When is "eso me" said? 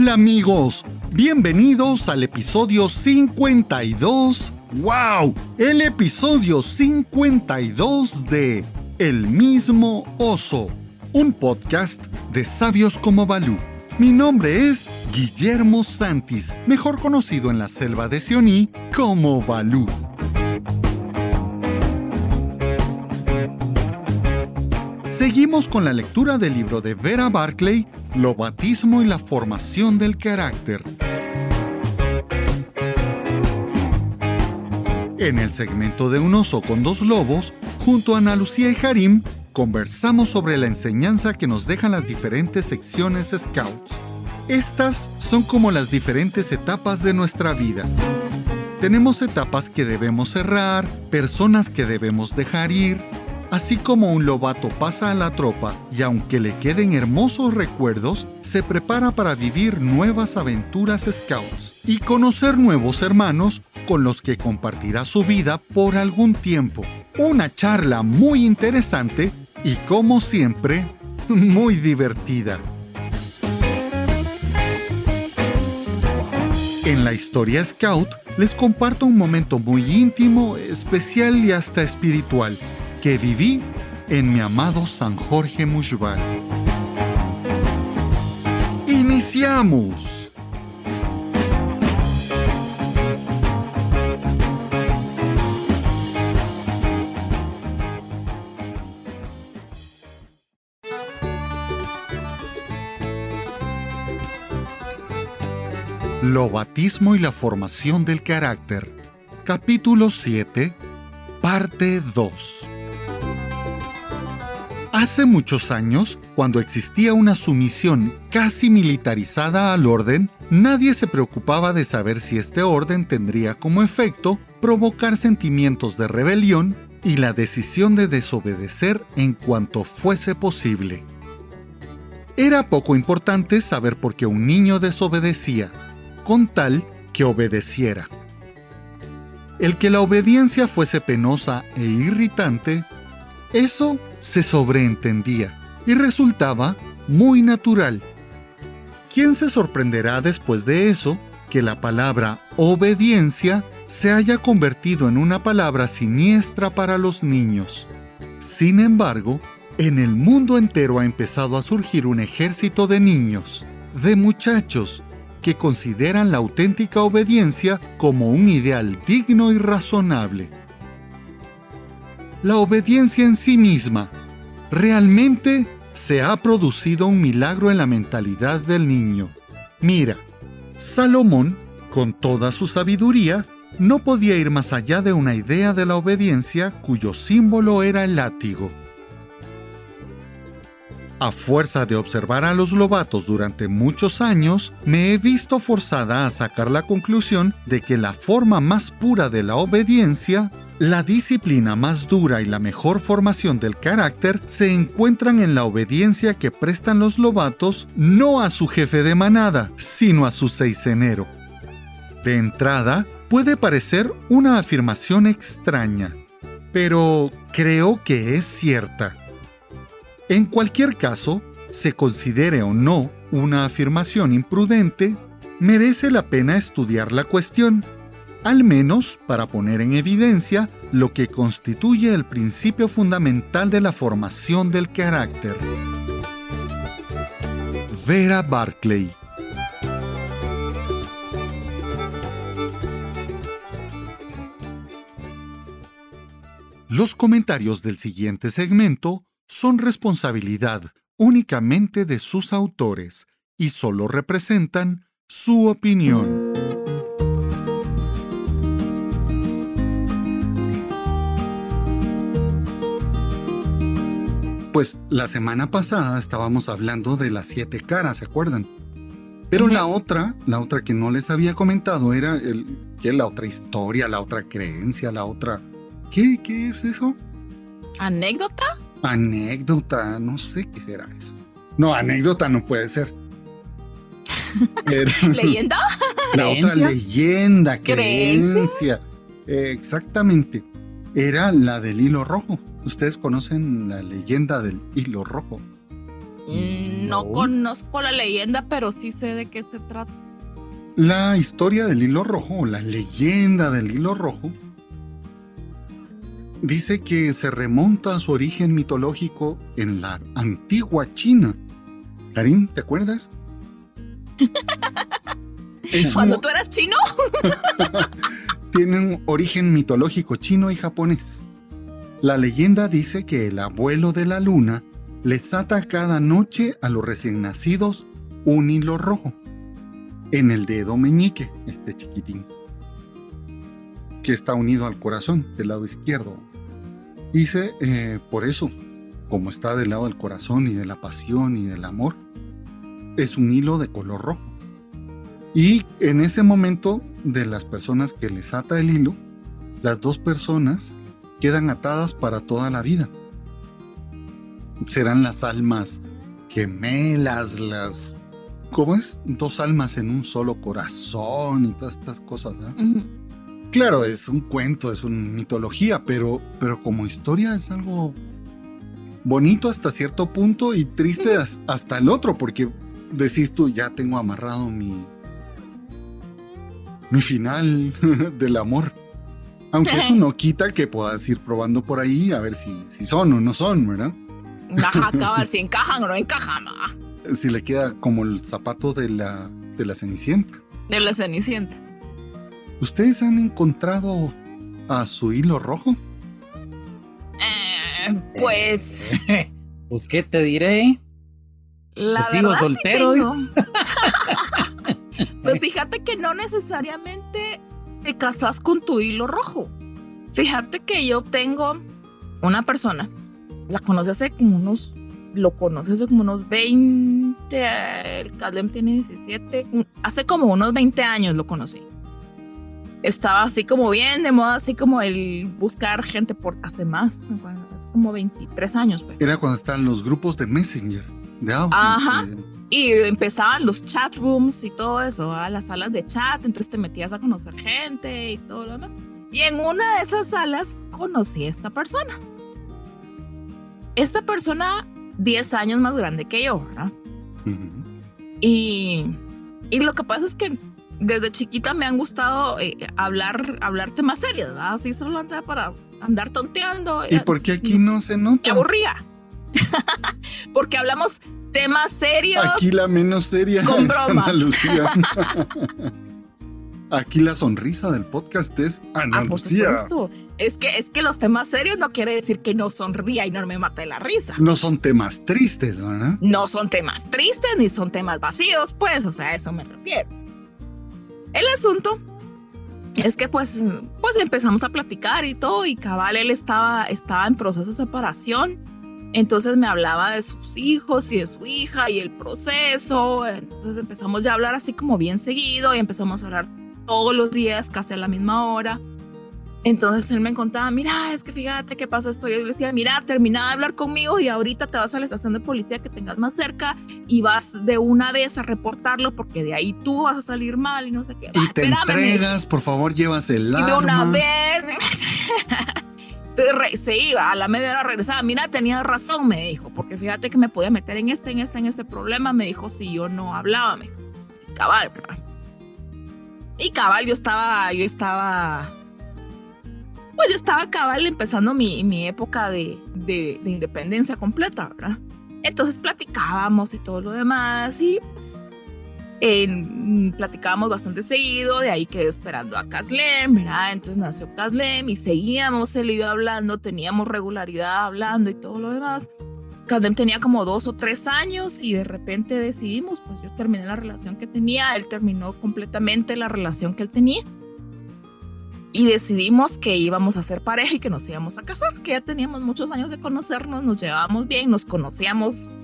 479.34-479.64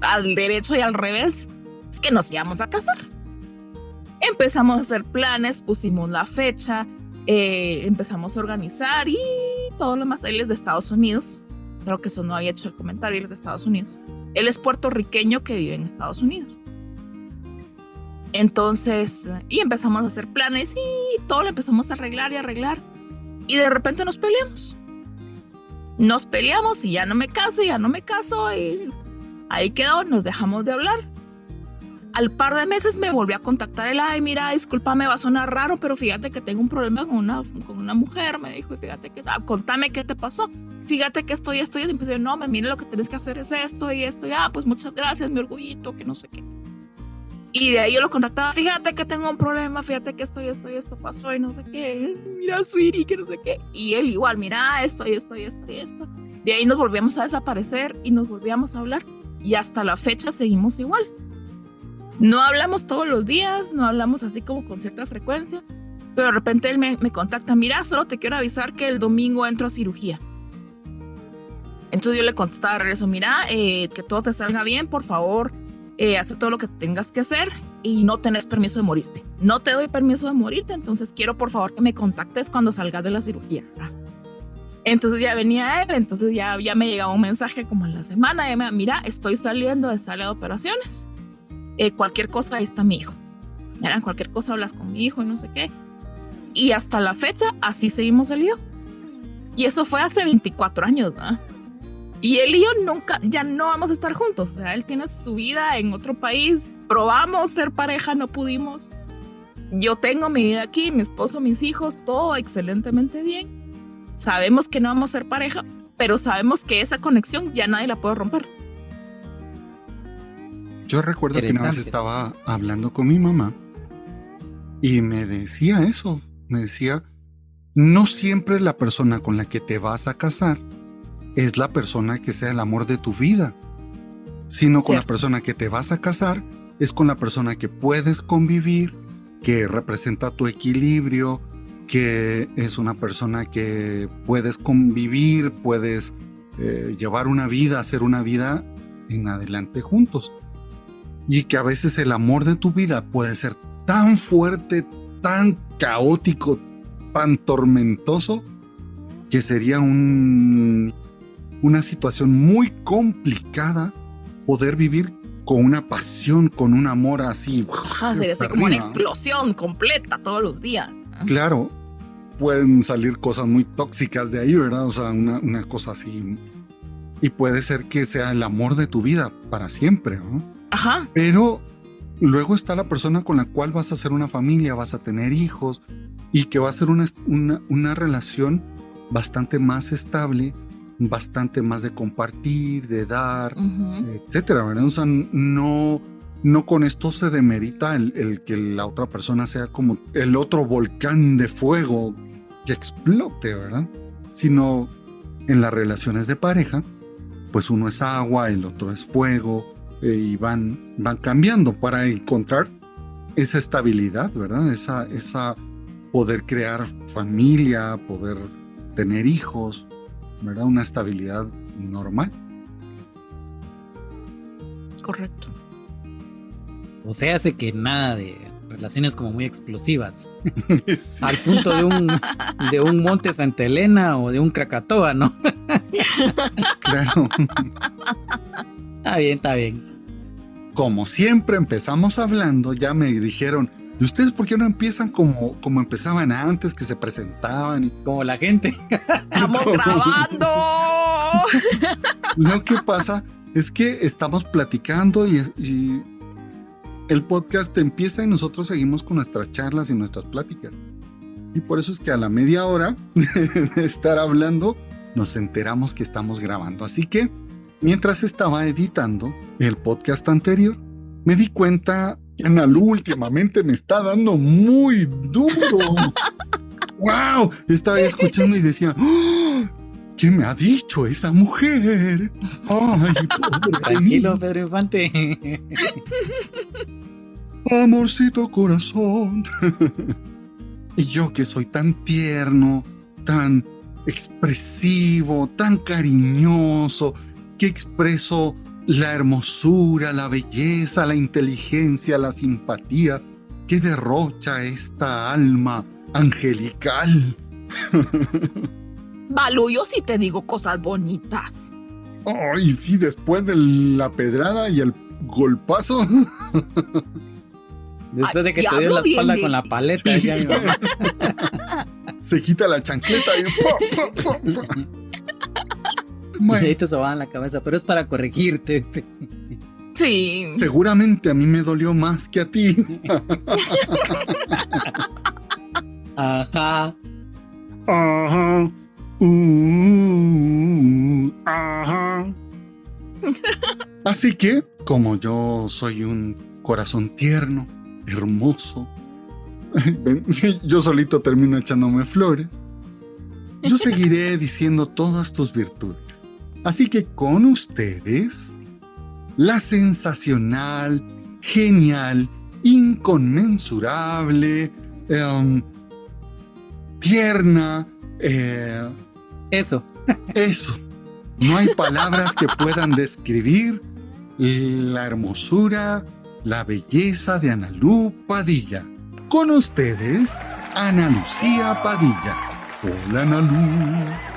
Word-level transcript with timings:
al 0.00 0.34
derecho 0.34 0.76
y 0.76 0.80
al 0.80 0.94
revés 0.94 1.48
es 1.90 2.00
que 2.00 2.10
nos 2.10 2.30
íbamos 2.30 2.60
a 2.60 2.68
casar. 2.68 2.98
Empezamos 4.20 4.78
a 4.78 4.80
hacer 4.82 5.04
planes, 5.04 5.62
pusimos 5.62 6.10
la 6.10 6.26
fecha, 6.26 6.86
eh, 7.26 7.86
empezamos 7.86 8.36
a 8.36 8.40
organizar 8.40 9.08
y 9.08 9.16
todo 9.78 9.96
lo 9.96 10.04
más. 10.04 10.24
Él 10.24 10.40
es 10.40 10.48
de 10.48 10.54
Estados 10.54 10.90
Unidos. 10.90 11.42
Creo 11.84 11.98
que 11.98 12.08
eso 12.08 12.22
no 12.22 12.34
había 12.34 12.50
hecho 12.50 12.68
el 12.68 12.74
comentario, 12.74 13.18
él 13.18 13.24
es 13.24 13.30
de 13.30 13.34
Estados 13.36 13.64
Unidos. 13.64 13.90
Él 14.34 14.46
es 14.46 14.58
puertorriqueño 14.58 15.42
que 15.42 15.56
vive 15.56 15.74
en 15.74 15.84
Estados 15.84 16.20
Unidos. 16.20 16.48
Entonces, 18.32 19.30
y 19.48 19.60
empezamos 19.60 20.02
a 20.02 20.06
hacer 20.06 20.28
planes 20.28 20.74
y 20.76 21.20
todo 21.26 21.42
lo 21.42 21.48
empezamos 21.48 21.90
a 21.90 21.94
arreglar 21.94 22.32
y 22.32 22.36
arreglar. 22.36 22.80
Y 23.46 23.56
de 23.56 23.68
repente 23.70 24.04
nos 24.04 24.18
peleamos. 24.18 24.76
Nos 25.98 26.26
peleamos 26.26 26.84
y 26.84 26.92
ya 26.92 27.06
no 27.06 27.14
me 27.14 27.26
caso, 27.26 27.62
ya 27.62 27.78
no 27.78 27.88
me 27.88 28.02
caso. 28.02 28.54
Y 28.54 28.90
Ahí 29.50 29.70
quedó, 29.70 30.04
nos 30.04 30.22
dejamos 30.22 30.64
de 30.64 30.72
hablar. 30.72 31.00
Al 32.12 32.30
par 32.30 32.54
de 32.54 32.66
meses 32.66 32.98
me 32.98 33.10
volvió 33.10 33.34
a 33.34 33.40
contactar 33.40 33.88
el, 33.88 33.98
ay, 33.98 34.20
mira, 34.20 34.50
discúlpame, 34.50 35.08
va 35.08 35.14
a 35.14 35.18
sonar 35.18 35.52
raro, 35.52 35.76
pero 35.76 35.96
fíjate 35.96 36.30
que 36.30 36.40
tengo 36.40 36.60
un 36.60 36.68
problema 36.68 37.04
con 37.04 37.16
una, 37.16 37.42
con 37.66 37.78
una 37.78 37.94
mujer, 37.94 38.38
me 38.38 38.52
dijo, 38.52 38.76
fíjate 38.76 39.10
que, 39.10 39.22
ah, 39.26 39.40
contame 39.44 39.90
qué 39.90 40.04
te 40.04 40.14
pasó. 40.14 40.48
Fíjate 40.86 41.24
que 41.24 41.32
estoy, 41.32 41.58
estoy, 41.58 41.82
y 41.82 41.90
empecé, 41.90 42.18
no, 42.20 42.36
mira, 42.36 42.68
lo 42.68 42.76
que 42.76 42.84
tienes 42.84 43.08
que 43.08 43.16
hacer 43.16 43.38
es 43.38 43.50
esto 43.50 43.92
y 43.92 44.04
esto, 44.04 44.26
ya, 44.28 44.50
pues 44.52 44.66
muchas 44.66 44.94
gracias, 44.94 45.30
mi 45.30 45.40
orgullito, 45.40 45.96
que 45.96 46.04
no 46.04 46.14
sé 46.14 46.28
qué. 46.28 46.44
Y 47.52 47.72
de 47.72 47.80
ahí 47.80 47.94
yo 47.94 48.00
lo 48.00 48.10
contactaba, 48.10 48.52
fíjate 48.52 48.94
que 48.94 49.04
tengo 49.04 49.28
un 49.28 49.36
problema, 49.36 49.82
fíjate 49.82 50.14
que 50.14 50.22
esto 50.22 50.40
y 50.40 50.46
esto 50.46 50.70
y 50.70 50.74
esto 50.74 50.96
pasó 50.96 51.34
y 51.34 51.40
no 51.40 51.52
sé 51.52 51.64
qué, 51.64 52.16
mira, 52.38 52.62
sweetie, 52.62 53.04
que 53.04 53.16
no 53.16 53.26
sé 53.26 53.40
qué. 53.42 53.60
Y 53.72 53.94
él 53.94 54.08
igual, 54.08 54.38
mira, 54.38 54.84
esto 54.84 55.06
y 55.06 55.14
esto 55.14 55.34
y 55.34 55.42
esto 55.42 55.64
y 55.70 55.76
esto. 55.76 56.06
De 56.44 56.52
ahí 56.52 56.64
nos 56.64 56.78
volvíamos 56.78 57.18
a 57.18 57.24
desaparecer 57.24 57.96
y 58.04 58.12
nos 58.12 58.28
volvíamos 58.28 58.76
a 58.76 58.80
hablar. 58.80 59.04
Y 59.40 59.54
hasta 59.54 59.82
la 59.84 59.96
fecha 59.96 60.32
seguimos 60.32 60.78
igual. 60.78 61.02
No 62.20 62.40
hablamos 62.42 62.86
todos 62.86 63.08
los 63.08 63.24
días, 63.26 63.72
no 63.72 63.84
hablamos 63.84 64.22
así 64.22 64.42
como 64.42 64.66
con 64.66 64.78
cierta 64.78 65.06
frecuencia, 65.06 65.62
pero 66.14 66.26
de 66.26 66.32
repente 66.32 66.68
él 66.68 66.78
me, 66.78 66.96
contacta, 67.10 67.56
mira, 67.56 67.82
solo 67.82 68.06
te 68.06 68.18
quiero 68.18 68.36
avisar 68.36 68.74
que 68.74 68.86
el 68.86 68.98
domingo 68.98 69.46
entro 69.46 69.66
a 69.66 69.70
cirugía. 69.70 70.20
Entonces 71.90 72.18
yo 72.18 72.22
le 72.22 72.34
contestaba 72.34 72.74
de 72.74 72.80
regreso, 72.80 73.06
mira, 73.06 73.46
eh, 73.48 73.88
que 73.88 74.02
todo 74.02 74.22
te 74.22 74.32
salga 74.34 74.62
bien, 74.62 74.86
por 74.86 75.02
favor, 75.02 75.50
eh, 76.00 76.16
haz 76.16 76.34
todo 76.38 76.48
lo 76.48 76.56
que 76.56 76.66
tengas 76.66 77.12
que 77.12 77.20
hacer 77.20 77.50
y 77.82 78.04
no 78.04 78.18
tenés 78.18 78.46
permiso 78.46 78.80
de 78.80 78.84
morirte. 78.84 79.22
No 79.38 79.60
te 79.60 79.72
doy 79.72 79.86
permiso 79.86 80.28
de 80.28 80.32
morirte, 80.32 80.72
entonces 80.72 81.12
quiero 81.14 81.36
por 81.36 81.50
favor 81.50 81.74
que 81.74 81.82
me 81.82 81.92
contactes 81.92 82.48
cuando 82.48 82.72
salgas 82.72 83.04
de 83.04 83.10
la 83.10 83.20
cirugía. 83.20 83.64
Entonces 84.84 85.20
ya 85.20 85.34
venía 85.34 85.82
él, 85.82 85.90
entonces 85.90 86.34
ya, 86.34 86.58
ya 86.58 86.74
me 86.74 86.88
llegaba 86.88 87.12
un 87.12 87.20
mensaje 87.20 87.66
como 87.66 87.84
en 87.84 87.94
la 87.94 88.02
semana, 88.02 88.50
y 88.50 88.56
me, 88.56 88.72
mira, 88.72 89.02
estoy 89.04 89.36
saliendo 89.36 89.88
de 89.88 89.98
sala 89.98 90.24
de 90.24 90.30
operaciones 90.30 91.06
eh, 91.76 91.92
cualquier 91.92 92.28
cosa, 92.28 92.56
ahí 92.56 92.64
está 92.64 92.84
mi 92.84 92.96
hijo. 92.96 93.14
Era 93.82 94.00
cualquier 94.00 94.30
cosa 94.30 94.52
hablas 94.52 94.72
con 94.72 94.92
mi 94.92 95.04
hijo 95.04 95.22
y 95.22 95.26
no 95.26 95.38
sé 95.38 95.50
qué. 95.52 95.70
Y 96.52 96.72
hasta 96.72 97.00
la 97.00 97.14
fecha, 97.14 97.54
así 97.60 97.88
seguimos 97.88 98.30
el. 98.30 98.48
Y 99.56 99.64
eso 99.64 99.84
fue 99.84 100.02
hace 100.02 100.24
24 100.24 100.84
años, 100.84 101.14
¿verdad? 101.14 101.40
Y 102.20 102.38
él 102.38 102.54
y 102.54 102.62
yo 102.62 102.68
nunca, 102.84 103.18
ya 103.22 103.44
no 103.44 103.66
vamos 103.66 103.90
a 103.90 103.92
estar 103.92 104.12
juntos. 104.12 104.52
O 104.52 104.56
sea, 104.56 104.74
él 104.74 104.84
tiene 104.84 105.08
su 105.08 105.36
vida 105.36 105.78
en 105.78 105.92
otro 105.92 106.14
país. 106.14 106.68
Probamos 106.88 107.50
ser 107.50 107.70
pareja, 107.70 108.14
no 108.14 108.28
pudimos. 108.28 108.90
Yo 109.72 109.96
tengo 109.96 110.28
mi 110.28 110.42
vida 110.42 110.62
aquí, 110.62 110.90
mi 110.90 111.00
esposo, 111.00 111.40
mis 111.40 111.62
hijos, 111.62 111.98
todo 112.04 112.36
excelentemente 112.36 113.22
bien. 113.22 113.48
Sabemos 114.12 114.68
que 114.68 114.80
no 114.80 114.88
vamos 114.88 115.10
a 115.10 115.18
ser 115.18 115.28
pareja, 115.28 115.64
pero 115.96 116.18
sabemos 116.18 116.64
que 116.64 116.80
esa 116.80 116.98
conexión 116.98 117.54
ya 117.54 117.66
nadie 117.68 117.86
la 117.86 117.96
puede 117.96 118.16
romper. 118.16 118.46
Yo 120.88 121.00
recuerdo 121.02 121.40
que 121.40 121.50
una 121.50 121.62
vez 121.62 121.78
estaba 121.78 122.34
hablando 122.44 122.92
con 122.92 123.06
mi 123.06 123.20
mamá 123.20 123.54
y 124.82 125.02
me 125.02 125.24
decía 125.24 125.82
eso, 125.82 126.20
me 126.48 126.58
decía, 126.58 127.04
no 127.74 128.06
siempre 128.06 128.58
la 128.58 128.76
persona 128.76 129.20
con 129.20 129.36
la 129.36 129.44
que 129.44 129.60
te 129.60 129.78
vas 129.78 130.08
a 130.08 130.14
casar 130.14 130.58
es 131.44 131.56
la 131.56 131.72
persona 131.72 132.20
que 132.20 132.32
sea 132.32 132.50
el 132.50 132.60
amor 132.60 132.86
de 132.86 132.98
tu 132.98 133.12
vida, 133.12 133.54
sino 134.48 134.82
con 134.82 134.96
la 134.96 135.02
persona 135.02 135.40
que 135.40 135.54
te 135.54 135.68
vas 135.68 135.92
a 135.92 136.00
casar 136.00 136.42
es 136.80 136.92
con 136.92 137.06
la 137.06 137.16
persona 137.16 137.56
que 137.56 137.68
puedes 137.68 138.22
convivir, 138.22 138.94
que 139.42 139.68
representa 139.68 140.30
tu 140.30 140.46
equilibrio, 140.46 141.40
que 141.86 142.48
es 142.56 142.78
una 142.78 142.94
persona 142.94 143.44
que 143.44 144.08
puedes 144.26 144.56
convivir, 144.56 145.52
puedes 145.52 146.14
eh, 146.58 146.96
llevar 146.98 147.28
una 147.28 147.46
vida, 147.48 147.80
hacer 147.80 148.02
una 148.02 148.22
vida 148.22 148.64
en 149.10 149.28
adelante 149.28 149.82
juntos. 149.82 150.32
Y 151.28 151.44
que 151.44 151.58
a 151.58 151.62
veces 151.62 151.98
el 151.98 152.12
amor 152.12 152.44
de 152.44 152.56
tu 152.56 152.72
vida 152.72 153.04
puede 153.04 153.36
ser 153.36 153.54
tan 153.86 154.16
fuerte, 154.16 154.86
tan 155.20 155.58
caótico, 155.78 156.58
tan 157.12 157.36
tormentoso, 157.36 158.42
que 159.28 159.42
sería 159.42 159.80
un, 159.80 160.94
una 161.62 161.82
situación 161.82 162.32
muy 162.32 162.70
complicada 162.84 163.92
poder 164.46 164.76
vivir 164.76 165.12
con 165.44 165.64
una 165.64 165.88
pasión, 165.88 166.48
con 166.48 166.72
un 166.72 166.86
amor 166.86 167.22
así. 167.22 167.66
Ajá, 167.72 168.14
sería 168.14 168.34
así 168.34 168.48
como 168.48 168.66
una 168.66 168.76
explosión 168.76 169.52
completa 169.52 170.18
todos 170.18 170.42
los 170.42 170.60
días. 170.60 170.90
Claro, 171.26 171.70
pueden 172.38 172.82
salir 172.82 173.18
cosas 173.18 173.46
muy 173.46 173.64
tóxicas 173.64 174.30
de 174.30 174.40
ahí, 174.40 174.54
¿verdad? 174.54 174.86
O 174.86 174.92
sea, 174.92 175.10
una, 175.10 175.38
una 175.38 175.64
cosa 175.64 175.92
así. 175.92 176.38
Y 177.20 177.30
puede 177.30 177.62
ser 177.62 177.84
que 177.84 178.06
sea 178.06 178.30
el 178.30 178.42
amor 178.42 178.76
de 178.76 178.86
tu 178.86 179.02
vida 179.02 179.30
para 179.50 179.68
siempre, 179.68 180.18
¿no? 180.18 180.42
Ajá. 180.70 181.08
Pero 181.12 181.60
luego 182.20 182.54
está 182.54 182.76
la 182.76 182.84
persona 182.84 183.22
con 183.22 183.36
la 183.36 183.44
cual 183.44 183.72
vas 183.72 183.90
a 183.90 183.94
hacer 183.94 184.12
una 184.12 184.28
familia, 184.28 184.74
vas 184.74 184.94
a 184.94 184.98
tener 184.98 185.32
hijos 185.32 185.82
y 186.32 186.44
que 186.44 186.58
va 186.58 186.68
a 186.68 186.72
ser 186.72 186.90
una, 186.90 187.06
una, 187.68 187.94
relación 187.94 188.62
bastante 189.10 189.58
más 189.58 189.92
estable, 189.92 190.54
bastante 191.00 191.62
más 191.62 191.82
de 191.82 191.92
compartir, 191.92 192.86
de 192.86 193.06
dar, 193.06 193.56
etcétera, 194.06 194.64
¿verdad? 194.64 194.84
O 194.84 194.90
sea, 194.90 195.06
no, 195.06 196.00
no 196.42 196.66
con 196.66 196.84
esto 196.84 197.10
se 197.10 197.30
demerita 197.30 197.96
el, 197.96 198.12
el, 198.14 198.42
que 198.42 198.56
la 198.56 198.86
otra 198.86 199.06
persona 199.06 199.46
sea 199.46 199.68
como 199.68 199.96
el 200.12 200.36
otro 200.36 200.66
volcán 200.66 201.38
de 201.38 201.48
fuego 201.48 202.14
que 202.66 202.74
explote, 202.74 203.54
¿verdad? 203.54 203.88
Sino 204.32 204.88
en 205.48 205.62
las 205.62 205.72
relaciones 205.72 206.26
de 206.26 206.36
pareja, 206.36 206.84
pues 207.50 207.70
uno 207.70 207.88
es 207.88 208.02
agua, 208.02 208.50
el 208.50 208.66
otro 208.66 208.92
es 208.92 209.04
fuego, 209.04 209.74
eh, 210.02 210.14
y 210.14 210.36
van, 210.36 210.94
van 210.98 211.16
cambiando 211.16 211.72
para 211.72 212.06
encontrar 212.06 212.68
esa 213.36 213.56
estabilidad, 213.56 214.30
¿verdad? 214.32 214.70
Esa, 214.70 215.06
esa 215.06 215.56
poder 216.12 216.44
crear 216.44 216.86
familia, 217.06 217.96
poder 218.06 218.36
tener 218.94 219.26
hijos, 219.26 219.86
¿verdad? 220.42 220.64
Una 220.64 220.82
estabilidad 220.82 221.46
normal. 221.78 222.30
Correcto. 225.02 225.48
O 227.04 227.12
sea, 227.12 227.34
hace 227.34 227.54
que 227.54 227.72
nada 227.72 228.16
de 228.16 228.36
relaciones 228.68 229.16
como 229.16 229.32
muy 229.32 229.44
explosivas. 229.44 230.28
Al 231.22 231.36
punto 231.38 231.74
de 231.74 231.84
un, 231.84 232.08
de 232.70 232.80
un 232.80 233.02
Monte 233.02 233.32
Santa 233.32 233.64
Elena 233.64 234.18
o 234.18 234.30
de 234.30 234.38
un 234.38 234.50
Krakatoa, 234.50 235.14
¿no? 235.14 235.32
claro. 236.80 237.28
Está 238.98 239.16
bien, 239.16 239.36
está 239.36 239.54
bien 239.54 239.90
como 240.74 241.04
siempre 241.04 241.56
empezamos 241.56 242.18
hablando, 242.18 242.72
ya 242.72 242.94
me 242.94 243.08
dijeron, 243.08 243.70
¿y 244.00 244.04
ustedes 244.04 244.32
por 244.32 244.46
qué 244.46 244.56
no 244.56 244.64
empiezan 244.64 245.10
como, 245.10 245.60
como 245.60 245.80
empezaban 245.80 246.32
antes, 246.32 246.74
que 246.74 246.84
se 246.84 246.96
presentaban? 246.96 247.90
Como 248.04 248.24
la 248.24 248.36
gente. 248.36 248.74
¡Estamos 248.90 249.64
grabando! 249.64 250.46
Lo 252.36 252.64
que 252.64 252.76
pasa 252.84 253.22
es 253.54 253.70
que 253.70 254.04
estamos 254.06 254.44
platicando 254.44 255.28
y, 255.28 255.42
y 255.56 256.02
el 257.08 257.22
podcast 257.24 257.76
empieza 257.78 258.24
y 258.24 258.26
nosotros 258.26 258.66
seguimos 258.66 259.02
con 259.02 259.16
nuestras 259.16 259.52
charlas 259.52 259.90
y 259.90 259.94
nuestras 259.94 260.24
pláticas. 260.24 260.72
Y 261.54 261.60
por 261.60 261.78
eso 261.78 261.92
es 261.92 262.00
que 262.00 262.10
a 262.10 262.16
la 262.16 262.28
media 262.28 262.64
hora 262.64 262.96
de 263.14 263.84
estar 263.84 264.18
hablando, 264.18 264.76
nos 265.14 265.36
enteramos 265.36 265.94
que 265.94 266.02
estamos 266.02 266.40
grabando. 266.40 266.84
Así 266.84 267.06
que 267.06 267.30
Mientras 267.82 268.24
estaba 268.24 268.66
editando 268.66 269.34
el 269.58 269.74
podcast 269.78 270.28
anterior, 270.28 270.76
me 271.24 271.34
di 271.34 271.46
cuenta 271.46 272.18
Analu 272.44 272.80
últimamente 272.80 273.62
me 273.62 273.72
está 273.72 274.02
dando 274.02 274.36
muy 274.36 275.06
duro. 275.06 275.78
¡Wow! 276.98 277.50
Estaba 277.68 278.00
escuchando 278.00 278.56
y 278.56 278.60
decía, 278.60 278.94
¡Oh! 278.98 279.64
¿qué 280.20 280.30
me 280.30 280.44
ha 280.44 280.54
dicho 280.54 281.06
esa 281.06 281.32
mujer? 281.32 282.30
Ay, 282.68 283.26
Tranquilo, 283.82 284.38
Pedro 284.38 284.60
Infante. 284.60 285.60
Amorcito 287.70 288.48
corazón. 288.50 289.44
y 290.96 291.04
yo 291.04 291.32
que 291.32 291.46
soy 291.46 291.64
tan 291.64 291.94
tierno, 292.04 292.84
tan 293.24 293.64
expresivo, 294.06 295.48
tan 295.56 295.78
cariñoso, 295.78 297.14
que 297.56 297.66
expreso 297.66 298.54
la 298.86 299.12
hermosura, 299.12 300.12
la 300.12 300.28
belleza, 300.28 301.06
la 301.06 301.14
inteligencia, 301.14 302.18
la 302.18 302.32
simpatía 302.32 303.22
que 303.66 303.80
derrocha 303.80 304.64
esta 304.64 305.32
alma 305.32 305.84
angelical. 306.12 307.36
Balú, 309.28 309.70
yo 309.70 309.84
sí 309.84 310.02
te 310.02 310.18
digo 310.18 310.42
cosas 310.46 310.80
bonitas. 310.80 311.72
Ay, 312.26 312.70
sí, 312.70 312.96
después 312.96 313.46
de 313.46 313.54
la 313.56 314.10
pedrada 314.10 314.68
y 314.68 314.80
el 314.80 314.92
golpazo. 315.22 316.06
Después 318.12 318.44
de 318.44 318.52
que 318.52 318.62
te 318.62 318.78
dio 318.80 318.90
la 318.90 319.00
espalda 319.00 319.40
con 319.40 319.52
la 319.52 319.62
paleta, 319.62 320.10
decía 320.10 320.36
mi 320.36 320.46
mamá. 320.46 320.76
Se 322.22 322.42
quita 322.42 322.66
la 322.66 322.82
chancleta 322.82 323.30
y. 323.38 323.44
Y 326.62 326.64
ahí 326.64 326.74
te 326.74 326.86
sobaban 326.86 327.18
la 327.18 327.26
cabeza, 327.26 327.62
pero 327.62 327.76
es 327.76 327.84
para 327.84 328.08
corregirte. 328.08 328.84
Sí. 329.94 330.48
Seguramente 330.56 331.30
a 331.30 331.34
mí 331.34 331.44
me 331.46 331.62
dolió 331.62 331.92
más 331.92 332.28
que 332.28 332.40
a 332.40 332.50
ti. 332.50 332.76
Ajá. 336.16 336.94
Ajá. 337.86 338.72
Uh, 339.20 340.10
ajá. 341.44 342.34
Así 344.04 344.32
que, 344.32 344.64
como 344.86 345.16
yo 345.16 345.66
soy 345.68 346.04
un 346.04 346.36
corazón 346.62 347.14
tierno, 347.16 347.66
hermoso, 348.06 348.88
yo 350.64 350.80
solito 350.80 351.20
termino 351.20 351.58
echándome 351.58 352.04
flores, 352.06 352.46
yo 353.62 353.76
seguiré 353.76 354.38
diciendo 354.38 354.86
todas 354.86 355.32
tus 355.34 355.52
virtudes. 355.52 356.09
Así 356.64 356.88
que 356.88 357.06
con 357.06 357.46
ustedes, 357.46 358.54
la 359.36 359.60
sensacional, 359.60 361.02
genial, 361.40 362.28
inconmensurable, 362.62 364.70
em, 365.08 365.62
tierna, 366.98 367.86
eh, 368.18 368.88
eso. 369.50 369.82
Eso. 370.34 370.76
No 371.40 371.56
hay 371.56 371.68
palabras 371.74 372.34
que 372.34 372.46
puedan 372.58 372.90
describir 372.90 373.82
la 374.38 375.06
hermosura, 375.06 376.04
la 376.44 376.64
belleza 376.64 377.38
de 377.38 377.50
Analú 377.50 378.12
Padilla. 378.26 378.84
Con 379.28 379.50
ustedes, 379.50 380.36
Ana 380.74 381.08
Lucía 381.08 381.82
Padilla. 381.82 382.36
Hola, 382.82 383.22
Analú. 383.22 384.29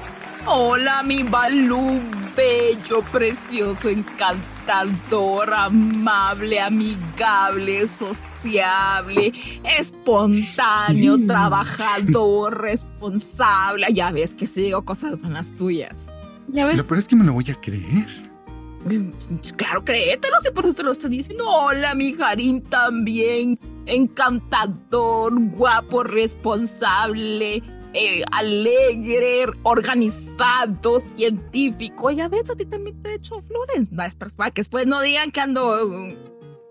Hola, 0.45 1.03
mi 1.03 1.23
Balú, 1.23 2.01
bello, 2.35 3.01
precioso, 3.13 3.87
encantador, 3.87 5.53
amable, 5.53 6.59
amigable, 6.59 7.87
sociable, 7.87 9.31
espontáneo, 9.63 11.17
trabajador, 11.27 12.61
responsable. 12.61 13.87
Ya 13.93 14.11
ves 14.11 14.35
que 14.35 14.45
sigo 14.45 14.83
cosas 14.83 15.21
buenas 15.21 15.55
tuyas. 15.55 16.11
Ya 16.49 16.65
ves. 16.65 16.75
Lo 16.75 16.83
peor 16.83 16.97
es 16.97 17.07
que 17.07 17.15
me 17.15 17.23
lo 17.23 17.31
voy 17.31 17.49
a 17.49 17.55
creer. 17.55 18.07
Claro, 19.55 19.85
créetelo, 19.85 20.35
si 20.41 20.51
por 20.51 20.65
eso 20.65 20.73
te 20.73 20.83
lo 20.83 20.91
estoy 20.91 21.11
diciendo. 21.11 21.49
Hola, 21.49 21.95
mi 21.95 22.15
Harim 22.21 22.61
también. 22.61 23.57
Encantador, 23.85 25.33
guapo, 25.51 26.03
responsable, 26.03 27.63
eh, 27.93 28.23
alegre, 28.31 29.45
organizado, 29.63 30.99
científico. 30.99 32.11
Ya 32.11 32.27
ves, 32.27 32.49
a 32.49 32.55
ti 32.55 32.65
también 32.65 33.01
te 33.01 33.11
he 33.11 33.15
hecho 33.15 33.41
flores. 33.41 33.89
Para 34.35 34.51
que 34.51 34.59
después 34.61 34.87
no 34.87 35.01
digan 35.01 35.31
que 35.31 35.41
ando. 35.41 35.75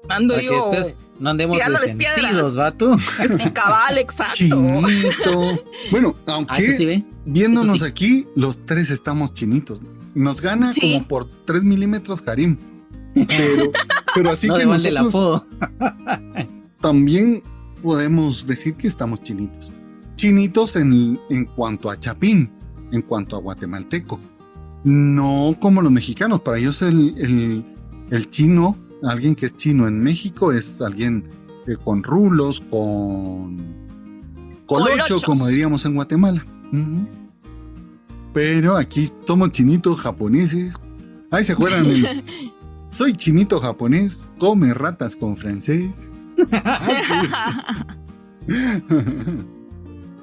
Ando 0.08 0.34
para 0.34 0.42
yo. 0.46 0.50
Que 0.70 0.76
después 0.76 0.96
no 1.20 1.30
andemos 1.30 1.58
de 1.58 1.78
sentidos, 1.88 2.56
vato. 2.56 2.96
Sí, 2.98 3.50
cabal, 3.52 3.98
exacto. 3.98 4.34
Chinito. 4.34 5.62
Bueno, 5.90 6.16
aunque 6.26 6.52
Ah, 6.54 6.58
eso 6.58 6.72
sí 6.76 6.84
ve. 6.86 7.04
viéndonos 7.24 7.80
sí. 7.80 7.86
aquí, 7.86 8.26
los 8.34 8.64
tres 8.66 8.90
estamos 8.90 9.32
chinitos. 9.32 9.80
Nos 10.14 10.40
gana 10.42 10.72
Sí. 10.72 10.80
como 10.94 11.08
por 11.08 11.28
3 11.46 11.62
milímetros 11.62 12.20
Karim. 12.20 12.58
Pero, 13.14 13.70
pero 14.14 14.30
así 14.30 14.48
no 14.48 14.56
que 14.56 14.66
nosotros 14.66 15.06
apodo. 15.14 15.46
también 16.80 17.42
podemos 17.82 18.46
decir 18.46 18.74
que 18.74 18.88
estamos 18.88 19.20
chinitos. 19.22 19.72
Chinitos 20.22 20.76
en, 20.76 21.18
en 21.30 21.46
cuanto 21.46 21.90
a 21.90 21.98
chapín, 21.98 22.48
en 22.92 23.02
cuanto 23.02 23.34
a 23.34 23.40
guatemalteco. 23.40 24.20
No 24.84 25.56
como 25.60 25.82
los 25.82 25.90
mexicanos. 25.90 26.42
Para 26.42 26.58
ellos 26.58 26.80
el, 26.82 27.12
el, 27.18 27.64
el 28.08 28.30
chino, 28.30 28.78
alguien 29.02 29.34
que 29.34 29.46
es 29.46 29.56
chino 29.56 29.88
en 29.88 29.98
México, 30.00 30.52
es 30.52 30.80
alguien 30.80 31.28
eh, 31.66 31.74
con 31.82 32.04
rulos, 32.04 32.60
con 32.60 33.56
colocho, 34.64 34.92
Colochos. 34.92 35.24
como 35.24 35.48
diríamos 35.48 35.84
en 35.86 35.96
Guatemala. 35.96 36.46
Pero 38.32 38.76
aquí 38.76 39.08
somos 39.26 39.50
chinitos 39.50 40.00
japoneses. 40.02 40.76
Ahí 41.32 41.42
se 41.42 41.54
acuerdan 41.54 41.86
el, 41.86 42.24
Soy 42.90 43.14
chinito 43.14 43.58
japonés, 43.58 44.28
come 44.38 44.72
ratas 44.72 45.16
con 45.16 45.36
francés. 45.36 46.08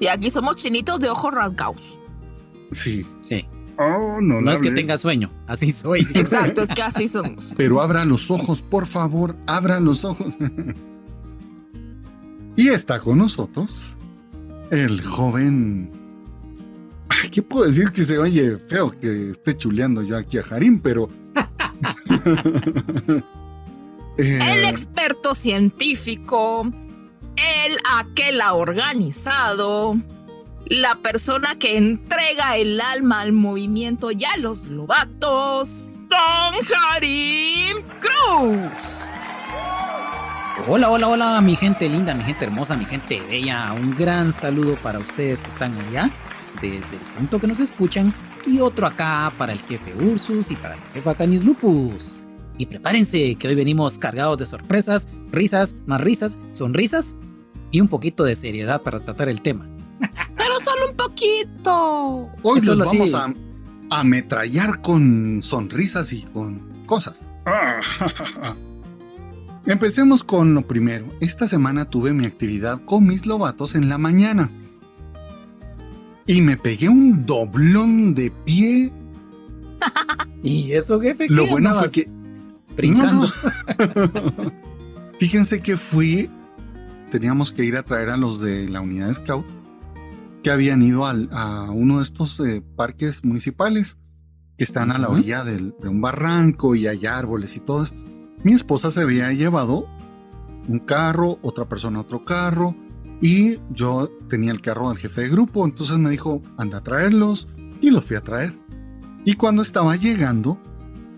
y 0.00 0.08
aquí 0.08 0.30
somos 0.30 0.56
chinitos 0.56 0.98
de 0.98 1.10
ojos 1.10 1.32
rasgados. 1.32 2.00
Sí. 2.72 3.06
Sí. 3.20 3.46
Oh, 3.78 4.20
no, 4.20 4.40
No 4.40 4.52
es 4.52 4.60
que 4.60 4.72
tenga 4.72 4.98
sueño, 4.98 5.30
así 5.46 5.70
soy. 5.70 6.00
Exacto, 6.14 6.62
es 6.62 6.68
que 6.70 6.82
así 6.82 7.08
somos. 7.08 7.54
Pero 7.56 7.80
abra 7.80 8.04
los 8.04 8.30
ojos, 8.30 8.60
por 8.60 8.86
favor, 8.86 9.36
abra 9.46 9.80
los 9.80 10.04
ojos. 10.04 10.34
y 12.56 12.68
está 12.68 13.00
con 13.00 13.18
nosotros 13.18 13.96
el 14.70 15.02
joven. 15.02 15.90
Ay, 17.08 17.30
¿Qué 17.30 17.42
puedo 17.42 17.66
decir 17.66 17.90
que 17.90 18.04
se 18.04 18.18
oye 18.18 18.58
feo 18.58 18.90
que 18.90 19.30
esté 19.30 19.56
chuleando 19.56 20.02
yo 20.02 20.16
aquí 20.16 20.38
a 20.38 20.44
Harim, 20.50 20.80
pero. 20.80 21.08
Eh, 24.18 24.38
El 24.52 24.64
experto 24.66 25.34
científico, 25.34 26.70
el 27.36 27.78
aquel 27.98 28.40
organizado, 28.40 29.96
la 30.66 30.94
persona 30.96 31.58
que 31.58 31.76
entrega 31.76 32.56
el 32.56 32.80
alma 32.80 33.20
al 33.20 33.32
movimiento 33.32 34.10
y 34.10 34.24
a 34.24 34.36
los 34.36 34.64
lobatos, 34.64 35.90
Don 36.08 36.54
Harim 36.94 37.82
Cruz. 38.00 39.08
Hola, 40.68 40.90
hola, 40.90 41.08
hola, 41.08 41.40
mi 41.40 41.56
gente 41.56 41.88
linda, 41.88 42.14
mi 42.14 42.22
gente 42.22 42.44
hermosa, 42.44 42.76
mi 42.76 42.84
gente 42.84 43.20
bella. 43.20 43.72
Un 43.72 43.94
gran 43.96 44.32
saludo 44.32 44.76
para 44.76 44.98
ustedes 44.98 45.42
que 45.42 45.48
están 45.48 45.74
allá, 45.88 46.10
desde 46.60 46.96
el 46.96 47.02
punto 47.16 47.40
que 47.40 47.46
nos 47.46 47.60
escuchan, 47.60 48.14
y 48.46 48.60
otro 48.60 48.86
acá 48.86 49.32
para 49.38 49.52
el 49.52 49.60
jefe 49.60 49.94
Ursus 49.94 50.50
y 50.50 50.56
para 50.56 50.76
la 50.76 50.82
jefa 50.92 51.14
Canis 51.14 51.44
Lupus. 51.44 52.26
Y 52.60 52.66
prepárense 52.66 53.36
que 53.36 53.48
hoy 53.48 53.54
venimos 53.54 53.98
cargados 53.98 54.36
de 54.36 54.44
sorpresas, 54.44 55.08
risas, 55.32 55.74
más 55.86 55.98
risas, 55.98 56.36
sonrisas 56.50 57.16
y 57.70 57.80
un 57.80 57.88
poquito 57.88 58.22
de 58.22 58.34
seriedad 58.34 58.82
para 58.82 59.00
tratar 59.00 59.30
el 59.30 59.40
tema. 59.40 59.66
Pero 60.36 60.60
solo 60.60 60.90
un 60.90 60.94
poquito. 60.94 62.28
hoy 62.42 62.60
lo 62.60 62.76
vamos 62.76 63.14
a 63.14 63.32
ametrallar 63.88 64.82
con 64.82 65.40
sonrisas 65.40 66.12
y 66.12 66.20
con 66.20 66.84
cosas. 66.84 67.26
Empecemos 69.64 70.22
con 70.22 70.52
lo 70.52 70.60
primero. 70.60 71.10
Esta 71.22 71.48
semana 71.48 71.86
tuve 71.86 72.12
mi 72.12 72.26
actividad 72.26 72.84
con 72.84 73.06
mis 73.06 73.24
lobatos 73.24 73.74
en 73.74 73.88
la 73.88 73.96
mañana. 73.96 74.50
Y 76.26 76.42
me 76.42 76.58
pegué 76.58 76.90
un 76.90 77.24
doblón 77.24 78.14
de 78.14 78.30
pie. 78.30 78.92
¿Y 80.42 80.72
eso, 80.72 81.00
jefe? 81.00 81.26
Lo 81.30 81.46
¿Qué 81.46 81.50
bueno 81.52 81.74
fue 81.74 81.90
que 81.90 82.19
Brincando. 82.76 83.26
No, 83.26 84.06
no. 84.44 84.52
Fíjense 85.18 85.60
que 85.60 85.76
fui, 85.76 86.30
teníamos 87.10 87.52
que 87.52 87.64
ir 87.64 87.76
a 87.76 87.82
traer 87.82 88.10
a 88.10 88.16
los 88.16 88.40
de 88.40 88.68
la 88.68 88.80
unidad 88.80 89.12
Scout 89.12 89.44
que 90.42 90.50
habían 90.50 90.82
ido 90.82 91.06
al- 91.06 91.28
a 91.32 91.70
uno 91.70 91.98
de 91.98 92.02
estos 92.04 92.40
eh, 92.40 92.62
parques 92.76 93.22
municipales 93.24 93.98
que 94.56 94.64
están 94.64 94.90
a 94.90 94.98
la 94.98 95.08
orilla 95.10 95.44
del- 95.44 95.74
de 95.82 95.88
un 95.90 96.00
barranco 96.00 96.74
y 96.74 96.86
hay 96.86 97.04
árboles 97.06 97.56
y 97.56 97.60
todo 97.60 97.82
esto. 97.82 98.02
Mi 98.42 98.54
esposa 98.54 98.90
se 98.90 99.02
había 99.02 99.30
llevado 99.32 99.86
un 100.66 100.78
carro, 100.78 101.38
otra 101.42 101.68
persona 101.68 102.00
otro 102.00 102.24
carro 102.24 102.74
y 103.20 103.58
yo 103.74 104.08
tenía 104.30 104.52
el 104.52 104.62
carro 104.62 104.88
del 104.88 104.96
jefe 104.98 105.22
de 105.22 105.28
grupo, 105.28 105.66
entonces 105.66 105.98
me 105.98 106.08
dijo, 106.10 106.40
anda 106.56 106.78
a 106.78 106.82
traerlos 106.82 107.46
y 107.82 107.90
los 107.90 108.04
fui 108.06 108.16
a 108.16 108.22
traer. 108.22 108.56
Y 109.26 109.34
cuando 109.34 109.60
estaba 109.60 109.96
llegando, 109.96 110.58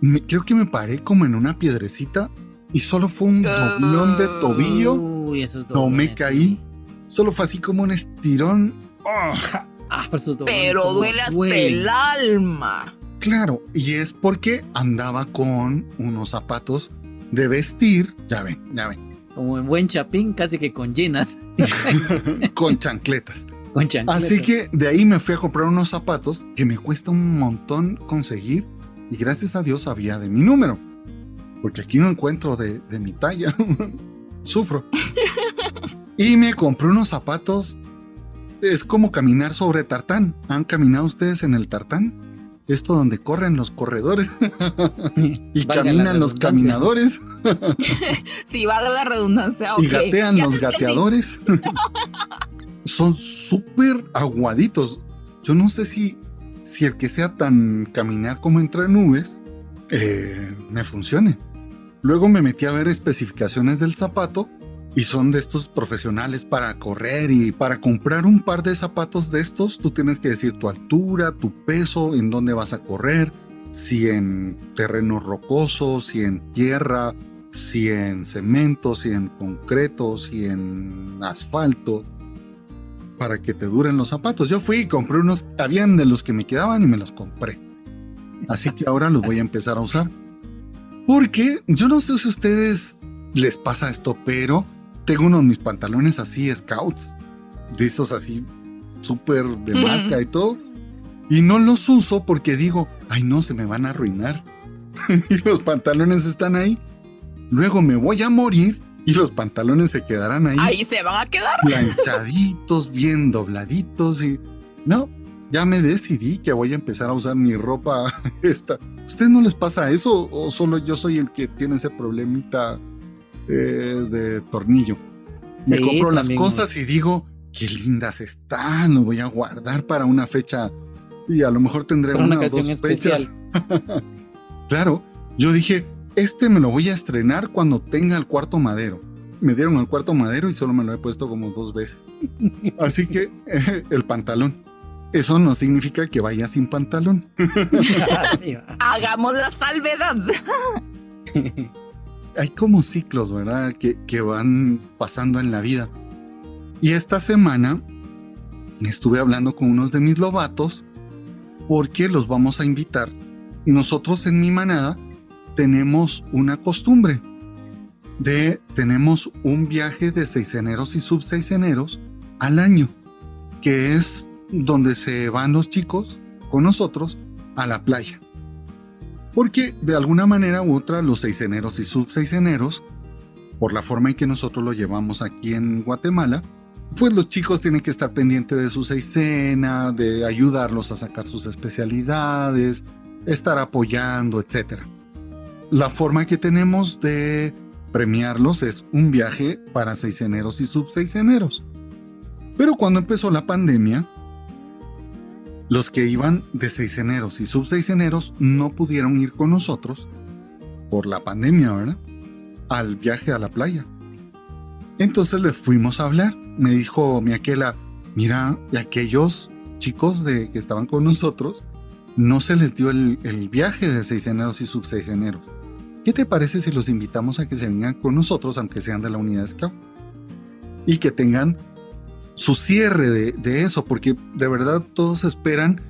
me- 0.02 0.20
creo 0.22 0.44
que 0.44 0.54
me 0.54 0.66
paré 0.66 0.98
como 0.98 1.24
en 1.24 1.34
una 1.34 1.58
piedrecita 1.58 2.30
y 2.74 2.80
solo 2.80 3.08
fue 3.08 3.28
un 3.28 3.42
doblón 3.42 4.18
de 4.18 4.26
tobillo. 4.40 4.92
Uy, 4.94 5.42
esos 5.42 5.68
No 5.70 5.88
me 5.88 6.08
doblones, 6.08 6.14
caí. 6.18 6.38
sí. 6.48 6.60
Solo 7.06 7.32
fue 7.32 7.44
así 7.46 7.58
como 7.58 7.82
un 7.82 7.90
estirón. 7.92 8.74
Ah, 9.04 10.04
pero 10.10 10.16
esos 10.16 10.38
doblones 10.38 10.62
Pero 10.72 10.92
duele 10.94 11.20
hasta 11.20 11.34
duelen. 11.34 11.74
el 11.80 11.88
alma. 11.88 12.94
Claro, 13.18 13.62
y 13.74 13.92
es 13.94 14.12
porque 14.12 14.64
andaba 14.74 15.26
con 15.26 15.86
unos 15.98 16.30
zapatos 16.30 16.90
de 17.30 17.48
vestir. 17.48 18.14
Ya 18.28 18.42
ven, 18.42 18.60
ya 18.74 18.88
ven. 18.88 19.18
Como 19.34 19.58
en 19.58 19.66
buen 19.66 19.86
chapín, 19.86 20.32
casi 20.32 20.58
que 20.58 20.72
con 20.72 20.94
llenas. 20.94 21.38
con 22.54 22.78
chancletas. 22.78 23.46
Con 23.72 23.88
chancletas. 23.88 24.24
Así 24.24 24.40
que 24.40 24.68
de 24.72 24.88
ahí 24.88 25.04
me 25.04 25.18
fui 25.20 25.34
a 25.34 25.38
comprar 25.38 25.66
unos 25.66 25.88
zapatos 25.90 26.44
que 26.56 26.64
me 26.64 26.76
cuesta 26.78 27.10
un 27.10 27.38
montón 27.38 27.96
conseguir. 27.96 28.66
Y 29.12 29.16
gracias 29.16 29.56
a 29.56 29.62
Dios 29.62 29.88
había 29.88 30.18
de 30.18 30.30
mi 30.30 30.40
número. 30.40 30.78
Porque 31.60 31.82
aquí 31.82 31.98
no 31.98 32.08
encuentro 32.08 32.56
de, 32.56 32.80
de 32.80 32.98
mi 32.98 33.12
talla. 33.12 33.54
Sufro. 34.42 34.86
y 36.16 36.38
me 36.38 36.54
compré 36.54 36.88
unos 36.88 37.08
zapatos. 37.08 37.76
Es 38.62 38.84
como 38.84 39.12
caminar 39.12 39.52
sobre 39.52 39.84
tartán. 39.84 40.34
¿Han 40.48 40.64
caminado 40.64 41.04
ustedes 41.04 41.42
en 41.42 41.52
el 41.52 41.68
tartán? 41.68 42.32
esto 42.68 42.94
donde 42.94 43.18
corren 43.18 43.56
los 43.56 43.70
corredores 43.70 44.30
y 45.16 45.66
caminan 45.66 46.18
los 46.18 46.32
caminadores. 46.32 47.20
sí, 48.46 48.64
va 48.64 48.80
la 48.80 49.04
redundancia. 49.04 49.74
Y 49.76 49.88
gatean 49.88 50.38
los 50.38 50.58
gateadores. 50.58 51.38
Son 52.84 53.14
súper 53.14 54.06
aguaditos. 54.14 55.00
Yo 55.42 55.54
no 55.54 55.68
sé 55.68 55.84
si, 55.84 56.16
si 56.64 56.84
el 56.84 56.96
que 56.96 57.08
sea 57.08 57.34
tan 57.36 57.86
caminar 57.92 58.40
como 58.40 58.60
entre 58.60 58.88
nubes 58.88 59.40
eh, 59.90 60.56
me 60.70 60.84
funcione. 60.84 61.38
Luego 62.02 62.28
me 62.28 62.42
metí 62.42 62.66
a 62.66 62.72
ver 62.72 62.88
especificaciones 62.88 63.78
del 63.78 63.94
zapato 63.94 64.48
y 64.94 65.04
son 65.04 65.30
de 65.30 65.38
estos 65.38 65.68
profesionales 65.68 66.44
para 66.44 66.78
correr 66.78 67.30
y 67.30 67.52
para 67.52 67.80
comprar 67.80 68.26
un 68.26 68.40
par 68.40 68.62
de 68.62 68.74
zapatos 68.74 69.30
de 69.30 69.40
estos 69.40 69.78
tú 69.78 69.90
tienes 69.90 70.20
que 70.20 70.28
decir 70.28 70.52
tu 70.54 70.68
altura, 70.68 71.32
tu 71.32 71.64
peso, 71.64 72.14
en 72.14 72.30
dónde 72.30 72.52
vas 72.52 72.72
a 72.72 72.78
correr, 72.78 73.32
si 73.72 74.08
en 74.08 74.58
terreno 74.76 75.18
rocoso, 75.18 76.00
si 76.00 76.24
en 76.24 76.52
tierra, 76.52 77.14
si 77.52 77.88
en 77.88 78.24
cemento, 78.24 78.94
si 78.94 79.10
en 79.10 79.28
concreto, 79.28 80.18
si 80.18 80.46
en 80.46 81.18
asfalto, 81.22 82.04
para 83.22 83.40
que 83.40 83.54
te 83.54 83.66
duren 83.66 83.96
los 83.96 84.08
zapatos. 84.08 84.48
Yo 84.48 84.58
fui 84.58 84.78
y 84.78 84.86
compré 84.88 85.20
unos, 85.20 85.46
habían 85.56 85.96
de 85.96 86.06
los 86.06 86.24
que 86.24 86.32
me 86.32 86.44
quedaban 86.44 86.82
y 86.82 86.88
me 86.88 86.96
los 86.96 87.12
compré. 87.12 87.56
Así 88.48 88.72
que 88.72 88.84
ahora 88.88 89.10
los 89.10 89.22
voy 89.22 89.38
a 89.38 89.42
empezar 89.42 89.76
a 89.76 89.80
usar. 89.80 90.10
Porque 91.06 91.60
yo 91.68 91.86
no 91.86 92.00
sé 92.00 92.18
si 92.18 92.26
a 92.26 92.30
ustedes 92.30 92.98
les 93.32 93.56
pasa 93.56 93.90
esto, 93.90 94.18
pero 94.26 94.66
tengo 95.04 95.26
unos 95.26 95.44
mis 95.44 95.58
pantalones 95.58 96.18
así, 96.18 96.52
scouts, 96.52 97.14
de 97.78 97.84
esos 97.84 98.10
así, 98.10 98.44
súper 99.02 99.44
de 99.46 99.74
marca 99.76 100.20
y 100.20 100.26
todo. 100.26 100.58
Y 101.30 101.42
no 101.42 101.60
los 101.60 101.88
uso 101.88 102.26
porque 102.26 102.56
digo, 102.56 102.88
ay 103.08 103.22
no, 103.22 103.40
se 103.42 103.54
me 103.54 103.66
van 103.66 103.86
a 103.86 103.90
arruinar. 103.90 104.42
y 105.30 105.36
los 105.48 105.60
pantalones 105.60 106.26
están 106.26 106.56
ahí. 106.56 106.76
Luego 107.52 107.82
me 107.82 107.94
voy 107.94 108.20
a 108.20 108.30
morir 108.30 108.80
y 109.04 109.14
los 109.14 109.30
pantalones 109.30 109.90
se 109.90 110.04
quedarán 110.04 110.46
ahí. 110.46 110.56
Ahí 110.60 110.84
se 110.84 111.02
van 111.02 111.26
a 111.26 111.30
quedar. 111.30 111.56
Planchaditos, 111.62 112.90
bien 112.90 113.30
dobladitos 113.30 114.22
y... 114.22 114.38
No, 114.84 115.08
ya 115.50 115.64
me 115.64 115.82
decidí 115.82 116.38
que 116.38 116.52
voy 116.52 116.72
a 116.72 116.74
empezar 116.74 117.10
a 117.10 117.12
usar 117.12 117.36
mi 117.36 117.54
ropa 117.56 118.12
esta. 118.42 118.78
¿Usted 119.06 119.28
no 119.28 119.40
les 119.40 119.54
pasa 119.54 119.90
eso 119.90 120.28
o 120.30 120.50
solo 120.50 120.78
yo 120.78 120.96
soy 120.96 121.18
el 121.18 121.30
que 121.32 121.48
tiene 121.48 121.76
ese 121.76 121.90
problemita 121.90 122.80
eh, 123.48 123.52
de 123.52 124.40
tornillo? 124.40 124.96
Me 125.66 125.80
compro 125.80 126.10
las 126.10 126.28
cosas 126.30 126.76
y 126.76 126.84
digo, 126.84 127.26
qué 127.52 127.68
lindas 127.68 128.20
están, 128.20 128.94
lo 128.94 129.02
voy 129.02 129.20
a 129.20 129.26
guardar 129.26 129.84
para 129.84 130.04
una 130.04 130.26
fecha 130.26 130.72
y 131.28 131.42
a 131.42 131.50
lo 131.50 131.60
mejor 131.60 131.84
tendré 131.84 132.14
una, 132.14 132.36
ocasión 132.36 132.68
especial. 132.70 133.28
claro, 134.68 135.02
yo 135.38 135.52
dije, 135.52 135.84
este 136.16 136.48
me 136.48 136.60
lo 136.60 136.70
voy 136.70 136.88
a 136.88 136.94
estrenar 136.94 137.48
cuando 137.48 137.80
tenga 137.80 138.16
el 138.16 138.26
cuarto 138.26 138.58
madero. 138.58 139.00
Me 139.40 139.54
dieron 139.54 139.76
el 139.78 139.88
cuarto 139.88 140.14
madero 140.14 140.48
y 140.48 140.54
solo 140.54 140.72
me 140.72 140.84
lo 140.84 140.92
he 140.92 140.98
puesto 140.98 141.28
como 141.28 141.50
dos 141.50 141.72
veces. 141.74 141.98
Así 142.78 143.06
que 143.06 143.30
el 143.90 144.04
pantalón. 144.04 144.62
Eso 145.12 145.38
no 145.38 145.54
significa 145.54 146.08
que 146.08 146.20
vaya 146.20 146.48
sin 146.48 146.66
pantalón. 146.66 147.26
Hagamos 148.78 149.34
la 149.34 149.50
salvedad. 149.50 150.16
Hay 152.36 152.48
como 152.48 152.82
ciclos, 152.82 153.30
¿verdad? 153.30 153.74
Que, 153.74 153.98
que 154.06 154.22
van 154.22 154.80
pasando 154.96 155.38
en 155.38 155.50
la 155.50 155.60
vida. 155.60 155.90
Y 156.80 156.92
esta 156.92 157.20
semana 157.20 157.82
estuve 158.80 159.18
hablando 159.18 159.54
con 159.54 159.70
unos 159.70 159.92
de 159.92 160.00
mis 160.00 160.18
lobatos 160.18 160.84
porque 161.68 162.08
los 162.08 162.26
vamos 162.26 162.60
a 162.60 162.64
invitar. 162.64 163.10
Nosotros 163.66 164.26
en 164.26 164.40
mi 164.40 164.50
manada 164.50 164.96
tenemos 165.54 166.24
una 166.32 166.56
costumbre 166.56 167.20
de 168.18 168.60
tenemos 168.74 169.30
un 169.42 169.68
viaje 169.68 170.12
de 170.12 170.26
seiseneros 170.26 170.94
y 170.96 171.00
subseiseneros 171.00 172.00
al 172.38 172.58
año, 172.58 172.88
que 173.60 173.94
es 173.94 174.26
donde 174.50 174.94
se 174.94 175.28
van 175.28 175.52
los 175.52 175.68
chicos 175.68 176.20
con 176.50 176.62
nosotros 176.62 177.18
a 177.56 177.66
la 177.66 177.84
playa. 177.84 178.20
Porque 179.34 179.74
de 179.80 179.96
alguna 179.96 180.26
manera 180.26 180.62
u 180.62 180.76
otra 180.76 181.02
los 181.02 181.20
seiseneros 181.20 181.78
y 181.78 181.84
subseiseneros, 181.84 182.82
por 183.58 183.72
la 183.72 183.82
forma 183.82 184.10
en 184.10 184.16
que 184.16 184.26
nosotros 184.26 184.64
lo 184.64 184.72
llevamos 184.72 185.22
aquí 185.22 185.54
en 185.54 185.82
Guatemala, 185.82 186.42
pues 186.96 187.12
los 187.12 187.28
chicos 187.28 187.60
tienen 187.60 187.80
que 187.80 187.90
estar 187.90 188.12
pendientes 188.12 188.58
de 188.58 188.68
su 188.68 188.84
seisena, 188.84 189.92
de 189.92 190.26
ayudarlos 190.26 190.92
a 190.92 190.96
sacar 190.96 191.26
sus 191.26 191.46
especialidades, 191.46 192.84
estar 193.24 193.58
apoyando, 193.58 194.40
etc. 194.40 194.82
La 195.72 195.88
forma 195.88 196.26
que 196.26 196.36
tenemos 196.36 197.00
de 197.00 197.54
premiarlos 197.92 198.62
es 198.62 198.84
un 198.92 199.10
viaje 199.10 199.58
para 199.72 199.96
seiseneros 199.96 200.60
y 200.60 200.66
subseiseneros. 200.66 201.64
Pero 202.58 202.74
cuando 202.74 203.00
empezó 203.00 203.30
la 203.30 203.46
pandemia, 203.46 204.04
los 205.70 205.90
que 205.90 206.06
iban 206.06 206.44
de 206.52 206.68
seiseneros 206.68 207.40
y 207.40 207.46
subseiseneros 207.46 208.34
no 208.38 208.72
pudieron 208.72 209.16
ir 209.16 209.32
con 209.32 209.48
nosotros 209.48 210.08
por 210.90 211.06
la 211.06 211.20
pandemia, 211.20 211.72
¿verdad? 211.72 211.96
Al 212.68 212.96
viaje 212.96 213.32
a 213.32 213.38
la 213.38 213.48
playa. 213.48 213.86
Entonces 214.98 215.40
les 215.40 215.56
fuimos 215.56 216.00
a 216.00 216.04
hablar. 216.04 216.36
Me 216.58 216.72
dijo 216.72 217.22
mi 217.22 217.32
aquela, 217.32 217.76
mira, 218.14 218.58
aquellos 218.78 219.50
chicos 219.78 220.22
de, 220.22 220.50
que 220.50 220.58
estaban 220.58 220.84
con 220.84 221.02
nosotros, 221.02 221.64
no 222.14 222.40
se 222.40 222.56
les 222.56 222.74
dio 222.74 222.90
el, 222.90 223.18
el 223.22 223.48
viaje 223.48 223.88
de 223.88 224.04
seiseneros 224.04 224.60
y 224.60 224.66
subseiseneros. 224.66 225.40
¿Qué 226.04 226.12
te 226.12 226.26
parece 226.26 226.60
si 226.60 226.72
los 226.72 226.88
invitamos 226.88 227.38
a 227.38 227.48
que 227.48 227.56
se 227.56 227.68
vengan 227.68 227.94
con 227.94 228.14
nosotros, 228.16 228.58
aunque 228.58 228.80
sean 228.80 229.02
de 229.02 229.10
la 229.10 229.18
unidad 229.18 229.46
Scout? 229.46 229.72
Y 230.84 230.98
que 230.98 231.12
tengan 231.12 231.56
su 232.34 232.56
cierre 232.56 233.08
de, 233.10 233.62
eso, 233.62 233.84
porque 233.84 234.16
de 234.34 234.48
verdad 234.48 234.82
todos 234.94 235.22
esperan 235.22 235.80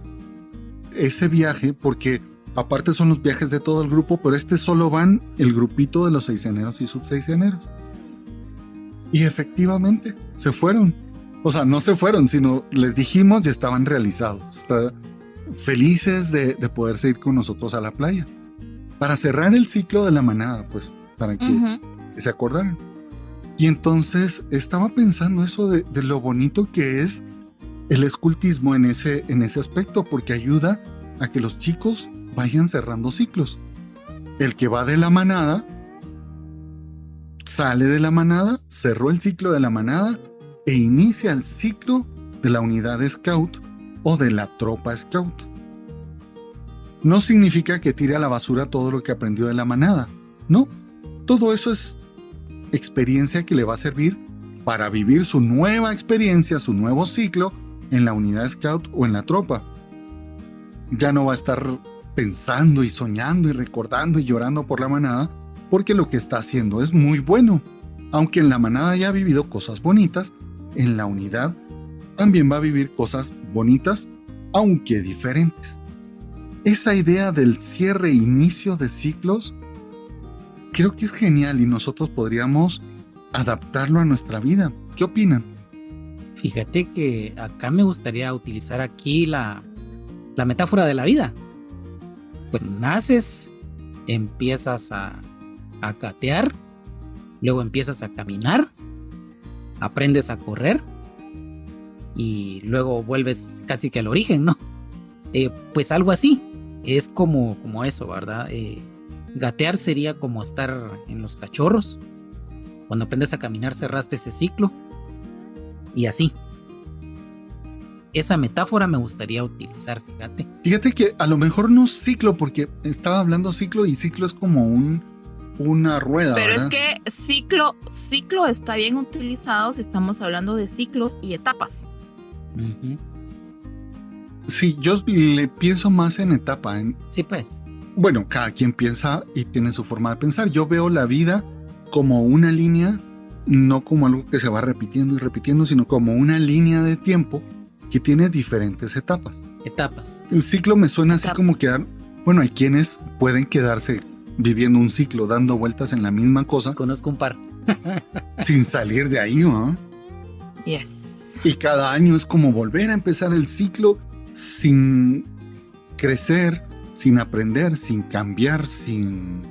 ese 0.95 1.29
viaje, 1.29 1.73
porque 1.73 2.21
aparte 2.55 2.93
son 2.93 3.09
los 3.09 3.23
viajes 3.23 3.49
de 3.49 3.59
todo 3.59 3.83
el 3.83 3.89
grupo, 3.89 4.21
pero 4.21 4.37
este 4.37 4.59
solo 4.59 4.91
van 4.91 5.23
el 5.39 5.55
grupito 5.55 6.05
de 6.05 6.11
los 6.11 6.27
seiseneros 6.27 6.83
y 6.83 6.87
subseiseneros. 6.87 7.61
Y 9.13 9.23
efectivamente, 9.23 10.15
se 10.37 10.53
fueron. 10.53 10.95
O 11.43 11.51
sea, 11.51 11.65
no 11.65 11.81
se 11.81 11.97
fueron, 11.97 12.29
sino 12.29 12.67
les 12.71 12.95
dijimos 12.95 13.47
y 13.47 13.49
estaban 13.49 13.87
realizados. 13.87 14.43
Está 14.59 14.93
felices 15.55 16.31
de 16.31 16.55
poderse 16.69 17.09
ir 17.09 17.19
con 17.19 17.35
nosotros 17.35 17.73
a 17.73 17.81
la 17.81 17.93
playa. 17.93 18.27
Para 19.03 19.17
cerrar 19.17 19.53
el 19.53 19.67
ciclo 19.67 20.05
de 20.05 20.13
la 20.13 20.23
manada, 20.23 20.65
pues, 20.69 20.93
para 21.19 21.37
que 21.37 21.81
se 22.19 22.29
acordaran. 22.29 22.79
Y 23.59 23.67
entonces 23.67 24.45
estaba 24.53 24.91
pensando 24.91 25.43
eso 25.43 25.69
de, 25.69 26.03
lo 26.05 26.21
bonito 26.21 26.71
que 26.71 27.03
es 27.03 27.25
el 27.89 28.05
escultismo 28.05 28.77
en 28.77 28.85
ese, 28.85 29.25
en 29.27 29.43
ese 29.43 29.59
aspecto, 29.59 30.05
porque 30.05 30.35
ayuda 30.35 30.81
a 31.19 31.27
que 31.27 31.41
los 31.41 31.59
chicos 31.59 32.13
vayan 32.37 32.69
cerrando 32.69 33.11
ciclos. 33.11 33.59
El 34.39 34.55
que 34.55 34.69
va 34.69 34.85
de 34.85 34.97
la 34.97 35.11
manada, 35.11 35.67
sale 37.45 37.87
de 37.87 37.99
la 37.99 38.13
manada, 38.13 38.61
cerró 38.69 39.11
el 39.11 39.21
ciclo 39.21 39.51
de 39.51 39.59
la 39.59 39.71
manada 39.71 40.17
e 40.65 40.75
inicia 40.75 41.33
el 41.33 41.43
ciclo 41.43 42.07
de 42.41 42.51
la 42.51 42.61
unidad 42.61 43.01
scout 43.09 43.61
o 44.05 44.17
de 44.17 44.31
la 44.31 44.47
tropa 44.59 44.97
scout. 44.97 45.52
No 47.03 47.21
significa 47.21 47.81
que 47.81 47.93
tire 47.93 48.17
a 48.17 48.21
la 48.21 48.29
basura 48.29 48.67
todo 48.67 48.91
lo 48.91 49.03
que 49.03 49.13
aprendió 49.13 49.47
de 49.47 49.55
la 49.55 49.65
manada, 49.65 50.09
no. 50.49 50.69
Todo 51.27 51.53
eso 51.53 51.71
es 51.71 51.97
experiencia 52.73 53.45
que 53.45 53.55
le 53.55 53.65
va 53.65 53.75
a 53.75 53.79
servir 53.79 54.17
para 54.65 54.89
vivir 54.89 55.25
su 55.25 55.41
nueva 55.41 55.93
experiencia, 55.93 56.59
su 56.59 56.73
nuevo 56.73 57.07
ciclo 57.07 57.53
en 57.91 58.05
la 58.05 58.13
unidad 58.13 58.49
scout 58.49 58.89
o 58.93 59.07
en 59.07 59.13
la 59.13 59.23
tropa. 59.23 59.63
Ya 60.91 61.13
no 61.13 61.25
va 61.25 61.33
a 61.33 61.35
estar 61.37 61.65
pensando 62.15 62.85
y 62.85 62.91
soñando 62.91 63.49
y 63.49 63.53
recordando 63.53 64.19
y 64.19 64.25
llorando 64.25 64.67
por 64.67 64.81
la 64.81 64.89
manada, 64.89 65.31
porque 65.71 65.95
lo 65.95 66.09
que 66.09 66.17
está 66.17 66.39
haciendo 66.39 66.83
es 66.83 66.93
muy 66.93 67.19
bueno. 67.19 67.63
Aunque 68.11 68.41
en 68.41 68.49
la 68.49 68.59
manada 68.59 68.91
haya 68.91 69.11
vivido 69.11 69.49
cosas 69.49 69.81
bonitas, 69.81 70.33
en 70.77 70.97
la 70.97 71.07
unidad 71.07 71.57
también 72.17 72.51
va 72.51 72.57
a 72.57 72.61
vivir 72.61 72.95
cosas 72.95 73.33
bonitas, 73.53 74.07
aunque 74.53 75.01
diferentes. 75.01 75.79
Esa 76.65 76.95
idea 76.95 77.33
del 77.33 77.57
cierre 77.57 78.11
e 78.11 78.15
inicio 78.15 78.77
de 78.77 78.89
ciclos 78.89 79.53
creo 80.73 80.95
que 80.95 81.07
es 81.07 81.13
genial 81.13 81.61
y 81.61 81.67
nosotros 81.67 82.09
podríamos 82.09 82.81
adaptarlo 83.33 83.99
a 83.99 84.05
nuestra 84.05 84.39
vida. 84.39 84.73
¿Qué 84.95 85.03
opinan? 85.03 85.45
Fíjate 86.37 86.89
que 86.93 87.35
acá 87.37 87.73
me 87.73 87.83
gustaría 87.83 88.33
utilizar 88.33 88.81
aquí 88.81 89.27
la, 89.27 89.65
la 90.37 90.45
metáfora 90.45 90.87
de 90.87 90.95
la 90.95 91.05
vida. 91.05 91.35
Pues 92.53 92.63
naces, 92.63 93.51
empiezas 94.07 94.93
a, 94.93 95.21
a 95.81 95.95
catear, 95.95 96.55
luego 97.41 97.61
empiezas 97.61 98.05
a 98.05 98.09
caminar, 98.11 98.69
aprendes 99.81 100.31
a 100.31 100.37
correr 100.37 100.81
y 102.15 102.61
luego 102.65 103.03
vuelves 103.03 103.65
casi 103.67 103.91
que 103.91 103.99
al 103.99 104.07
origen, 104.07 104.45
¿no? 104.45 104.57
Eh, 105.33 105.51
pues 105.75 105.91
algo 105.91 106.13
así. 106.13 106.41
Es 106.85 107.09
como, 107.09 107.57
como 107.63 107.85
eso, 107.85 108.09
¿verdad? 108.09 108.49
Eh, 108.51 108.83
gatear 109.35 109.77
sería 109.77 110.19
como 110.19 110.43
estar 110.43 110.91
en 111.09 111.23
los 111.23 111.37
cachorros. 111.37 111.99
Cuando 112.89 113.07
aprendes 113.07 113.33
a 113.33 113.39
caminar 113.39 113.75
cerraste 113.75 114.17
ese 114.17 114.31
ciclo. 114.31 114.73
Y 115.95 116.07
así. 116.07 116.33
Esa 118.13 118.37
metáfora 118.37 118.87
me 118.87 118.99
gustaría 118.99 119.43
utilizar, 119.43 120.03
fíjate. 120.03 120.47
Fíjate 120.63 120.93
que 120.93 121.15
a 121.19 121.27
lo 121.27 121.39
mejor 121.39 121.71
no 121.71 121.87
ciclo, 121.87 122.37
porque 122.37 122.69
estaba 122.83 123.21
hablando 123.21 123.53
ciclo 123.53 123.87
y 123.87 123.97
ciclo 123.97 124.27
es 124.27 124.35
como 124.35 124.67
un, 124.67 125.03
una 125.59 125.99
rueda. 125.99 126.35
Pero 126.35 126.53
es 126.53 126.67
que 126.67 127.01
ciclo, 127.07 127.75
ciclo 127.91 128.47
está 128.47 128.75
bien 128.77 128.97
utilizado 128.97 129.73
si 129.73 129.81
estamos 129.81 130.21
hablando 130.21 130.57
de 130.57 130.69
ciclos 130.69 131.17
y 131.23 131.33
etapas. 131.33 131.89
Sí, 134.47 134.77
yo 134.81 135.03
le 135.07 135.49
pienso 135.49 135.91
más 135.91 136.19
en 136.19 136.33
etapa. 136.33 136.77
sí, 137.09 137.23
pues. 137.23 137.61
Bueno, 137.95 138.27
cada 138.29 138.51
quien 138.51 138.73
piensa 138.73 139.23
y 139.35 139.45
tiene 139.45 139.71
su 139.71 139.85
forma 139.85 140.11
de 140.11 140.17
pensar. 140.17 140.51
Yo 140.51 140.67
veo 140.67 140.89
la 140.89 141.05
vida 141.05 141.45
como 141.91 142.23
una 142.23 142.51
línea, 142.51 142.99
no 143.47 143.85
como 143.85 144.07
algo 144.07 144.25
que 144.25 144.41
se 144.41 144.49
va 144.49 144.63
repitiendo 144.63 145.15
y 145.15 145.19
repitiendo, 145.19 145.67
sino 145.67 145.87
como 145.87 146.15
una 146.15 146.39
línea 146.39 146.83
de 146.83 146.97
tiempo 146.97 147.43
que 147.91 148.01
tiene 148.01 148.31
diferentes 148.31 148.97
etapas. 148.97 149.41
Etapas. 149.67 150.25
El 150.31 150.43
ciclo 150.43 150.75
me 150.75 150.89
suena 150.89 151.15
así 151.15 151.29
como 151.37 151.55
quedar. 151.55 151.87
Bueno, 152.25 152.41
hay 152.41 152.49
quienes 152.49 152.99
pueden 153.19 153.45
quedarse 153.45 154.01
viviendo 154.39 154.79
un 154.79 154.91
ciclo, 154.91 155.27
dando 155.27 155.59
vueltas 155.59 155.93
en 155.93 156.03
la 156.03 156.11
misma 156.11 156.45
cosa. 156.45 156.75
Conozco 156.75 157.11
un 157.11 157.17
par. 157.17 157.37
sin 158.39 158.65
salir 158.65 159.09
de 159.11 159.21
ahí, 159.21 159.37
¿no? 159.37 159.77
Yes. 160.65 161.41
Y 161.45 161.55
cada 161.55 161.93
año 161.93 162.17
es 162.17 162.25
como 162.25 162.53
volver 162.53 162.91
a 162.91 162.95
empezar 162.95 163.33
el 163.33 163.47
ciclo 163.47 163.99
sin 164.33 165.27
crecer, 165.97 166.63
sin 166.95 167.19
aprender, 167.19 167.77
sin 167.77 168.03
cambiar, 168.03 168.67
sin, 168.67 169.43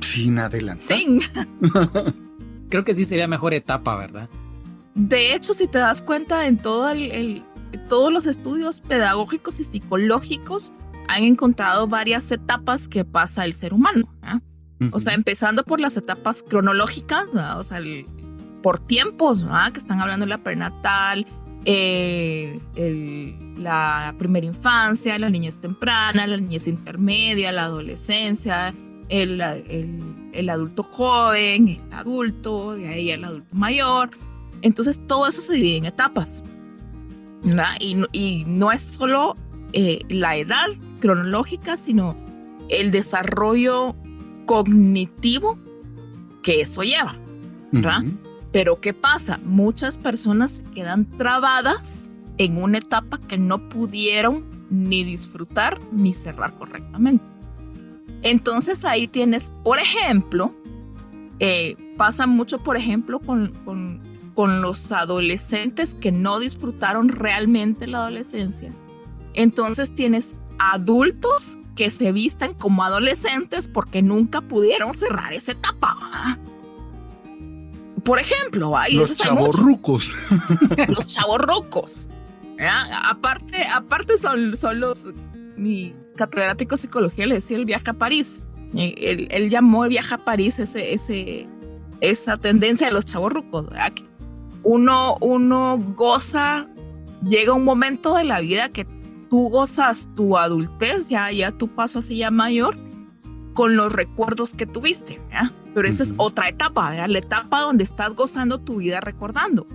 sin 0.00 0.38
adelantar. 0.38 0.98
Sin. 0.98 1.20
Creo 2.70 2.84
que 2.84 2.94
sí 2.94 3.04
sería 3.04 3.26
mejor 3.26 3.54
etapa, 3.54 3.96
¿verdad? 3.96 4.28
De 4.94 5.34
hecho, 5.34 5.54
si 5.54 5.68
te 5.68 5.78
das 5.78 6.02
cuenta, 6.02 6.46
en 6.46 6.58
todo 6.58 6.90
el, 6.90 7.42
todos 7.88 8.12
los 8.12 8.26
estudios 8.26 8.80
pedagógicos 8.80 9.60
y 9.60 9.64
psicológicos 9.64 10.72
han 11.06 11.22
encontrado 11.22 11.86
varias 11.86 12.30
etapas 12.32 12.88
que 12.88 13.04
pasa 13.04 13.44
el 13.44 13.54
ser 13.54 13.72
humano. 13.72 14.12
O 14.92 15.00
sea, 15.00 15.14
empezando 15.14 15.64
por 15.64 15.80
las 15.80 15.96
etapas 15.96 16.44
cronológicas, 16.44 17.26
o 17.34 17.62
sea, 17.64 17.80
por 18.62 18.78
tiempos, 18.78 19.44
que 19.72 19.78
están 19.78 20.00
hablando 20.00 20.26
de 20.26 20.30
la 20.30 20.38
prenatal, 20.38 21.26
eh, 21.64 22.60
la 23.56 24.14
primera 24.18 24.46
infancia, 24.46 25.18
la 25.18 25.30
niñez 25.30 25.58
temprana, 25.58 26.26
la 26.26 26.36
niñez 26.36 26.68
intermedia, 26.68 27.52
la 27.52 27.64
adolescencia, 27.64 28.74
el, 29.08 29.40
adulto 30.50 30.82
joven, 30.82 31.68
el 31.68 31.92
adulto, 31.92 32.74
de 32.74 32.88
ahí 32.88 33.10
el 33.10 33.24
adulto 33.24 33.54
mayor. 33.54 34.10
Entonces 34.62 35.00
todo 35.06 35.26
eso 35.26 35.40
se 35.40 35.54
divide 35.54 35.78
en 35.78 35.84
etapas. 35.86 36.42
Y, 37.80 38.04
y, 38.12 38.44
no 38.46 38.72
es 38.72 38.80
solo 38.80 39.36
eh, 39.72 40.00
la 40.08 40.36
edad 40.36 40.66
cronológica, 41.00 41.76
sino 41.76 42.16
el 42.68 42.90
desarrollo 42.90 43.94
cognitivo 44.46 45.58
que 46.42 46.62
eso 46.62 46.82
lleva. 46.82 47.14
¿verdad? 47.70 48.02
Pero 48.52 48.80
¿qué 48.80 48.94
pasa? 48.94 49.38
Muchas 49.44 49.98
personas 49.98 50.64
quedan 50.74 51.04
trabadas 51.04 52.12
en 52.38 52.62
una 52.62 52.78
etapa 52.78 53.18
que 53.18 53.36
no 53.36 53.68
pudieron 53.68 54.44
ni 54.70 55.04
disfrutar 55.04 55.78
ni 55.92 56.14
cerrar 56.14 56.54
correctamente. 56.56 57.24
Entonces 58.22 58.84
ahí 58.84 59.06
tienes, 59.06 59.52
por 59.64 59.78
ejemplo, 59.78 60.54
eh, 61.40 61.76
pasa 61.96 62.26
mucho, 62.26 62.62
por 62.62 62.76
ejemplo, 62.76 63.20
con, 63.20 63.52
con, 63.64 64.00
con 64.34 64.62
los 64.62 64.92
adolescentes 64.92 65.94
que 65.94 66.10
no 66.10 66.38
disfrutaron 66.38 67.08
realmente 67.08 67.86
la 67.86 67.98
adolescencia. 67.98 68.72
Entonces 69.34 69.94
tienes 69.94 70.34
adultos 70.58 71.58
que 71.76 71.90
se 71.90 72.10
visten 72.10 72.54
como 72.54 72.82
adolescentes 72.82 73.68
porque 73.68 74.02
nunca 74.02 74.40
pudieron 74.40 74.94
cerrar 74.94 75.32
esa 75.32 75.52
etapa. 75.52 76.38
Por 78.08 78.18
ejemplo, 78.18 78.74
hay 78.74 78.94
los 78.96 79.18
chavorrucos. 79.18 80.14
los 80.88 81.06
chavorrucos. 81.08 82.08
Aparte, 83.04 83.66
aparte 83.66 84.16
son, 84.16 84.56
son 84.56 84.80
los. 84.80 85.08
Mi 85.58 85.94
catedrático 86.16 86.74
de 86.74 86.78
psicología 86.78 87.26
le 87.26 87.34
decía 87.34 87.58
el 87.58 87.66
viaje 87.66 87.90
a 87.90 87.92
París. 87.92 88.42
Él, 88.74 89.28
él 89.30 89.50
llamó 89.50 89.84
el 89.84 89.90
viaje 89.90 90.14
a 90.14 90.18
París 90.18 90.58
ese, 90.58 90.94
ese, 90.94 91.46
esa 92.00 92.38
tendencia 92.38 92.86
de 92.86 92.94
los 92.94 93.04
chavorrucos. 93.04 93.66
Uno, 94.62 95.16
uno 95.20 95.78
goza, 95.94 96.66
llega 97.22 97.52
un 97.52 97.64
momento 97.64 98.14
de 98.14 98.24
la 98.24 98.40
vida 98.40 98.70
que 98.70 98.86
tú 99.28 99.50
gozas 99.50 100.08
tu 100.16 100.38
adultez, 100.38 101.10
ya, 101.10 101.30
ya 101.30 101.52
tu 101.52 101.68
paso 101.68 101.98
así 101.98 102.16
ya 102.16 102.30
mayor, 102.30 102.78
con 103.58 103.74
los 103.74 103.92
recuerdos 103.92 104.54
que 104.54 104.66
tuviste, 104.66 105.20
Pero 105.74 105.88
esa 105.88 106.04
es 106.04 106.14
otra 106.16 106.48
etapa, 106.48 107.08
La 107.08 107.18
etapa 107.18 107.62
donde 107.62 107.82
estás 107.82 108.14
gozando 108.14 108.58
tu 108.58 108.76
vida 108.76 109.00
recordando. 109.00 109.66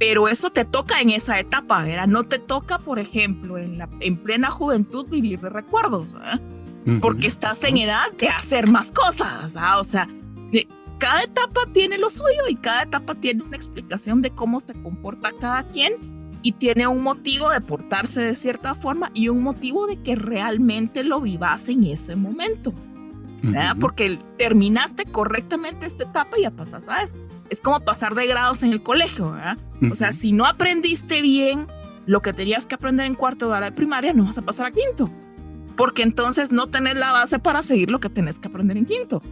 Pero 0.00 0.26
eso 0.26 0.50
te 0.50 0.64
toca 0.64 1.00
en 1.00 1.10
esa 1.10 1.38
etapa, 1.38 1.84
¿verdad? 1.84 2.08
No 2.08 2.24
te 2.24 2.40
toca, 2.40 2.80
por 2.80 2.98
ejemplo, 2.98 3.56
en, 3.56 3.78
la, 3.78 3.88
en 4.00 4.16
plena 4.16 4.50
juventud 4.50 5.06
vivir 5.06 5.38
de 5.38 5.48
recuerdos, 5.48 6.16
Porque 7.00 7.28
estás 7.28 7.62
en 7.62 7.76
edad 7.76 8.10
de 8.18 8.30
hacer 8.30 8.66
más 8.66 8.90
cosas, 8.90 9.54
O 9.78 9.84
sea, 9.84 10.08
cada 10.98 11.22
etapa 11.22 11.60
tiene 11.72 11.98
lo 11.98 12.10
suyo 12.10 12.48
y 12.48 12.56
cada 12.56 12.82
etapa 12.82 13.14
tiene 13.14 13.44
una 13.44 13.54
explicación 13.54 14.22
de 14.22 14.30
cómo 14.30 14.58
se 14.58 14.72
comporta 14.82 15.30
cada 15.38 15.68
quien 15.68 16.40
y 16.42 16.50
tiene 16.50 16.88
un 16.88 17.04
motivo 17.04 17.50
de 17.50 17.60
portarse 17.60 18.22
de 18.22 18.34
cierta 18.34 18.74
forma 18.74 19.12
y 19.14 19.28
un 19.28 19.44
motivo 19.44 19.86
de 19.86 20.02
que 20.02 20.16
realmente 20.16 21.04
lo 21.04 21.20
vivas 21.20 21.68
en 21.68 21.84
ese 21.84 22.16
momento. 22.16 22.74
Porque 23.80 24.18
terminaste 24.38 25.04
correctamente 25.04 25.86
esta 25.86 26.04
etapa 26.04 26.38
y 26.38 26.42
ya 26.42 26.50
pasas 26.50 26.88
a 26.88 27.02
esto. 27.02 27.18
Es 27.50 27.60
como 27.60 27.80
pasar 27.80 28.14
de 28.14 28.26
grados 28.26 28.62
en 28.62 28.72
el 28.72 28.82
colegio, 28.82 29.34
O 29.90 29.94
sea, 29.94 30.12
si 30.12 30.32
no 30.32 30.46
aprendiste 30.46 31.22
bien 31.22 31.66
lo 32.06 32.20
que 32.20 32.32
tenías 32.32 32.66
que 32.66 32.74
aprender 32.74 33.06
en 33.06 33.14
cuarto 33.14 33.48
grado 33.48 33.64
de 33.64 33.72
primaria, 33.72 34.12
no 34.12 34.24
vas 34.24 34.38
a 34.38 34.42
pasar 34.42 34.66
a 34.66 34.70
quinto. 34.70 35.10
Porque 35.76 36.02
entonces 36.02 36.52
no 36.52 36.68
tenés 36.68 36.96
la 36.96 37.12
base 37.12 37.38
para 37.38 37.62
seguir 37.62 37.90
lo 37.90 38.00
que 38.00 38.08
tenés 38.08 38.38
que 38.38 38.48
aprender 38.48 38.76
en 38.76 38.86
quinto. 38.86 39.22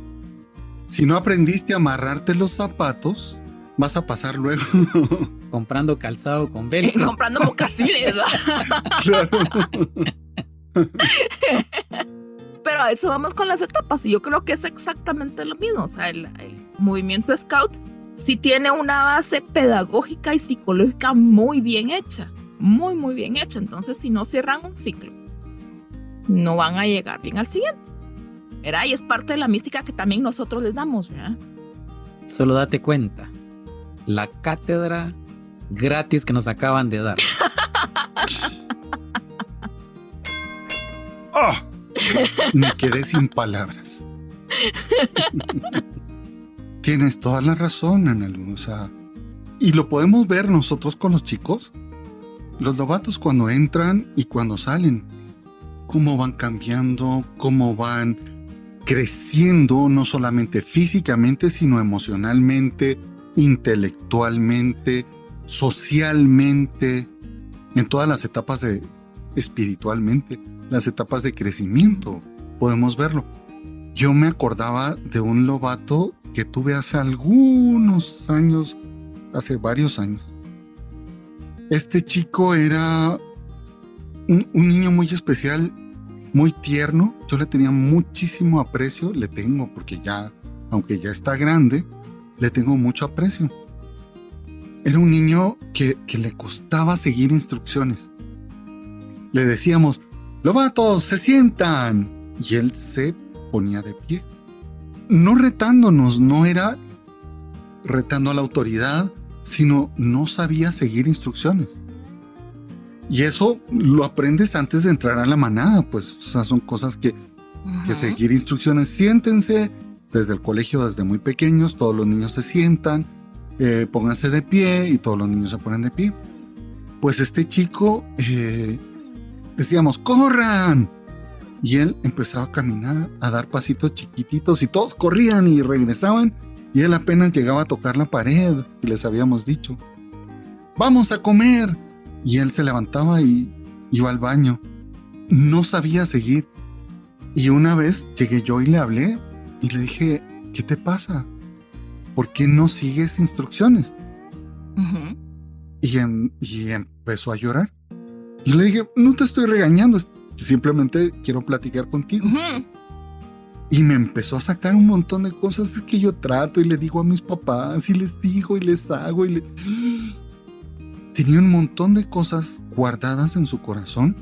Si 0.87 1.07
no 1.07 1.16
aprendiste 1.16 1.72
a 1.72 1.77
amarrarte 1.77 2.35
los 2.35 2.51
zapatos, 2.51 3.38
vas 3.77 3.96
a 3.96 4.07
pasar 4.07 4.37
luego. 4.37 4.62
Comprando 5.51 5.98
calzado 5.98 6.51
con 6.51 6.70
velcro. 6.70 7.07
Comprando 7.07 7.40
mocasines, 7.40 8.14
claro. 9.03 9.31
Pero 12.72 12.85
a 12.85 12.90
eso 12.90 13.11
vamos 13.11 13.35
con 13.35 13.48
las 13.48 13.61
etapas 13.61 14.06
y 14.06 14.12
yo 14.12 14.22
creo 14.22 14.46
que 14.46 14.52
es 14.52 14.64
exactamente 14.64 15.44
lo 15.44 15.56
mismo. 15.56 15.85
O 15.85 15.88
sea, 15.88 16.08
el, 16.08 16.26
movimiento 16.78 17.37
Scout 17.37 17.76
sí 18.14 18.37
tiene 18.37 18.70
una 18.70 19.04
base 19.04 19.42
pedagógica 19.42 20.32
y 20.32 20.38
psicológica 20.38 21.12
muy 21.12 21.61
bien 21.61 21.90
hecha. 21.90 22.32
Muy, 22.58 22.94
muy 22.94 23.14
bien 23.14 23.37
hecha. 23.37 23.58
Entonces, 23.58 23.98
si 23.98 24.08
no 24.08 24.24
cierran 24.24 24.64
un 24.64 24.74
ciclo, 24.74 25.12
no 26.28 26.56
van 26.56 26.78
a 26.78 26.87
llegar 26.87 27.20
bien 27.20 27.37
al 27.37 27.44
siguiente. 27.44 27.78
¿verdad? 28.62 28.87
Y 28.87 28.94
es 28.94 29.02
parte 29.02 29.35
de 29.35 29.38
la 29.38 29.48
mística 29.48 29.82
que 29.82 29.92
también 29.92 30.22
nosotros 30.22 30.62
les 30.62 30.72
damos. 30.72 31.11
¿verdad? 31.11 31.37
Solo 32.26 32.54
date 32.54 32.80
cuenta. 32.80 33.28
La 34.06 34.28
cátedra 34.28 35.12
gratis 35.68 36.24
que 36.24 36.32
nos 36.32 36.48
acaban 36.48 36.88
de 36.88 37.02
dar. 37.02 37.18
¡Ah! 41.35 41.66
Me 42.52 42.72
quedé 42.76 43.04
sin 43.04 43.28
palabras. 43.28 44.06
Tienes 46.82 47.20
toda 47.20 47.40
la 47.40 47.54
razón, 47.54 48.08
Ana 48.08 48.28
Luz. 48.28 48.68
y 49.60 49.72
lo 49.72 49.88
podemos 49.88 50.26
ver 50.26 50.50
nosotros 50.50 50.96
con 50.96 51.12
los 51.12 51.22
chicos. 51.22 51.72
Los 52.58 52.76
novatos 52.76 53.18
cuando 53.18 53.50
entran 53.50 54.12
y 54.16 54.24
cuando 54.24 54.58
salen. 54.58 55.04
Cómo 55.86 56.16
van 56.16 56.32
cambiando, 56.32 57.24
cómo 57.36 57.76
van 57.76 58.18
creciendo, 58.84 59.88
no 59.88 60.04
solamente 60.04 60.60
físicamente, 60.60 61.50
sino 61.50 61.80
emocionalmente, 61.80 62.98
intelectualmente, 63.36 65.06
socialmente, 65.44 67.08
en 67.74 67.88
todas 67.88 68.08
las 68.08 68.24
etapas 68.24 68.60
de 68.60 68.82
espiritualmente 69.36 70.40
las 70.72 70.87
etapas 70.87 71.22
de 71.22 71.35
crecimiento. 71.35 72.22
Podemos 72.58 72.96
verlo. 72.96 73.24
Yo 73.94 74.14
me 74.14 74.26
acordaba 74.26 74.94
de 74.94 75.20
un 75.20 75.46
lobato 75.46 76.14
que 76.32 76.46
tuve 76.46 76.72
hace 76.72 76.96
algunos 76.96 78.30
años, 78.30 78.76
hace 79.35 79.56
varios 79.56 79.98
años. 79.98 80.22
Este 81.68 82.02
chico 82.02 82.54
era 82.54 83.18
un, 84.28 84.48
niño 84.54 84.90
muy 84.90 85.06
especial 85.08 85.72
muy 86.32 86.52
tierno. 86.52 87.14
Yo 87.28 87.37
le 87.37 87.44
tenía 87.44 87.70
muchísimo 87.70 88.58
aprecio, 88.58 89.12
le 89.12 89.28
tengo, 89.28 89.70
porque 89.74 90.00
ya, 90.02 90.32
aunque 90.70 90.98
ya 90.98 91.11
está 91.11 91.37
grande, 91.37 91.85
le 92.38 92.50
tengo 92.50 92.78
mucho 92.78 93.04
aprecio. 93.04 93.50
Era 94.87 94.98
un 94.98 95.11
niño 95.11 95.58
que, 95.74 95.98
que 96.06 96.16
le 96.16 96.32
costaba 96.32 96.96
seguir 96.96 97.30
instrucciones. 97.30 98.11
Le 99.32 99.44
decíamos, 99.44 100.00
Lobatos, 100.42 101.05
se 101.05 101.18
sientan. 101.18 102.09
Y 102.40 102.57
él 102.57 102.74
se 102.74 103.14
ponía 103.50 103.83
de 103.83 103.94
pie. 103.94 104.22
No 105.09 105.35
retándonos, 105.35 106.20
no 106.20 106.46
era 106.46 106.76
retando 107.85 108.31
a 108.31 108.35
la 108.35 108.40
autoridad, 108.40 109.12
sino 109.42 109.90
no 109.96 110.26
sabía 110.26 110.72
seguir 110.72 111.07
instrucciones. 111.07 111.68
Y 113.11 113.22
eso 113.22 113.61
lo 113.70 114.05
aprendes 114.05 114.57
antes 114.57 114.85
de 114.85 114.90
entrar 114.90 115.18
a 115.18 115.26
la 115.26 115.37
manada, 115.37 115.83
pues 115.83 116.16
o 116.16 116.20
sea, 116.22 116.44
son 116.44 116.61
cosas 116.61 116.96
que, 116.96 117.14
que 117.87 117.94
seguir 117.94 118.33
instrucciones. 118.33 118.88
Siéntense 118.88 119.70
desde 120.12 120.33
el 120.33 120.40
colegio, 120.40 120.87
desde 120.87 121.05
muy 121.05 121.18
pequeños, 121.18 121.76
todos 121.76 121.94
los 121.94 122.07
niños 122.07 122.33
se 122.33 122.42
sientan, 122.42 123.07
eh, 123.59 123.87
pónganse 123.90 124.31
de 124.31 124.42
pie 124.42 124.88
y 124.88 124.98
todos 124.98 125.18
los 125.18 125.28
niños 125.28 125.50
se 125.50 125.59
ponen 125.59 125.83
de 125.83 125.90
pie. 125.90 126.12
Pues 127.00 127.20
este 127.20 127.46
chico, 127.46 128.05
eh, 128.18 128.78
decíamos, 129.56 129.98
corran. 129.98 130.90
Y 131.62 131.76
él 131.76 131.96
empezaba 132.02 132.46
a 132.46 132.52
caminar, 132.52 133.08
a 133.20 133.30
dar 133.30 133.48
pasitos 133.48 133.94
chiquititos 133.94 134.62
y 134.62 134.66
todos 134.66 134.94
corrían 134.94 135.46
y 135.46 135.62
regresaban. 135.62 136.34
Y 136.74 136.80
él 136.82 136.94
apenas 136.94 137.32
llegaba 137.32 137.62
a 137.62 137.66
tocar 137.66 137.96
la 137.96 138.06
pared 138.06 138.64
y 138.80 138.86
les 138.86 139.04
habíamos 139.04 139.46
dicho, 139.46 139.78
vamos 140.76 141.12
a 141.12 141.18
comer. 141.22 141.76
Y 142.24 142.38
él 142.38 142.50
se 142.50 142.64
levantaba 142.64 143.20
y 143.20 143.52
iba 143.90 144.10
al 144.10 144.18
baño. 144.18 144.60
No 145.28 145.64
sabía 145.64 146.06
seguir. 146.06 146.48
Y 147.34 147.48
una 147.48 147.74
vez 147.74 148.08
llegué 148.16 148.42
yo 148.42 148.60
y 148.60 148.66
le 148.66 148.78
hablé 148.78 149.18
y 149.60 149.68
le 149.70 149.80
dije, 149.80 150.22
¿qué 150.52 150.62
te 150.62 150.76
pasa? 150.76 151.24
¿Por 152.14 152.32
qué 152.32 152.46
no 152.46 152.68
sigues 152.68 153.18
instrucciones? 153.18 153.96
y, 155.80 155.98
y, 156.40 156.70
empezó 156.70 157.32
a 157.32 157.36
llorar. 157.36 157.72
Y 158.44 158.52
le 158.52 158.64
dije, 158.64 158.88
no 158.96 159.14
te 159.14 159.24
estoy 159.24 159.46
regañando, 159.46 159.98
simplemente 160.37 161.12
quiero 161.22 161.44
platicar 161.44 161.88
contigo. 161.88 162.28
Y 163.70 163.83
me 163.83 163.94
empezó 163.94 164.37
a 164.37 164.40
sacar 164.40 164.74
un 164.74 164.87
montón 164.87 165.22
de 165.22 165.33
cosas 165.33 165.81
que 165.83 165.98
yo 165.98 166.14
trato 166.14 166.61
y 166.61 166.64
le 166.64 166.76
digo 166.76 167.00
a 167.00 167.05
mis 167.05 167.22
papás 167.22 167.88
y 167.88 167.94
les 167.94 168.20
digo 168.20 168.57
y 168.57 168.61
les 168.61 168.90
hago 168.90 169.24
y 169.24 169.37
le 169.37 169.40
tenía 171.14 171.38
un 171.38 171.48
montón 171.48 171.94
de 171.94 172.09
cosas 172.09 172.62
guardadas 172.76 173.37
en 173.37 173.46
su 173.46 173.62
corazón, 173.62 174.16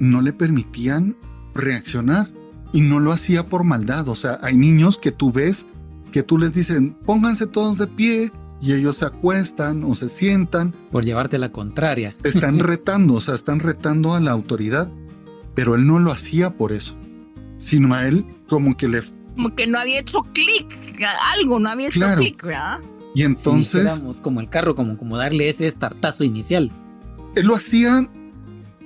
no 0.00 0.20
le 0.22 0.32
permitían 0.32 1.16
reaccionar 1.54 2.28
y 2.72 2.80
no 2.80 3.00
lo 3.00 3.12
hacía 3.12 3.46
por 3.46 3.64
maldad. 3.64 4.08
O 4.08 4.14
sea, 4.14 4.38
hay 4.42 4.56
niños 4.56 4.98
que 4.98 5.12
tú 5.12 5.32
ves 5.32 5.66
que 6.10 6.22
tú 6.22 6.38
les 6.38 6.52
dicen, 6.52 6.96
pónganse 7.06 7.46
todos 7.46 7.78
de 7.78 7.86
pie 7.86 8.32
y 8.60 8.74
ellos 8.74 8.96
se 8.96 9.06
acuestan 9.06 9.84
o 9.84 9.94
se 9.94 10.08
sientan. 10.08 10.72
Por 10.92 11.04
llevarte 11.04 11.38
la 11.38 11.50
contraria. 11.50 12.14
Están 12.24 12.58
retando, 12.58 13.14
o 13.14 13.20
sea, 13.20 13.34
están 13.34 13.60
retando 13.60 14.14
a 14.14 14.20
la 14.20 14.32
autoridad, 14.32 14.88
pero 15.54 15.74
él 15.74 15.86
no 15.86 15.98
lo 15.98 16.12
hacía 16.12 16.50
por 16.56 16.72
eso, 16.72 16.94
sino 17.58 17.94
a 17.94 18.06
él 18.06 18.24
como 18.48 18.76
que 18.76 18.88
le... 18.88 19.02
Como 19.34 19.54
que 19.54 19.66
no 19.66 19.78
había 19.78 20.00
hecho 20.00 20.22
clic, 20.34 20.66
algo, 21.34 21.58
no 21.58 21.70
había 21.70 21.88
hecho 21.88 22.04
clic, 22.16 22.42
¿verdad? 22.44 22.80
Y 23.14 23.22
entonces. 23.22 23.90
Sí, 23.90 24.22
como 24.22 24.40
el 24.40 24.48
carro, 24.48 24.74
como, 24.74 24.96
como 24.96 25.16
darle 25.16 25.48
ese 25.48 25.66
estartazo 25.66 26.24
inicial. 26.24 26.70
Él 27.34 27.46
lo 27.46 27.56
hacía. 27.56 28.08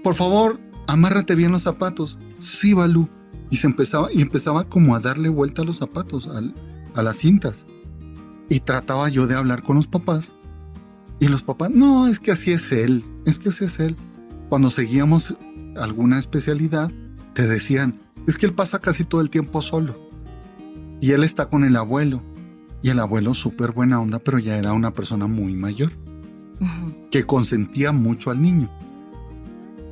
Por 0.02 0.14
favor, 0.14 0.60
amárrate 0.86 1.34
bien 1.34 1.52
los 1.52 1.62
zapatos. 1.62 2.18
Sí, 2.38 2.72
Balú. 2.72 3.08
Y 3.50 3.56
se 3.56 3.66
empezaba, 3.66 4.12
y 4.12 4.22
empezaba 4.22 4.64
como 4.64 4.94
a 4.94 5.00
darle 5.00 5.28
vuelta 5.28 5.62
a 5.62 5.64
los 5.64 5.76
zapatos, 5.76 6.28
a 6.94 7.02
las 7.02 7.16
cintas. 7.18 7.66
Y 8.48 8.60
trataba 8.60 9.08
yo 9.08 9.26
de 9.26 9.34
hablar 9.34 9.62
con 9.62 9.76
los 9.76 9.86
papás. 9.86 10.32
Y 11.20 11.28
los 11.28 11.42
papás, 11.42 11.70
no, 11.70 12.06
es 12.06 12.20
que 12.20 12.32
así 12.32 12.52
es 12.52 12.72
él. 12.72 13.04
Es 13.24 13.38
que 13.38 13.48
así 13.48 13.64
es 13.64 13.80
él. 13.80 13.96
Cuando 14.48 14.70
seguíamos 14.70 15.36
alguna 15.76 16.18
especialidad, 16.18 16.90
te 17.34 17.46
decían, 17.46 18.00
es 18.26 18.38
que 18.38 18.46
él 18.46 18.54
pasa 18.54 18.78
casi 18.78 19.04
todo 19.04 19.20
el 19.20 19.30
tiempo 19.30 19.62
solo. 19.62 19.94
Y 21.00 21.12
él 21.12 21.24
está 21.24 21.46
con 21.46 21.64
el 21.64 21.76
abuelo 21.76 22.22
y 22.82 22.90
el 22.90 23.00
abuelo 23.00 23.34
súper 23.34 23.72
buena 23.72 24.00
onda, 24.00 24.18
pero 24.18 24.38
ya 24.38 24.56
era 24.58 24.72
una 24.72 24.92
persona 24.92 25.26
muy 25.26 25.54
mayor, 25.54 25.92
que 27.10 27.24
consentía 27.24 27.92
mucho 27.92 28.30
al 28.30 28.42
niño. 28.42 28.70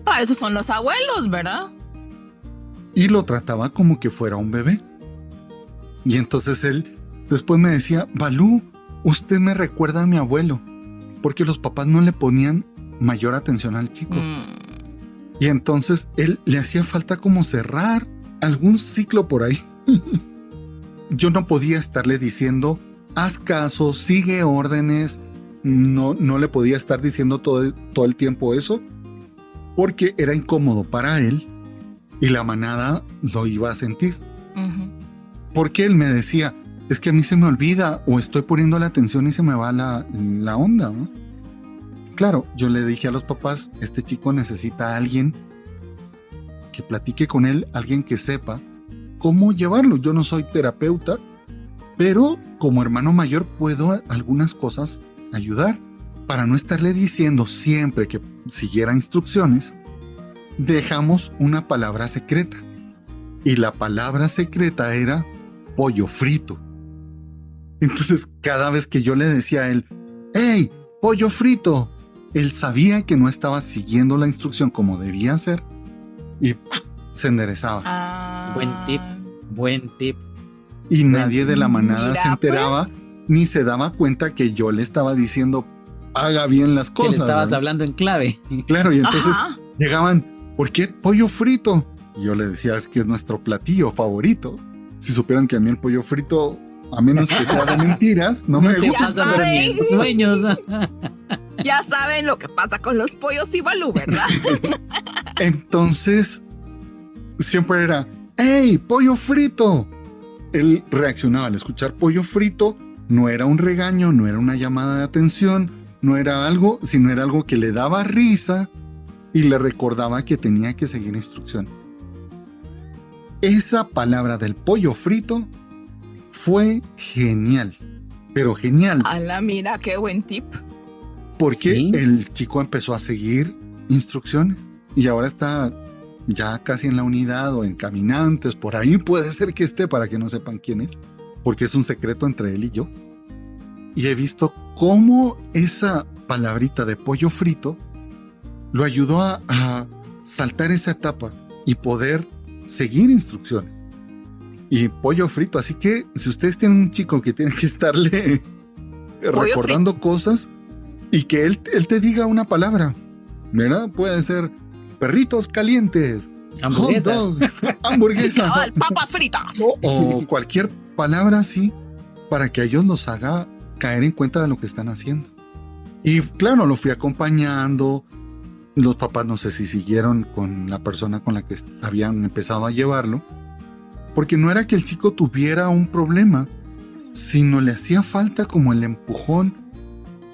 Para 0.04 0.20
eso 0.20 0.34
son 0.34 0.52
los 0.52 0.68
abuelos, 0.68 1.30
¿verdad? 1.30 1.70
Y 2.94 3.08
lo 3.08 3.24
trataba 3.24 3.70
como 3.70 3.98
que 3.98 4.10
fuera 4.10 4.36
un 4.36 4.50
bebé. 4.50 4.82
Y 6.04 6.18
entonces 6.18 6.64
él 6.64 6.98
después 7.32 7.60
me 7.60 7.70
decía, 7.70 8.06
Balú, 8.14 8.62
usted 9.04 9.38
me 9.38 9.54
recuerda 9.54 10.02
a 10.02 10.06
mi 10.06 10.16
abuelo, 10.16 10.60
porque 11.22 11.44
los 11.44 11.58
papás 11.58 11.86
no 11.86 12.00
le 12.00 12.12
ponían 12.12 12.64
mayor 13.00 13.34
atención 13.34 13.76
al 13.76 13.92
chico. 13.92 14.14
Mm. 14.14 14.62
Y 15.40 15.46
entonces 15.46 16.08
él 16.16 16.40
le 16.44 16.58
hacía 16.58 16.84
falta 16.84 17.16
como 17.16 17.42
cerrar 17.42 18.06
algún 18.40 18.78
ciclo 18.78 19.28
por 19.28 19.42
ahí. 19.42 19.60
yo 21.10 21.30
no 21.30 21.46
podía 21.46 21.78
estarle 21.78 22.18
diciendo, 22.18 22.78
haz 23.14 23.38
caso, 23.38 23.94
sigue 23.94 24.44
órdenes. 24.44 25.20
No, 25.62 26.14
no 26.14 26.38
le 26.38 26.48
podía 26.48 26.76
estar 26.76 27.00
diciendo 27.00 27.38
todo, 27.38 27.72
todo 27.92 28.04
el 28.04 28.16
tiempo 28.16 28.54
eso, 28.54 28.82
porque 29.76 30.14
era 30.18 30.34
incómodo 30.34 30.82
para 30.82 31.20
él 31.20 31.46
y 32.20 32.28
la 32.28 32.42
manada 32.42 33.04
lo 33.20 33.46
iba 33.46 33.70
a 33.70 33.74
sentir. 33.74 34.16
Porque 35.54 35.84
él 35.84 35.94
me 35.94 36.06
decía, 36.06 36.54
es 36.92 37.00
que 37.00 37.09
a 37.09 37.12
mí 37.14 37.22
se 37.22 37.37
me 37.37 37.46
olvida 37.46 38.02
o 38.07 38.18
estoy 38.18 38.42
poniendo 38.42 38.78
la 38.78 38.85
atención 38.85 39.26
y 39.26 39.33
se 39.33 39.42
me 39.42 39.55
va 39.55 39.72
la, 39.72 40.07
la 40.12 40.59
onda. 40.59 40.92
Claro, 42.16 42.46
yo 42.55 42.68
le 42.68 42.85
dije 42.85 43.09
a 43.09 43.11
los 43.11 43.24
papás, 43.24 43.72
este 43.81 44.02
chico 44.02 44.31
necesita 44.35 44.92
a 44.92 44.96
alguien 44.98 45.35
que 46.70 46.83
platique 46.83 47.26
con 47.26 47.46
él, 47.46 47.66
alguien 47.72 48.02
que 48.02 48.18
sepa 48.18 48.61
cómo 49.18 49.52
llevarlo. 49.52 49.96
Yo 49.96 50.12
no 50.12 50.22
soy 50.22 50.44
terapeuta, 50.44 51.16
pero 51.96 52.38
como 52.59 52.83
hermano 52.83 53.14
mayor 53.14 53.46
puedo 53.46 54.02
algunas 54.11 54.55
cosas 54.55 55.00
ayudar. 55.33 55.78
Para 56.26 56.46
no 56.46 56.55
estarle 56.55 56.92
diciendo 56.92 57.46
siempre 57.46 58.07
que 58.07 58.20
siguiera 58.48 58.92
instrucciones, 58.92 59.74
dejamos 60.59 61.33
una 61.38 61.68
palabra 61.68 62.07
secreta. 62.07 62.59
Y 63.44 63.57
la 63.57 63.72
palabra 63.72 64.28
secreta 64.28 64.94
era 64.94 65.24
pollo 65.74 66.07
frito. 66.07 66.62
Entonces, 67.82 68.28
cada 68.40 68.70
vez 68.70 68.86
que 68.86 69.02
yo 69.02 69.16
le 69.16 69.28
decía 69.28 69.62
a 69.62 69.68
él, 69.68 69.84
¡Hey, 70.34 70.70
pollo 71.00 71.28
frito! 71.28 71.90
Él 72.32 72.52
sabía 72.52 73.02
que 73.02 73.16
no 73.16 73.28
estaba 73.28 73.60
siguiendo 73.60 74.16
la 74.16 74.28
instrucción 74.28 74.70
como 74.70 74.98
debía 74.98 75.34
hacer 75.34 75.64
y 76.40 76.54
se 77.14 77.26
enderezaba. 77.26 77.82
Ah. 77.84 78.52
Buen 78.54 78.72
tip, 78.86 79.02
buen 79.50 79.90
tip. 79.98 80.16
Y 80.90 81.02
nadie 81.02 81.44
de 81.44 81.56
la 81.56 81.66
manada 81.66 82.14
se 82.14 82.28
enteraba 82.28 82.84
pues. 82.84 82.94
ni 83.26 83.46
se 83.46 83.64
daba 83.64 83.90
cuenta 83.90 84.32
que 84.32 84.52
yo 84.52 84.70
le 84.70 84.82
estaba 84.82 85.14
diciendo 85.14 85.66
haga 86.14 86.46
bien 86.46 86.76
las 86.76 86.88
cosas. 86.88 87.16
Que 87.16 87.20
estabas 87.22 87.52
hablando 87.52 87.82
en 87.82 87.94
clave. 87.94 88.38
Claro, 88.68 88.92
y 88.92 88.98
entonces 88.98 89.34
llegaban, 89.76 90.24
¿por 90.56 90.70
qué 90.70 90.86
pollo 90.86 91.26
frito? 91.26 91.84
Y 92.16 92.26
yo 92.26 92.36
le 92.36 92.46
decía, 92.46 92.76
es 92.76 92.86
que 92.86 93.00
es 93.00 93.06
nuestro 93.06 93.42
platillo 93.42 93.90
favorito. 93.90 94.56
Si 95.00 95.10
supieran 95.10 95.48
que 95.48 95.56
a 95.56 95.60
mí 95.60 95.68
el 95.68 95.78
pollo 95.78 96.04
frito, 96.04 96.60
a 96.92 97.00
menos 97.00 97.31
que 97.31 97.44
sea 97.44 97.64
de 97.64 97.76
mentiras, 97.76 98.44
no 98.48 98.61
me 98.61 98.74
gusta. 98.78 99.24
sueños. 99.88 100.58
ya 101.64 101.83
saben 101.83 102.27
lo 102.27 102.38
que 102.38 102.48
pasa 102.48 102.79
con 102.79 102.98
los 102.98 103.14
pollos 103.14 103.54
y 103.54 103.60
balú, 103.60 103.92
¿verdad? 103.92 104.27
Entonces, 105.40 106.42
siempre 107.38 107.85
era, 107.85 108.06
¡Hey, 108.37 108.79
pollo 108.79 109.16
frito! 109.16 109.87
Él 110.52 110.85
reaccionaba 110.90 111.46
al 111.46 111.54
escuchar 111.54 111.94
pollo 111.94 112.23
frito, 112.23 112.77
no 113.08 113.29
era 113.29 113.46
un 113.46 113.58
regaño, 113.58 114.12
no 114.12 114.27
era 114.27 114.38
una 114.38 114.54
llamada 114.54 114.98
de 114.98 115.04
atención, 115.04 115.71
no 116.02 116.16
era 116.16 116.46
algo, 116.46 116.79
sino 116.83 117.10
era 117.10 117.23
algo 117.23 117.46
que 117.46 117.56
le 117.56 117.73
daba 117.73 118.04
risa 118.04 118.69
y 119.33 119.44
le 119.44 119.58
recordaba 119.58 120.25
que 120.25 120.37
tenía 120.37 120.75
que 120.75 120.87
seguir 120.87 121.16
instrucciones. 121.16 121.73
Esa 123.40 123.88
palabra 123.88 124.37
del 124.37 124.54
pollo 124.54 124.92
frito 124.94 125.48
fue 126.33 126.83
genial, 126.96 127.76
pero 128.35 128.54
genial. 128.54 129.02
la 129.20 129.40
mira, 129.40 129.78
qué 129.78 129.96
buen 129.96 130.22
tip. 130.22 130.44
Porque 131.38 131.90
el 131.92 132.33
chico 132.33 132.60
empezó 132.60 132.94
a 132.94 132.98
seguir 132.98 133.56
instrucciones 133.88 134.56
y 134.94 135.06
ahora 135.06 135.28
está 135.28 135.72
ya 136.26 136.58
casi 136.62 136.87
en 136.87 136.96
la 136.96 137.02
unidad 137.02 137.54
o 137.54 137.64
en 137.64 137.74
caminantes, 137.74 138.54
por 138.54 138.76
ahí 138.76 138.98
puede 138.98 139.30
ser 139.33 139.54
que 139.54 139.64
esté 139.64 139.88
para 139.88 140.08
que 140.08 140.18
no 140.18 140.28
sepan 140.28 140.58
quién 140.58 140.80
es, 140.80 140.98
porque 141.42 141.64
es 141.64 141.74
un 141.74 141.85
secreto 141.85 142.26
entre 142.26 142.54
él 142.54 142.64
y 142.64 142.70
yo. 142.70 142.88
Y 143.94 144.06
he 144.06 144.14
visto 144.14 144.54
cómo 144.76 145.37
esa 145.52 146.06
palabrita 146.26 146.85
de 146.85 146.96
pollo 146.96 147.28
frito 147.28 147.76
lo 148.72 148.85
ayudó 148.85 149.20
a, 149.20 149.87
saltar 150.22 150.70
esa 150.70 150.92
etapa 150.92 151.33
y 151.66 151.74
poder 151.74 152.26
seguir 152.66 153.10
instrucciones. 153.10 153.72
Y 154.75 154.88
pollo 154.88 155.29
frito, 155.29 155.58
así 155.58 155.75
que 155.75 156.06
si 156.14 156.31
ustedes 156.31 156.56
tienen 156.56 156.79
un 156.79 156.90
chico 156.90 157.20
que 157.20 157.35
tiene 157.35 157.54
que 157.54 157.66
estarle 157.66 158.40
recordando 159.20 160.00
cosas 160.00 160.48
y 161.10 161.25
que 161.25 161.44
él, 161.44 161.60
él 161.75 161.87
te 161.87 162.00
diga 162.00 162.25
una 162.25 162.44
palabra, 162.44 162.94
¿verdad? 163.52 163.90
Puede 163.90 164.23
ser 164.23 164.50
perritos 164.98 165.46
calientes, 165.46 166.31
hamburguesa, 166.62 167.16
hot 167.16 167.38
dog, 167.38 167.50
hamburguesa, 167.83 168.73
papas 168.79 169.10
fritas 169.10 169.60
o, 169.60 169.77
o 169.83 170.27
cualquier 170.27 170.70
palabra 170.96 171.40
así 171.40 171.70
para 172.31 172.50
que 172.50 172.62
ellos 172.62 172.87
los 172.87 173.08
haga 173.08 173.46
caer 173.79 174.04
en 174.04 174.12
cuenta 174.12 174.40
de 174.40 174.48
lo 174.48 174.56
que 174.56 174.64
están 174.64 174.88
haciendo. 174.88 175.29
Y 176.02 176.23
claro, 176.23 176.64
lo 176.64 176.77
fui 176.77 176.92
acompañando. 176.92 178.06
Los 178.75 178.96
papás 178.96 179.27
no 179.27 179.37
sé 179.37 179.50
si 179.50 179.66
siguieron 179.66 180.27
con 180.35 180.70
la 180.70 180.79
persona 180.79 181.23
con 181.23 181.35
la 181.35 181.42
que 181.42 181.56
habían 181.83 182.25
empezado 182.25 182.64
a 182.64 182.70
llevarlo. 182.70 183.20
Porque 184.15 184.37
no 184.37 184.50
era 184.50 184.67
que 184.67 184.75
el 184.75 184.85
chico 184.85 185.13
tuviera 185.13 185.69
un 185.69 185.87
problema, 185.87 186.46
sino 187.13 187.60
le 187.60 187.73
hacía 187.73 188.02
falta 188.02 188.46
como 188.46 188.73
el 188.73 188.85
empujón, 188.85 189.54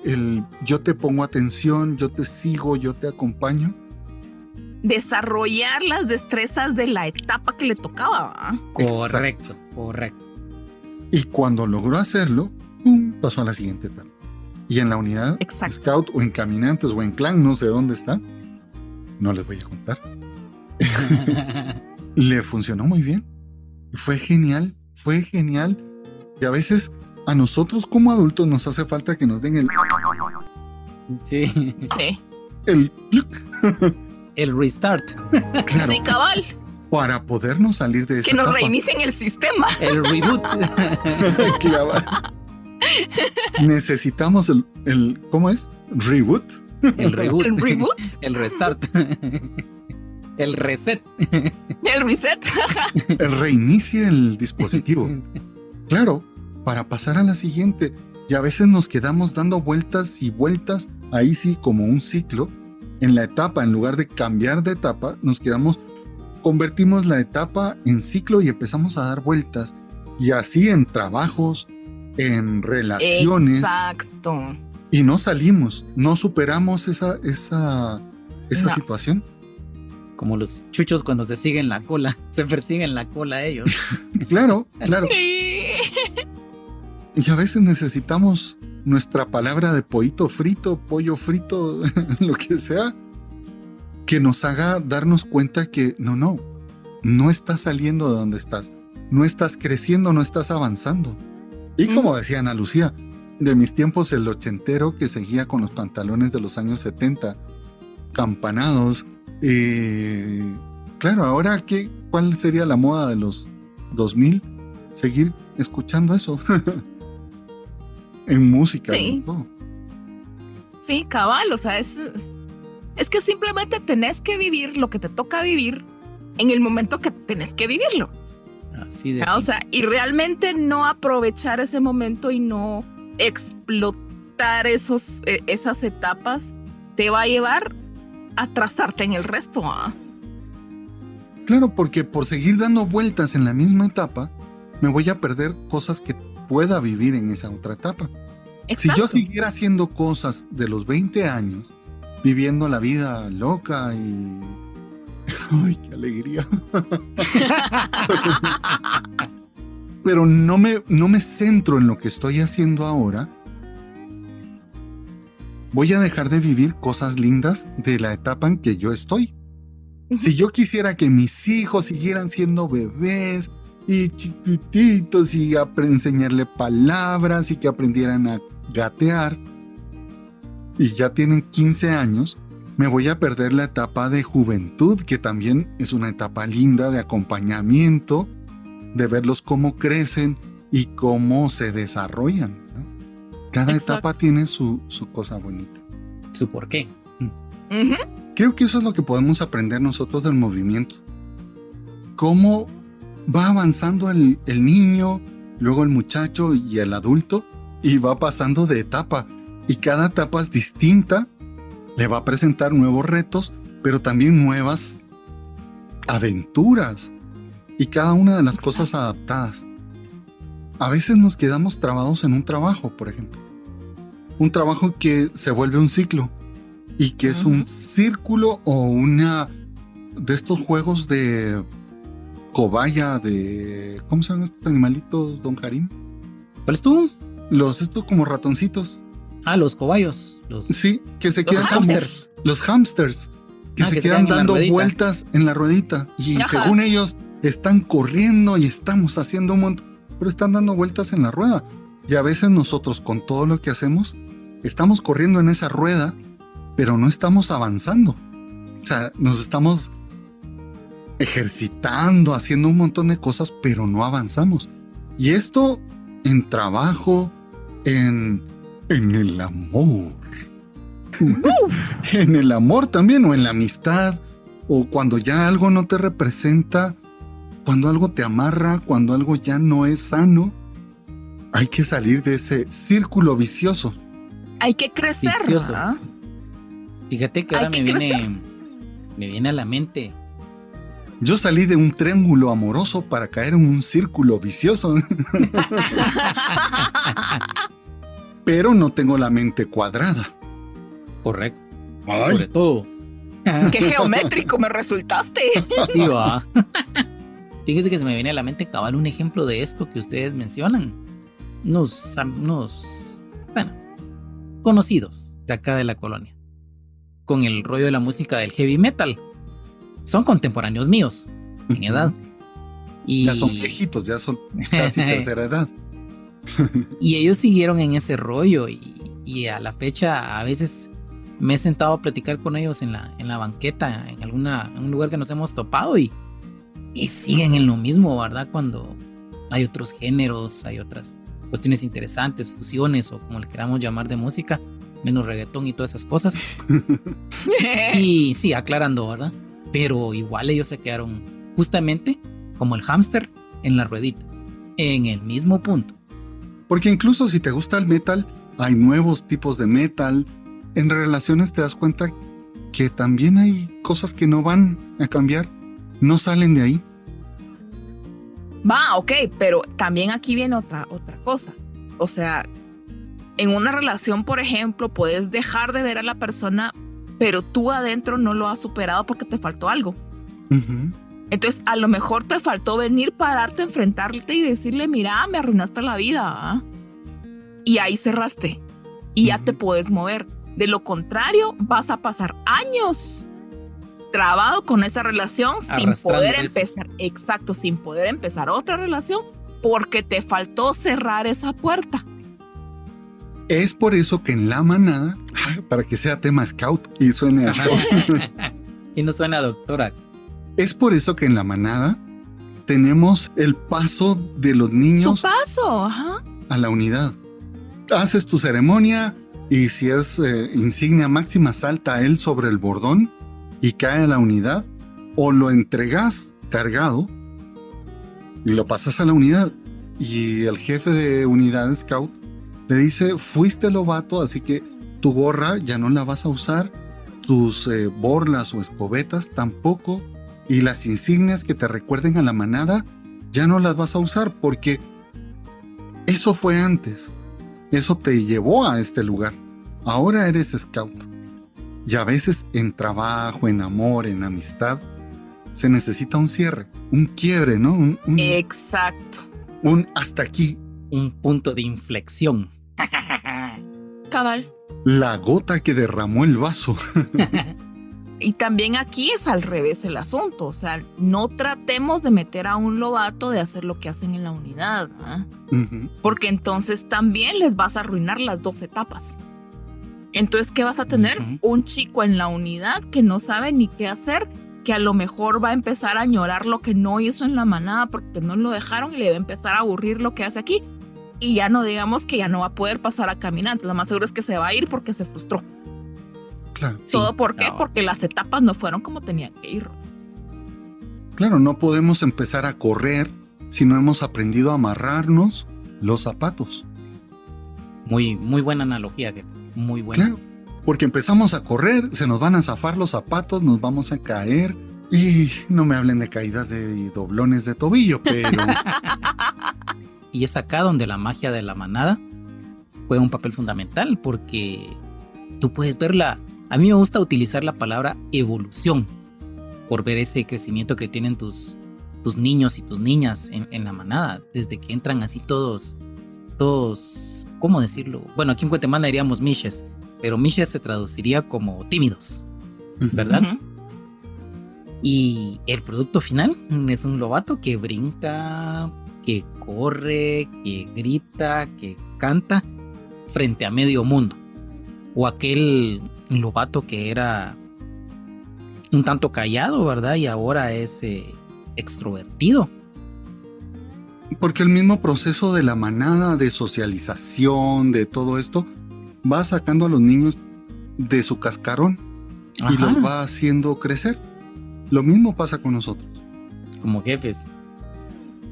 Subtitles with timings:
[0.05, 3.75] el yo te pongo atención, yo te sigo, yo te acompaño.
[4.83, 8.57] Desarrollar las destrezas de la etapa que le tocaba.
[8.73, 10.25] Correcto, correcto.
[11.11, 12.51] Y cuando logró hacerlo,
[12.85, 13.13] ¡pum!
[13.21, 14.11] pasó a la siguiente etapa.
[14.69, 15.77] Y en la unidad Exacto.
[15.77, 18.21] Scout o en Caminantes o en Clan, no sé dónde está,
[19.19, 19.99] no les voy a contar.
[22.15, 23.38] Le funcionó muy bien.
[23.95, 25.83] Fue genial, fue genial.
[26.41, 26.91] Y a veces
[27.27, 29.69] a nosotros como adultos nos hace falta que nos den el...
[31.23, 31.47] Sí.
[31.97, 32.21] Sí.
[32.67, 32.93] El...
[34.37, 35.05] El restart.
[35.67, 36.45] Claro, Sí, cabal.
[36.91, 38.59] para podernos salir de esa Que nos etapa.
[38.59, 39.67] reinicien el sistema.
[39.81, 40.43] El reboot.
[41.61, 41.93] Claro.
[43.61, 45.21] Necesitamos el, el...
[45.31, 45.69] ¿Cómo es?
[45.91, 46.45] Reboot.
[46.83, 47.47] El reboot.
[47.47, 48.85] El reboot, El restart.
[50.39, 51.03] El reset.
[51.31, 52.47] el reset.
[53.19, 55.09] El reinicie el dispositivo.
[55.89, 56.23] Claro,
[56.65, 57.95] para pasar a la siguiente.
[58.29, 62.49] Y a veces nos quedamos dando vueltas y vueltas, ahí sí, como un ciclo.
[63.01, 65.79] En la etapa, en lugar de cambiar de etapa, nos quedamos,
[66.43, 69.75] convertimos la etapa en ciclo y empezamos a dar vueltas.
[70.21, 71.67] Y así en trabajos,
[72.17, 73.61] en relaciones.
[73.61, 74.57] Exacto.
[74.91, 78.01] Y no salimos, no superamos esa, esa,
[78.51, 78.75] esa No.
[78.75, 79.23] situación.
[80.19, 82.15] Como los chuchos cuando se siguen la cola.
[82.33, 83.71] Se persiguen la cola ellos.
[84.29, 85.09] Claro, claro.
[87.15, 91.81] Y a veces necesitamos nuestra palabra de pollito frito, pollo frito,
[92.21, 92.95] lo que sea,
[94.07, 96.39] que nos haga darnos cuenta que no, no,
[97.03, 98.73] no estás saliendo de donde estás,
[99.11, 101.17] no estás creciendo, no estás avanzando.
[101.77, 102.93] Y como decía Ana Lucía,
[103.39, 107.37] de mis tiempos el ochentero que seguía con los pantalones de los años 70,
[108.13, 109.07] campanados,
[109.43, 110.43] eh,
[110.99, 113.51] claro, ahora qué, ¿cuál sería la moda de los
[113.93, 114.43] 2000?
[114.93, 116.41] Seguir escuchando eso.
[118.29, 118.93] en música.
[118.93, 119.23] Sí.
[119.25, 119.47] todo.
[120.81, 122.01] Sí, cabal, o sea, es,
[122.97, 125.85] es que simplemente tenés que vivir lo que te toca vivir
[126.39, 128.09] en el momento que tenés que vivirlo.
[128.81, 129.37] Así de ¿verdad?
[129.37, 132.85] O sea, y realmente no aprovechar ese momento y no
[133.19, 136.55] explotar esos, eh, esas etapas
[136.95, 137.75] te va a llevar
[138.39, 139.61] a trazarte en el resto.
[139.65, 139.93] ¿ah?
[141.45, 144.31] Claro, porque por seguir dando vueltas en la misma etapa,
[144.81, 146.15] me voy a perder cosas que
[146.49, 148.09] pueda vivir en esa otra etapa.
[148.77, 151.71] Si yo siguiera haciendo cosas de los 20 años,
[152.23, 154.41] viviendo la vida loca y...
[155.65, 156.47] ¡Ay, qué alegría!
[160.05, 163.29] Pero no me, no me centro en lo que estoy haciendo ahora.
[165.73, 169.35] Voy a dejar de vivir cosas lindas de la etapa en que yo estoy.
[170.17, 173.51] Si yo quisiera que mis hijos siguieran siendo bebés
[173.87, 178.39] y chiquititos y enseñarle palabras y que aprendieran a
[178.73, 179.39] gatear
[180.79, 182.39] y ya tienen 15 años,
[182.79, 187.01] me voy a perder la etapa de juventud, que también es una etapa linda de
[187.01, 188.29] acompañamiento,
[188.95, 190.39] de verlos cómo crecen
[190.71, 192.68] y cómo se desarrollan.
[193.61, 193.93] Cada Exacto.
[193.95, 195.81] etapa tiene su, su cosa bonita.
[196.33, 196.89] Su por qué.
[197.71, 197.95] Ujú.
[198.35, 200.97] Creo que eso es lo que podemos aprender nosotros del movimiento.
[202.17, 202.67] Cómo
[203.35, 205.21] va avanzando el, el niño,
[205.59, 207.45] luego el muchacho y el adulto,
[207.83, 209.27] y va pasando de etapa.
[209.67, 211.27] Y cada etapa es distinta,
[211.97, 213.53] le va a presentar nuevos retos,
[213.83, 215.01] pero también nuevas
[216.07, 217.13] aventuras.
[217.79, 218.71] Y cada una de las Exacto.
[218.71, 219.65] cosas adaptadas.
[220.81, 223.41] A veces nos quedamos trabados en un trabajo, por ejemplo.
[224.39, 226.31] Un trabajo que se vuelve un ciclo
[226.97, 229.49] y que es un círculo o una
[230.17, 231.63] de estos juegos de
[232.53, 235.89] cobaya de ¿cómo se llaman estos animalitos, Don Karim?
[236.65, 237.11] ¿Cuál es tú?
[237.51, 239.01] Los estos como ratoncitos.
[239.45, 240.41] Ah, los cobayos.
[240.49, 240.67] Los...
[240.67, 242.31] Sí, que se Los quedan como hámsters.
[242.45, 243.31] los hamsters
[243.75, 246.63] que Ah, se que se quedan en dando vueltas en la ruedita y Ajá.
[246.65, 249.87] según ellos están corriendo y estamos haciendo un montón,
[250.19, 251.65] pero están dando vueltas en la rueda.
[252.09, 254.17] Y a veces nosotros con todo lo que hacemos
[254.63, 256.15] estamos corriendo en esa rueda,
[256.77, 258.15] pero no estamos avanzando.
[258.83, 259.91] O sea, nos estamos
[261.19, 264.69] ejercitando, haciendo un montón de cosas, pero no avanzamos.
[265.19, 265.81] Y esto
[266.25, 267.33] en trabajo,
[267.85, 268.43] en,
[268.89, 270.13] en el amor.
[272.13, 274.19] en el amor también, o en la amistad,
[274.69, 276.95] o cuando ya algo no te representa,
[277.65, 280.53] cuando algo te amarra, cuando algo ya no es sano,
[281.53, 283.95] hay que salir de ese círculo vicioso.
[284.61, 285.33] Hay que crecer.
[287.11, 288.39] Fíjate que ahora me viene,
[289.17, 290.13] me viene a la mente.
[291.21, 294.95] Yo salí de un triángulo amoroso para caer en un círculo vicioso.
[298.45, 300.31] Pero no tengo la mente cuadrada.
[301.23, 301.61] Correcto.
[302.25, 302.87] Sobre todo.
[303.73, 305.41] Qué geométrico me resultaste.
[305.93, 306.43] Sí, va.
[307.67, 310.35] Fíjese que se me viene a la mente cabal un ejemplo de esto que ustedes
[310.35, 310.95] mencionan.
[311.65, 313.21] Unos, unos,
[313.53, 313.73] bueno,
[314.63, 316.35] conocidos de acá de la colonia.
[317.25, 319.19] Con el rollo de la música del heavy metal.
[320.05, 321.31] Son contemporáneos míos,
[321.69, 322.13] en edad.
[323.07, 323.25] Y...
[323.25, 324.39] Ya son viejitos, ya son
[324.71, 325.69] casi tercera edad.
[327.01, 328.81] y ellos siguieron en ese rollo y,
[329.27, 330.91] y, a la fecha a veces
[331.39, 334.85] me he sentado a platicar con ellos en la, en la banqueta, en, alguna, en
[334.85, 336.11] un lugar que nos hemos topado y
[336.95, 338.49] y siguen en lo mismo, ¿verdad?
[338.51, 338.97] Cuando
[339.51, 344.61] hay otros géneros, hay otras cuestiones interesantes, fusiones o como le queramos llamar de música,
[345.05, 346.39] menos reggaetón y todas esas cosas.
[347.95, 349.33] y sí, aclarando, ¿verdad?
[349.73, 351.23] Pero igual ellos se quedaron
[351.57, 352.19] justamente
[352.57, 353.31] como el hámster
[353.63, 354.25] en la ruedita,
[354.77, 355.95] en el mismo punto.
[356.67, 358.27] Porque incluso si te gusta el metal,
[358.59, 360.27] hay nuevos tipos de metal.
[360.75, 362.13] En relaciones te das cuenta
[362.73, 365.49] que también hay cosas que no van a cambiar
[366.01, 366.83] no salen de ahí.
[368.69, 371.55] Va, ok, pero también aquí viene otra, otra cosa.
[371.99, 372.47] O sea,
[373.37, 376.73] en una relación, por ejemplo, puedes dejar de ver a la persona,
[377.19, 379.95] pero tú adentro no lo has superado porque te faltó algo.
[381.31, 385.97] Entonces, a lo mejor te faltó venir, pararte, enfrentarte y decirle, mira, me arruinaste la
[385.97, 386.23] vida.
[386.25, 386.63] ¿ah?".
[387.65, 388.61] Y ahí cerraste.
[389.15, 390.27] Y ya te puedes mover.
[390.57, 393.28] De lo contrario, vas a pasar años
[394.13, 399.23] trabado con esa relación sin poder empezar, exacto, sin poder empezar otra relación
[399.63, 402.05] porque te faltó cerrar esa puerta.
[403.49, 405.17] Es por eso que en la manada,
[405.69, 407.53] para que sea tema scout y suene a
[408.95, 409.93] y no suena doctora.
[410.57, 411.99] Es por eso que en la manada
[412.67, 415.21] tenemos el paso de los niños.
[415.21, 415.89] Su paso,
[416.51, 417.13] A la unidad.
[417.91, 419.17] Haces tu ceremonia
[419.49, 423.11] y si es eh, insignia máxima, salta a él sobre el bordón
[423.61, 424.65] y cae a la unidad,
[425.17, 427.09] o lo entregas cargado
[428.45, 429.53] y lo pasas a la unidad.
[429.99, 432.11] Y el jefe de unidad scout
[432.69, 434.63] le dice, fuiste lobato, así que
[435.01, 436.71] tu gorra ya no la vas a usar,
[437.27, 440.03] tus eh, borlas o escobetas tampoco,
[440.49, 442.85] y las insignias que te recuerden a la manada
[443.33, 444.81] ya no las vas a usar porque
[446.07, 447.13] eso fue antes.
[447.71, 449.35] Eso te llevó a este lugar.
[449.85, 451.18] Ahora eres scout.
[451.89, 454.79] Y a veces en trabajo, en amor, en amistad,
[455.55, 457.73] se necesita un cierre, un quiebre, ¿no?
[457.73, 459.21] Un, Exacto.
[459.63, 460.59] Un hasta aquí.
[460.91, 462.51] Un punto de inflexión.
[464.11, 464.53] Cabal.
[464.85, 466.77] La gota que derramó el vaso.
[468.21, 470.45] y también aquí es al revés el asunto.
[470.45, 474.25] O sea, no tratemos de meter a un lobato de hacer lo que hacen en
[474.25, 474.91] la unidad.
[475.01, 475.25] ¿ah?
[476.03, 479.21] Porque entonces también les vas a arruinar las dos etapas.
[480.19, 481.17] Entonces, ¿qué vas a tener?
[481.43, 484.29] Un chico en la unidad que no sabe ni qué hacer,
[484.65, 487.45] que a lo mejor va a empezar a añorar lo que no hizo en la
[487.45, 490.41] manada porque no lo dejaron y le va a empezar a aburrir lo que hace
[490.41, 490.65] aquí.
[491.21, 493.63] Y ya no digamos que ya no va a poder pasar a caminar.
[493.63, 495.41] Lo más seguro es que se va a ir porque se frustró.
[496.53, 496.79] Claro.
[496.91, 497.53] ¿Todo por qué?
[497.57, 499.69] Porque las etapas no fueron como tenían que ir.
[501.15, 503.09] Claro, no podemos empezar a correr
[503.51, 505.47] si no hemos aprendido a amarrarnos
[505.81, 506.65] los zapatos.
[507.87, 510.05] Muy, muy buena analogía, jefe muy bueno.
[510.05, 510.21] Claro,
[510.65, 514.55] porque empezamos a correr, se nos van a zafar los zapatos, nos vamos a caer.
[514.91, 518.31] Y no me hablen de caídas de doblones de tobillo, pero...
[520.13, 522.01] y es acá donde la magia de la manada
[522.87, 524.75] juega un papel fundamental, porque
[525.41, 526.19] tú puedes verla.
[526.49, 528.87] A mí me gusta utilizar la palabra evolución,
[529.69, 531.59] por ver ese crecimiento que tienen tus,
[532.03, 535.77] tus niños y tus niñas en, en la manada, desde que entran así todos
[536.39, 538.03] todos, ¿cómo decirlo?
[538.17, 539.67] Bueno, aquí en Guatemala diríamos miches,
[540.01, 542.25] pero miches se traduciría como tímidos,
[542.93, 543.39] ¿verdad?
[544.83, 546.37] Y el producto final
[546.69, 548.73] es un lobato que brinca,
[549.05, 552.45] que corre, que grita, que canta
[553.09, 554.17] frente a medio mundo.
[554.95, 557.37] O aquel lobato que era
[558.73, 559.97] un tanto callado, ¿verdad?
[559.97, 561.05] Y ahora es eh,
[561.57, 562.49] extrovertido.
[564.21, 568.47] Porque el mismo proceso de la manada, de socialización, de todo esto,
[569.11, 570.19] va sacando a los niños
[570.77, 571.79] de su cascarón
[572.51, 573.99] y los va haciendo crecer.
[574.71, 575.89] Lo mismo pasa con nosotros.
[576.61, 577.27] Como jefes.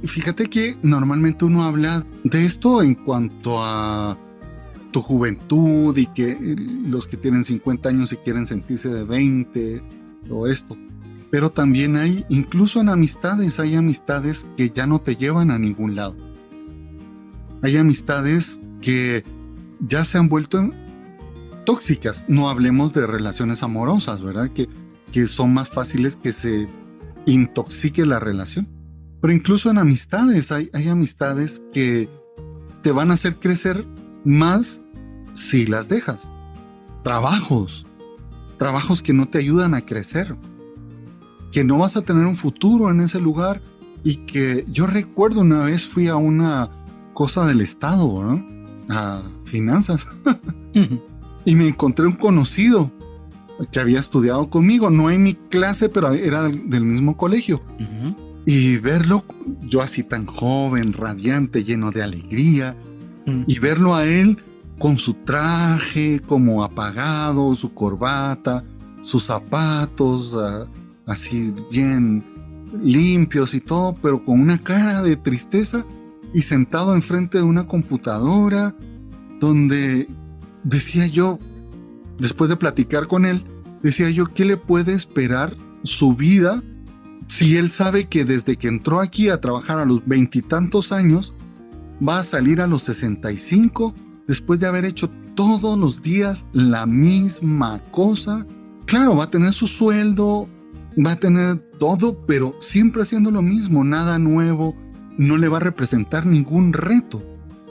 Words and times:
Fíjate 0.05 0.49
que 0.49 0.77
normalmente 0.83 1.45
uno 1.45 1.65
habla 1.65 2.05
de 2.23 2.45
esto 2.45 2.83
en 2.83 2.95
cuanto 2.95 3.63
a 3.63 4.19
tu 4.93 5.03
juventud 5.03 5.97
y 5.97 6.07
que 6.07 6.57
los 6.87 7.07
que 7.07 7.17
tienen 7.17 7.45
50 7.45 7.89
años 7.89 8.13
y 8.13 8.17
quieren 8.17 8.47
sentirse 8.47 8.89
de 8.89 9.05
20 9.05 9.83
o 10.31 10.47
esto. 10.47 10.77
Pero 11.37 11.51
también 11.51 11.97
hay, 11.97 12.25
incluso 12.31 12.81
en 12.81 12.89
amistades, 12.89 13.61
hay 13.61 13.75
amistades 13.75 14.47
que 14.57 14.71
ya 14.71 14.87
no 14.87 15.03
te 15.03 15.17
llevan 15.17 15.51
a 15.51 15.59
ningún 15.59 15.95
lado. 15.95 16.17
Hay 17.63 17.77
amistades 17.77 18.59
que 18.81 19.23
ya 19.79 20.07
se 20.07 20.17
han 20.17 20.31
vuelto 20.31 20.71
tóxicas. 21.67 22.25
No 22.27 22.49
hablemos 22.49 22.95
de 22.95 23.07
relaciones 23.07 23.63
amorosas, 23.63 24.23
¿verdad? 24.23 24.49
Que, 24.49 24.67
que 25.13 25.27
son 25.27 25.53
más 25.53 25.69
fáciles 25.69 26.17
que 26.17 26.33
se 26.33 26.71
intoxique 27.27 28.07
la 28.07 28.19
relación. 28.19 28.67
Pero 29.21 29.35
incluso 29.35 29.69
en 29.69 29.77
amistades, 29.77 30.51
hay, 30.53 30.71
hay 30.73 30.89
amistades 30.89 31.61
que 31.75 32.09
te 32.83 32.93
van 32.93 33.11
a 33.11 33.15
hacer 33.15 33.37
crecer 33.37 33.85
más 34.25 34.81
si 35.35 35.67
las 35.67 35.91
dejas. 35.91 36.33
Trabajos, 37.05 37.85
trabajos 38.57 39.03
que 39.03 39.13
no 39.13 39.29
te 39.29 39.37
ayudan 39.37 39.75
a 39.75 39.85
crecer, 39.85 40.35
que 41.57 41.65
no 41.65 41.79
vas 41.79 41.97
a 41.97 42.03
tener 42.03 42.27
un 42.27 42.37
futuro 42.37 42.91
en 42.91 43.01
ese 43.01 43.19
lugar. 43.19 43.63
Y 44.05 44.27
que 44.27 44.67
yo 44.71 44.87
recuerdo 44.87 45.41
una 45.41 45.63
vez 45.63 45.87
fui 45.87 46.07
a 46.07 46.17
una 46.17 46.69
cosa 47.15 47.47
del 47.47 47.63
Estado, 47.63 48.23
¿no? 48.23 48.45
a 48.91 49.23
finanzas, 49.47 50.07
y 51.47 51.55
me 51.55 51.67
encontré 51.67 52.07
un 52.07 52.13
conocido 52.13 52.93
que 53.73 53.81
había 53.81 53.99
estudiado 53.99 54.51
conmigo, 54.51 54.91
no 54.91 55.11
en 55.11 55.23
mi 55.23 55.33
clase, 55.33 55.89
pero 55.89 56.13
era 56.13 56.43
del, 56.43 56.85
mismo 56.85 57.17
colegio. 57.17 57.63
Y 58.45 58.77
verlo, 58.77 59.25
yo 59.63 59.81
así 59.81 60.03
tan 60.03 60.27
joven, 60.27 60.93
radiante, 60.93 61.65
lleno 61.65 61.91
de 61.91 62.03
alegría, 62.03 62.77
y 63.47 63.59
verlo 63.61 63.95
a 63.95 64.05
él 64.05 64.37
con 64.79 64.99
su 64.99 65.15
traje 65.15 66.21
como 66.21 66.63
apagado, 66.63 67.55
su 67.55 67.73
corbata, 67.73 68.63
sus 69.01 69.25
zapatos 69.25 70.37
ah, 70.39 70.67
así 71.07 71.55
bien 71.71 72.25
limpios 72.83 73.55
y 73.55 73.61
todo, 73.61 73.95
pero 74.03 74.25
con 74.25 74.41
una 74.41 74.59
cara 74.59 75.03
de 75.03 75.17
tristeza 75.17 75.87
y 76.35 76.43
sentado 76.43 76.95
enfrente 76.95 77.39
de 77.39 77.45
una 77.45 77.67
computadora 77.67 78.75
donde 79.41 80.09
decía 80.65 81.07
yo, 81.07 81.39
después 82.19 82.51
de 82.51 82.57
platicar 82.57 83.07
con 83.07 83.25
él, 83.25 83.45
decía 83.83 84.11
yo, 84.11 84.27
¿qué 84.27 84.45
le 84.45 84.57
puede 84.57 84.93
esperar 84.93 85.57
su 85.83 86.15
vida 86.15 86.63
si 87.27 87.57
él 87.57 87.71
sabe 87.71 88.09
que 88.09 88.25
desde 88.25 88.57
que 88.57 88.69
entró 88.69 89.01
aquí 89.01 89.29
a 89.29 89.41
trabajar 89.41 89.79
a 89.79 89.85
los 89.85 90.07
veintitantos 90.07 90.93
años, 90.93 91.35
va 92.07 92.21
a 92.21 92.25
salir 92.25 92.61
a 92.61 92.67
los 92.67 92.83
65 92.85 93.95
después 94.27 94.61
de 94.61 94.67
haber 94.67 94.85
hecho 94.85 95.09
todos 95.35 95.79
los 95.79 96.03
días 96.03 96.47
la 96.53 96.87
misma 96.87 97.81
cosa? 97.91 98.47
Claro, 98.87 99.17
va 99.17 99.25
a 99.25 99.31
tener 99.31 99.53
su 99.53 99.67
sueldo, 99.67 100.49
va 101.05 101.13
a 101.13 101.17
tener 101.17 101.59
todo, 101.79 102.25
pero 102.27 102.55
siempre 102.59 103.03
haciendo 103.03 103.31
lo 103.31 103.43
mismo, 103.43 103.85
nada 103.85 104.19
nuevo, 104.19 104.75
no 105.19 105.37
le 105.37 105.49
va 105.49 105.59
a 105.59 105.61
representar 105.61 106.27
ningún 106.27 106.73
reto. 106.73 107.23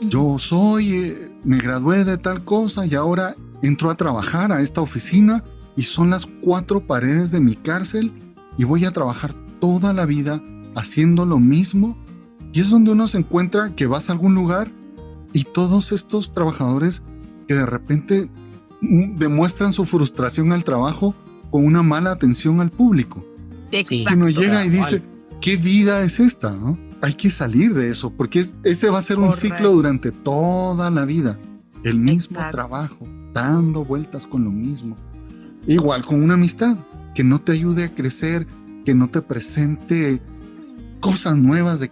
Yo 0.02 0.38
soy, 0.40 0.94
eh, 0.94 1.32
me 1.44 1.58
gradué 1.58 2.06
de 2.06 2.18
tal 2.18 2.44
cosa 2.44 2.86
y 2.86 2.96
ahora 2.96 3.36
entro 3.62 3.90
a 3.90 3.96
trabajar 3.96 4.52
a 4.52 4.62
esta 4.62 4.82
oficina 4.82 5.44
y 5.76 5.84
son 5.84 6.10
las 6.10 6.26
cuatro 6.26 6.86
paredes 6.86 7.32
de 7.32 7.40
mi 7.40 7.56
cárcel 7.56 8.12
y 8.58 8.64
voy 8.64 8.86
a 8.86 8.92
trabajar 8.92 9.34
toda 9.60 9.94
la 9.94 10.06
vida 10.06 10.42
haciendo 10.76 11.26
lo 11.26 11.40
mismo. 11.40 11.98
Y 12.54 12.60
es 12.62 12.70
donde 12.70 12.92
uno 12.92 13.08
se 13.08 13.18
encuentra 13.18 13.76
que 13.76 13.88
vas 13.88 14.10
a 14.10 14.14
algún 14.14 14.36
lugar 14.36 14.72
y 15.34 15.44
todos 15.44 15.92
estos 15.92 16.34
trabajadores 16.34 17.04
que 17.48 17.56
de 17.56 17.66
repente 17.66 18.30
mm, 18.82 19.16
demuestran 19.16 19.74
su 19.74 19.86
frustración 19.86 20.52
al 20.52 20.64
trabajo 20.64 21.16
con 21.52 21.66
una 21.66 21.84
mala 21.84 22.12
atención 22.12 22.62
al 22.62 22.72
público. 22.72 23.24
Exacto. 23.72 24.14
uno 24.16 24.30
llega 24.30 24.66
y 24.66 24.70
dice, 24.70 25.02
¿qué 25.42 25.58
vida 25.58 26.04
es 26.04 26.20
esta? 26.20 26.56
Hay 27.02 27.14
que 27.14 27.30
salir 27.30 27.74
de 27.74 27.90
eso, 27.90 28.10
porque 28.10 28.46
ese 28.64 28.90
va 28.90 29.00
a 29.00 29.02
ser 29.02 29.20
un 29.20 29.32
ciclo 29.32 29.72
durante 29.72 30.12
toda 30.12 30.90
la 30.90 31.06
vida. 31.06 31.40
El 31.84 32.00
mismo 32.00 32.40
trabajo, 32.52 33.08
dando 33.34 33.84
vueltas 33.84 34.26
con 34.26 34.44
lo 34.44 34.52
mismo. 34.52 34.96
Igual 35.68 36.04
con 36.04 36.24
una 36.24 36.36
amistad, 36.36 36.78
que 37.14 37.24
no 37.24 37.40
te 37.40 37.54
ayude 37.54 37.84
a 37.86 37.96
crecer, 37.96 38.48
que 38.86 38.94
no 38.94 39.10
te 39.10 39.22
presente 39.22 40.22
cosas 41.00 41.38
nuevas 41.38 41.80
de, 41.80 41.90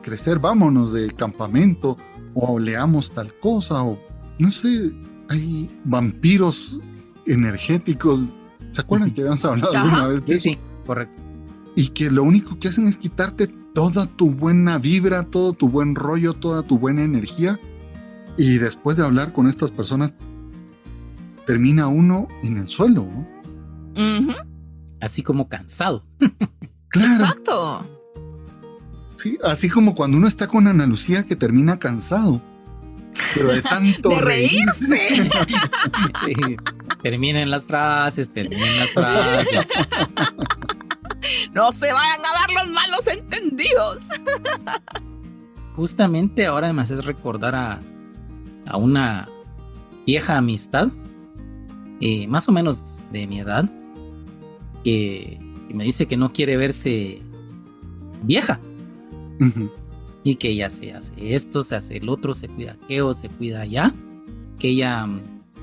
crecer, 0.00 0.38
vámonos 0.38 0.92
del 0.92 1.14
campamento 1.14 1.96
o 2.34 2.58
leamos 2.58 3.12
tal 3.12 3.32
cosa 3.38 3.82
o 3.82 3.98
no 4.38 4.50
sé, 4.50 4.92
hay 5.28 5.70
vampiros 5.84 6.80
energéticos. 7.26 8.26
¿Se 8.74 8.80
acuerdan 8.80 9.12
que 9.12 9.20
habíamos 9.20 9.44
hablado 9.44 9.72
alguna 9.72 10.06
vez 10.08 10.26
de 10.26 10.40
sí, 10.40 10.52
Sí, 10.52 10.58
correcto. 10.84 11.22
Y 11.76 11.88
que 11.88 12.10
lo 12.10 12.24
único 12.24 12.58
que 12.58 12.66
hacen 12.66 12.88
es 12.88 12.98
quitarte 12.98 13.46
toda 13.46 14.06
tu 14.06 14.32
buena 14.32 14.78
vibra, 14.78 15.22
todo 15.22 15.52
tu 15.52 15.68
buen 15.68 15.94
rollo, 15.94 16.34
toda 16.34 16.62
tu 16.62 16.76
buena 16.76 17.04
energía. 17.04 17.60
Y 18.36 18.58
después 18.58 18.96
de 18.96 19.04
hablar 19.04 19.32
con 19.32 19.46
estas 19.46 19.70
personas, 19.70 20.14
termina 21.46 21.86
uno 21.86 22.26
en 22.42 22.56
el 22.56 22.66
suelo. 22.66 23.06
¿no? 23.94 24.34
así 25.00 25.22
como 25.22 25.48
cansado. 25.48 26.04
claro. 26.88 27.12
Exacto. 27.12 27.86
Sí, 29.18 29.38
así 29.44 29.70
como 29.70 29.94
cuando 29.94 30.18
uno 30.18 30.26
está 30.26 30.48
con 30.48 30.66
Ana 30.66 30.84
Lucía 30.84 31.22
que 31.22 31.36
termina 31.36 31.78
cansado. 31.78 32.42
Pero 33.34 33.52
de 33.52 33.62
tanto 33.62 34.08
de 34.08 34.20
reírse. 34.20 35.30
terminen 37.04 37.50
las 37.50 37.66
frases, 37.66 38.32
terminen 38.32 38.78
las 38.78 38.90
frases. 38.90 39.66
no 41.52 41.70
se 41.70 41.92
vayan 41.92 42.20
a 42.24 42.32
dar 42.32 42.64
los 42.64 42.72
malos 42.72 43.06
entendidos. 43.08 44.04
Justamente 45.76 46.46
ahora 46.46 46.72
me 46.72 46.80
haces 46.80 47.04
recordar 47.04 47.54
a, 47.54 47.82
a 48.64 48.78
una 48.78 49.28
vieja 50.06 50.38
amistad, 50.38 50.88
eh, 52.00 52.26
más 52.26 52.48
o 52.48 52.52
menos 52.52 53.02
de 53.12 53.26
mi 53.26 53.38
edad, 53.38 53.70
que, 54.82 55.38
me 55.68 55.84
dice 55.84 56.06
que 56.06 56.16
no 56.16 56.32
quiere 56.32 56.56
verse 56.56 57.20
vieja. 58.22 58.60
Y 60.22 60.36
que 60.36 60.48
ella 60.48 60.70
se 60.70 60.94
hace 60.94 61.34
esto, 61.34 61.62
se 61.62 61.76
hace 61.76 61.98
el 61.98 62.08
otro, 62.08 62.32
se 62.32 62.48
cuida 62.48 62.78
aquello, 62.82 63.12
se 63.12 63.28
cuida 63.28 63.60
allá. 63.60 63.92
Que 64.58 64.68
ella 64.68 65.06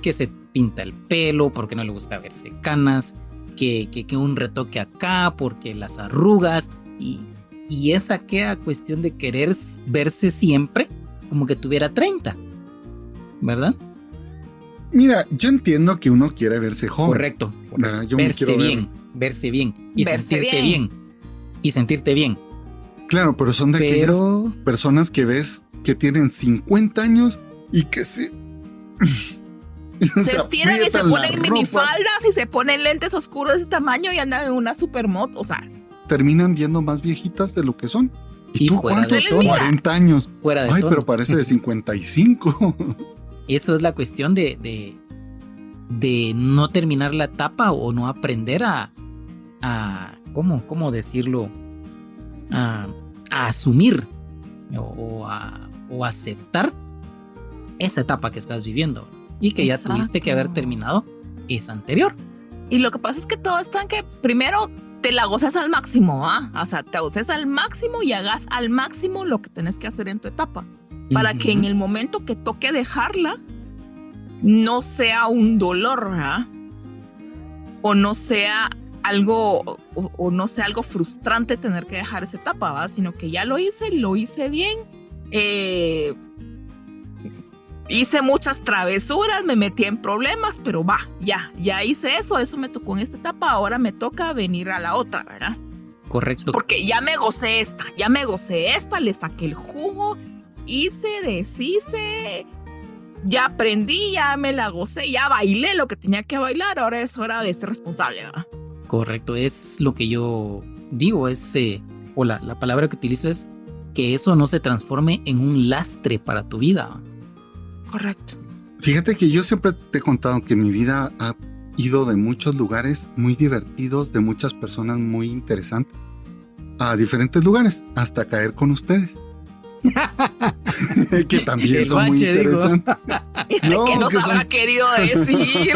que 0.01 0.13
se 0.13 0.29
pinta 0.51 0.83
el 0.83 0.93
pelo 0.93 1.51
porque 1.51 1.75
no 1.75 1.83
le 1.83 1.91
gusta 1.91 2.19
verse 2.19 2.51
canas. 2.61 3.15
Que, 3.55 3.89
que, 3.91 4.17
un 4.17 4.35
retoque 4.35 4.79
acá 4.79 5.35
porque 5.37 5.75
las 5.75 5.99
arrugas. 5.99 6.71
Y, 6.99 7.19
y 7.69 7.91
esa 7.91 8.19
queda 8.19 8.55
cuestión 8.55 9.01
de 9.01 9.11
querer 9.11 9.51
verse 9.87 10.31
siempre 10.31 10.87
como 11.29 11.45
que 11.45 11.55
tuviera 11.55 11.93
30. 11.93 12.35
¿Verdad? 13.41 13.75
Mira, 14.91 15.25
yo 15.31 15.49
entiendo 15.49 15.99
que 15.99 16.09
uno 16.09 16.33
quiere 16.33 16.59
verse 16.59 16.87
joven. 16.87 17.11
Correcto. 17.11 17.53
verse 18.17 18.55
bien 18.55 19.01
verse 19.13 19.51
bien 19.51 19.73
y 19.95 20.05
sentirte 20.05 20.61
bien. 20.61 20.89
Y 21.61 21.71
sentirte 21.71 22.13
bien. 22.13 22.37
Claro, 23.07 23.35
pero 23.35 23.53
son 23.53 23.71
de 23.71 23.79
aquellas 23.79 24.21
personas 24.63 25.11
que 25.11 25.25
ves 25.25 25.63
que 25.83 25.95
tienen 25.95 26.29
50 26.29 27.01
años 27.01 27.39
y 27.71 27.85
que 27.85 28.03
se... 28.03 28.31
se, 30.23 30.37
estiran 30.37 30.75
y 30.75 30.89
se 30.89 31.03
ponen 31.03 31.41
minifaldas 31.41 32.25
y 32.27 32.31
se 32.31 32.47
ponen 32.47 32.83
lentes 32.83 33.13
oscuros 33.13 33.53
de 33.53 33.59
ese 33.59 33.67
tamaño 33.67 34.11
y 34.11 34.19
andan 34.19 34.47
en 34.47 34.53
una 34.53 34.73
supermoto, 34.73 35.39
o 35.39 35.43
sea... 35.43 35.63
Terminan 36.07 36.55
viendo 36.55 36.81
más 36.81 37.01
viejitas 37.01 37.55
de 37.55 37.63
lo 37.63 37.77
que 37.77 37.87
son. 37.87 38.11
¿Y, 38.53 38.67
tú 38.67 38.81
cuántos? 38.81 39.23
40 39.25 39.91
años. 39.91 40.29
Fuera 40.41 40.63
de 40.63 40.71
Ay, 40.71 40.81
pero 40.81 41.03
parece 41.03 41.37
de 41.37 41.45
55. 41.45 42.75
Eso 43.47 43.75
es 43.75 43.81
la 43.81 43.93
cuestión 43.93 44.33
de, 44.33 44.57
de 45.89 46.33
no 46.35 46.69
terminar 46.69 47.15
la 47.15 47.25
etapa 47.25 47.71
o 47.71 47.93
no 47.93 48.07
aprender 48.07 48.63
a, 48.63 48.91
a 49.61 50.15
¿cómo, 50.33 50.65
cómo 50.65 50.91
decirlo? 50.91 51.49
A, 52.51 52.87
asumir 53.29 54.07
o, 54.77 55.25
a, 55.25 55.69
o, 55.89 56.03
aceptar 56.03 56.73
esa 57.79 58.01
etapa 58.01 58.29
que 58.31 58.39
estás 58.39 58.65
viviendo 58.65 59.07
y 59.41 59.51
que 59.51 59.65
ya 59.65 59.77
tuviste 59.77 60.21
que 60.21 60.31
haber 60.31 60.53
terminado 60.53 61.03
esa 61.49 61.73
anterior. 61.73 62.15
Y 62.69 62.79
lo 62.79 62.91
que 62.91 62.99
pasa 62.99 63.19
es 63.19 63.27
que 63.27 63.35
todo 63.35 63.59
está 63.59 63.81
en 63.81 63.89
que 63.89 64.03
primero 64.21 64.69
te 65.01 65.11
la 65.11 65.25
goces 65.25 65.55
al 65.55 65.69
máximo, 65.69 66.25
¿ah? 66.25 66.51
O 66.55 66.65
sea, 66.65 66.83
te 66.83 66.99
goces 66.99 67.29
al 67.29 67.47
máximo 67.47 68.03
y 68.03 68.13
hagas 68.13 68.45
al 68.49 68.69
máximo 68.69 69.25
lo 69.25 69.41
que 69.41 69.49
tenés 69.49 69.77
que 69.77 69.87
hacer 69.87 70.07
en 70.07 70.19
tu 70.19 70.29
etapa. 70.29 70.65
Para 71.11 71.33
que 71.33 71.51
en 71.51 71.65
el 71.65 71.75
momento 71.75 72.23
que 72.23 72.37
toque 72.37 72.71
dejarla, 72.71 73.37
no 74.41 74.81
sea 74.81 75.27
un 75.27 75.57
dolor, 75.57 76.09
¿ah? 76.13 76.47
O 77.81 77.95
no 77.95 78.13
sea 78.13 78.69
algo, 79.03 79.77
o, 79.93 80.31
no 80.31 80.47
sea 80.47 80.65
algo 80.65 80.83
frustrante 80.83 81.57
tener 81.57 81.85
que 81.85 81.97
dejar 81.97 82.23
esa 82.23 82.37
etapa, 82.37 82.71
¿va? 82.71 82.87
Sino 82.87 83.11
que 83.11 83.29
ya 83.29 83.43
lo 83.43 83.59
hice, 83.59 83.91
lo 83.91 84.15
hice 84.15 84.47
bien. 84.47 84.79
Eh, 85.31 86.15
hice 87.91 88.21
muchas 88.21 88.63
travesuras, 88.63 89.43
me 89.43 89.55
metí 89.55 89.83
en 89.83 89.97
problemas, 89.97 90.59
pero 90.63 90.83
va, 90.83 91.09
ya, 91.19 91.51
ya 91.57 91.83
hice 91.83 92.15
eso, 92.15 92.39
eso 92.39 92.57
me 92.57 92.69
tocó 92.69 92.95
en 92.95 93.03
esta 93.03 93.17
etapa, 93.17 93.51
ahora 93.51 93.77
me 93.77 93.91
toca 93.91 94.33
venir 94.33 94.69
a 94.71 94.79
la 94.79 94.95
otra, 94.95 95.23
¿verdad? 95.23 95.57
Correcto. 96.07 96.51
Porque 96.51 96.85
ya 96.85 97.01
me 97.01 97.15
gocé 97.17 97.59
esta, 97.59 97.85
ya 97.97 98.09
me 98.09 98.25
gocé 98.25 98.75
esta, 98.75 98.99
le 98.99 99.13
saqué 99.13 99.45
el 99.45 99.53
jugo, 99.53 100.17
hice, 100.65 101.21
deshice, 101.23 102.45
ya 103.25 103.45
aprendí, 103.45 104.13
ya 104.13 104.35
me 104.37 104.53
la 104.53 104.69
gocé, 104.69 105.11
ya 105.11 105.29
bailé 105.29 105.75
lo 105.75 105.87
que 105.87 105.95
tenía 105.95 106.23
que 106.23 106.37
bailar, 106.37 106.79
ahora 106.79 107.01
es 107.01 107.17
hora 107.17 107.43
de 107.43 107.53
ser 107.53 107.69
responsable, 107.69 108.23
¿verdad? 108.23 108.47
Correcto, 108.87 109.35
es 109.35 109.79
lo 109.79 109.93
que 109.95 110.07
yo 110.07 110.61
digo, 110.91 111.27
es, 111.27 111.55
eh, 111.55 111.81
o 112.15 112.25
la, 112.25 112.39
la 112.39 112.59
palabra 112.59 112.89
que 112.89 112.95
utilizo 112.95 113.29
es 113.29 113.47
que 113.93 114.13
eso 114.13 114.35
no 114.35 114.47
se 114.47 114.59
transforme 114.59 115.21
en 115.25 115.39
un 115.39 115.69
lastre 115.69 116.19
para 116.19 116.47
tu 116.47 116.57
vida. 116.57 117.01
Correcto. 117.91 118.35
Fíjate 118.79 119.15
que 119.15 119.29
yo 119.29 119.43
siempre 119.43 119.73
te 119.73 119.99
he 119.99 120.01
contado 120.01 120.43
que 120.43 120.55
mi 120.55 120.71
vida 120.71 121.11
ha 121.19 121.35
ido 121.77 122.05
de 122.05 122.15
muchos 122.15 122.55
lugares 122.55 123.09
muy 123.15 123.35
divertidos, 123.35 124.11
de 124.11 124.21
muchas 124.21 124.53
personas 124.53 124.97
muy 124.97 125.29
interesantes, 125.29 125.93
a 126.79 126.95
diferentes 126.95 127.43
lugares, 127.43 127.83
hasta 127.95 128.25
caer 128.25 128.55
con 128.55 128.71
ustedes. 128.71 129.11
que 131.27 131.39
también 131.39 131.85
son 131.85 132.07
muy 132.07 132.17
interesantes. 132.17 132.95
Este 133.49 133.69
que 133.85 133.97
nos 133.97 134.15
habrá 134.15 134.45
querido 134.45 134.87
decir. 134.97 135.73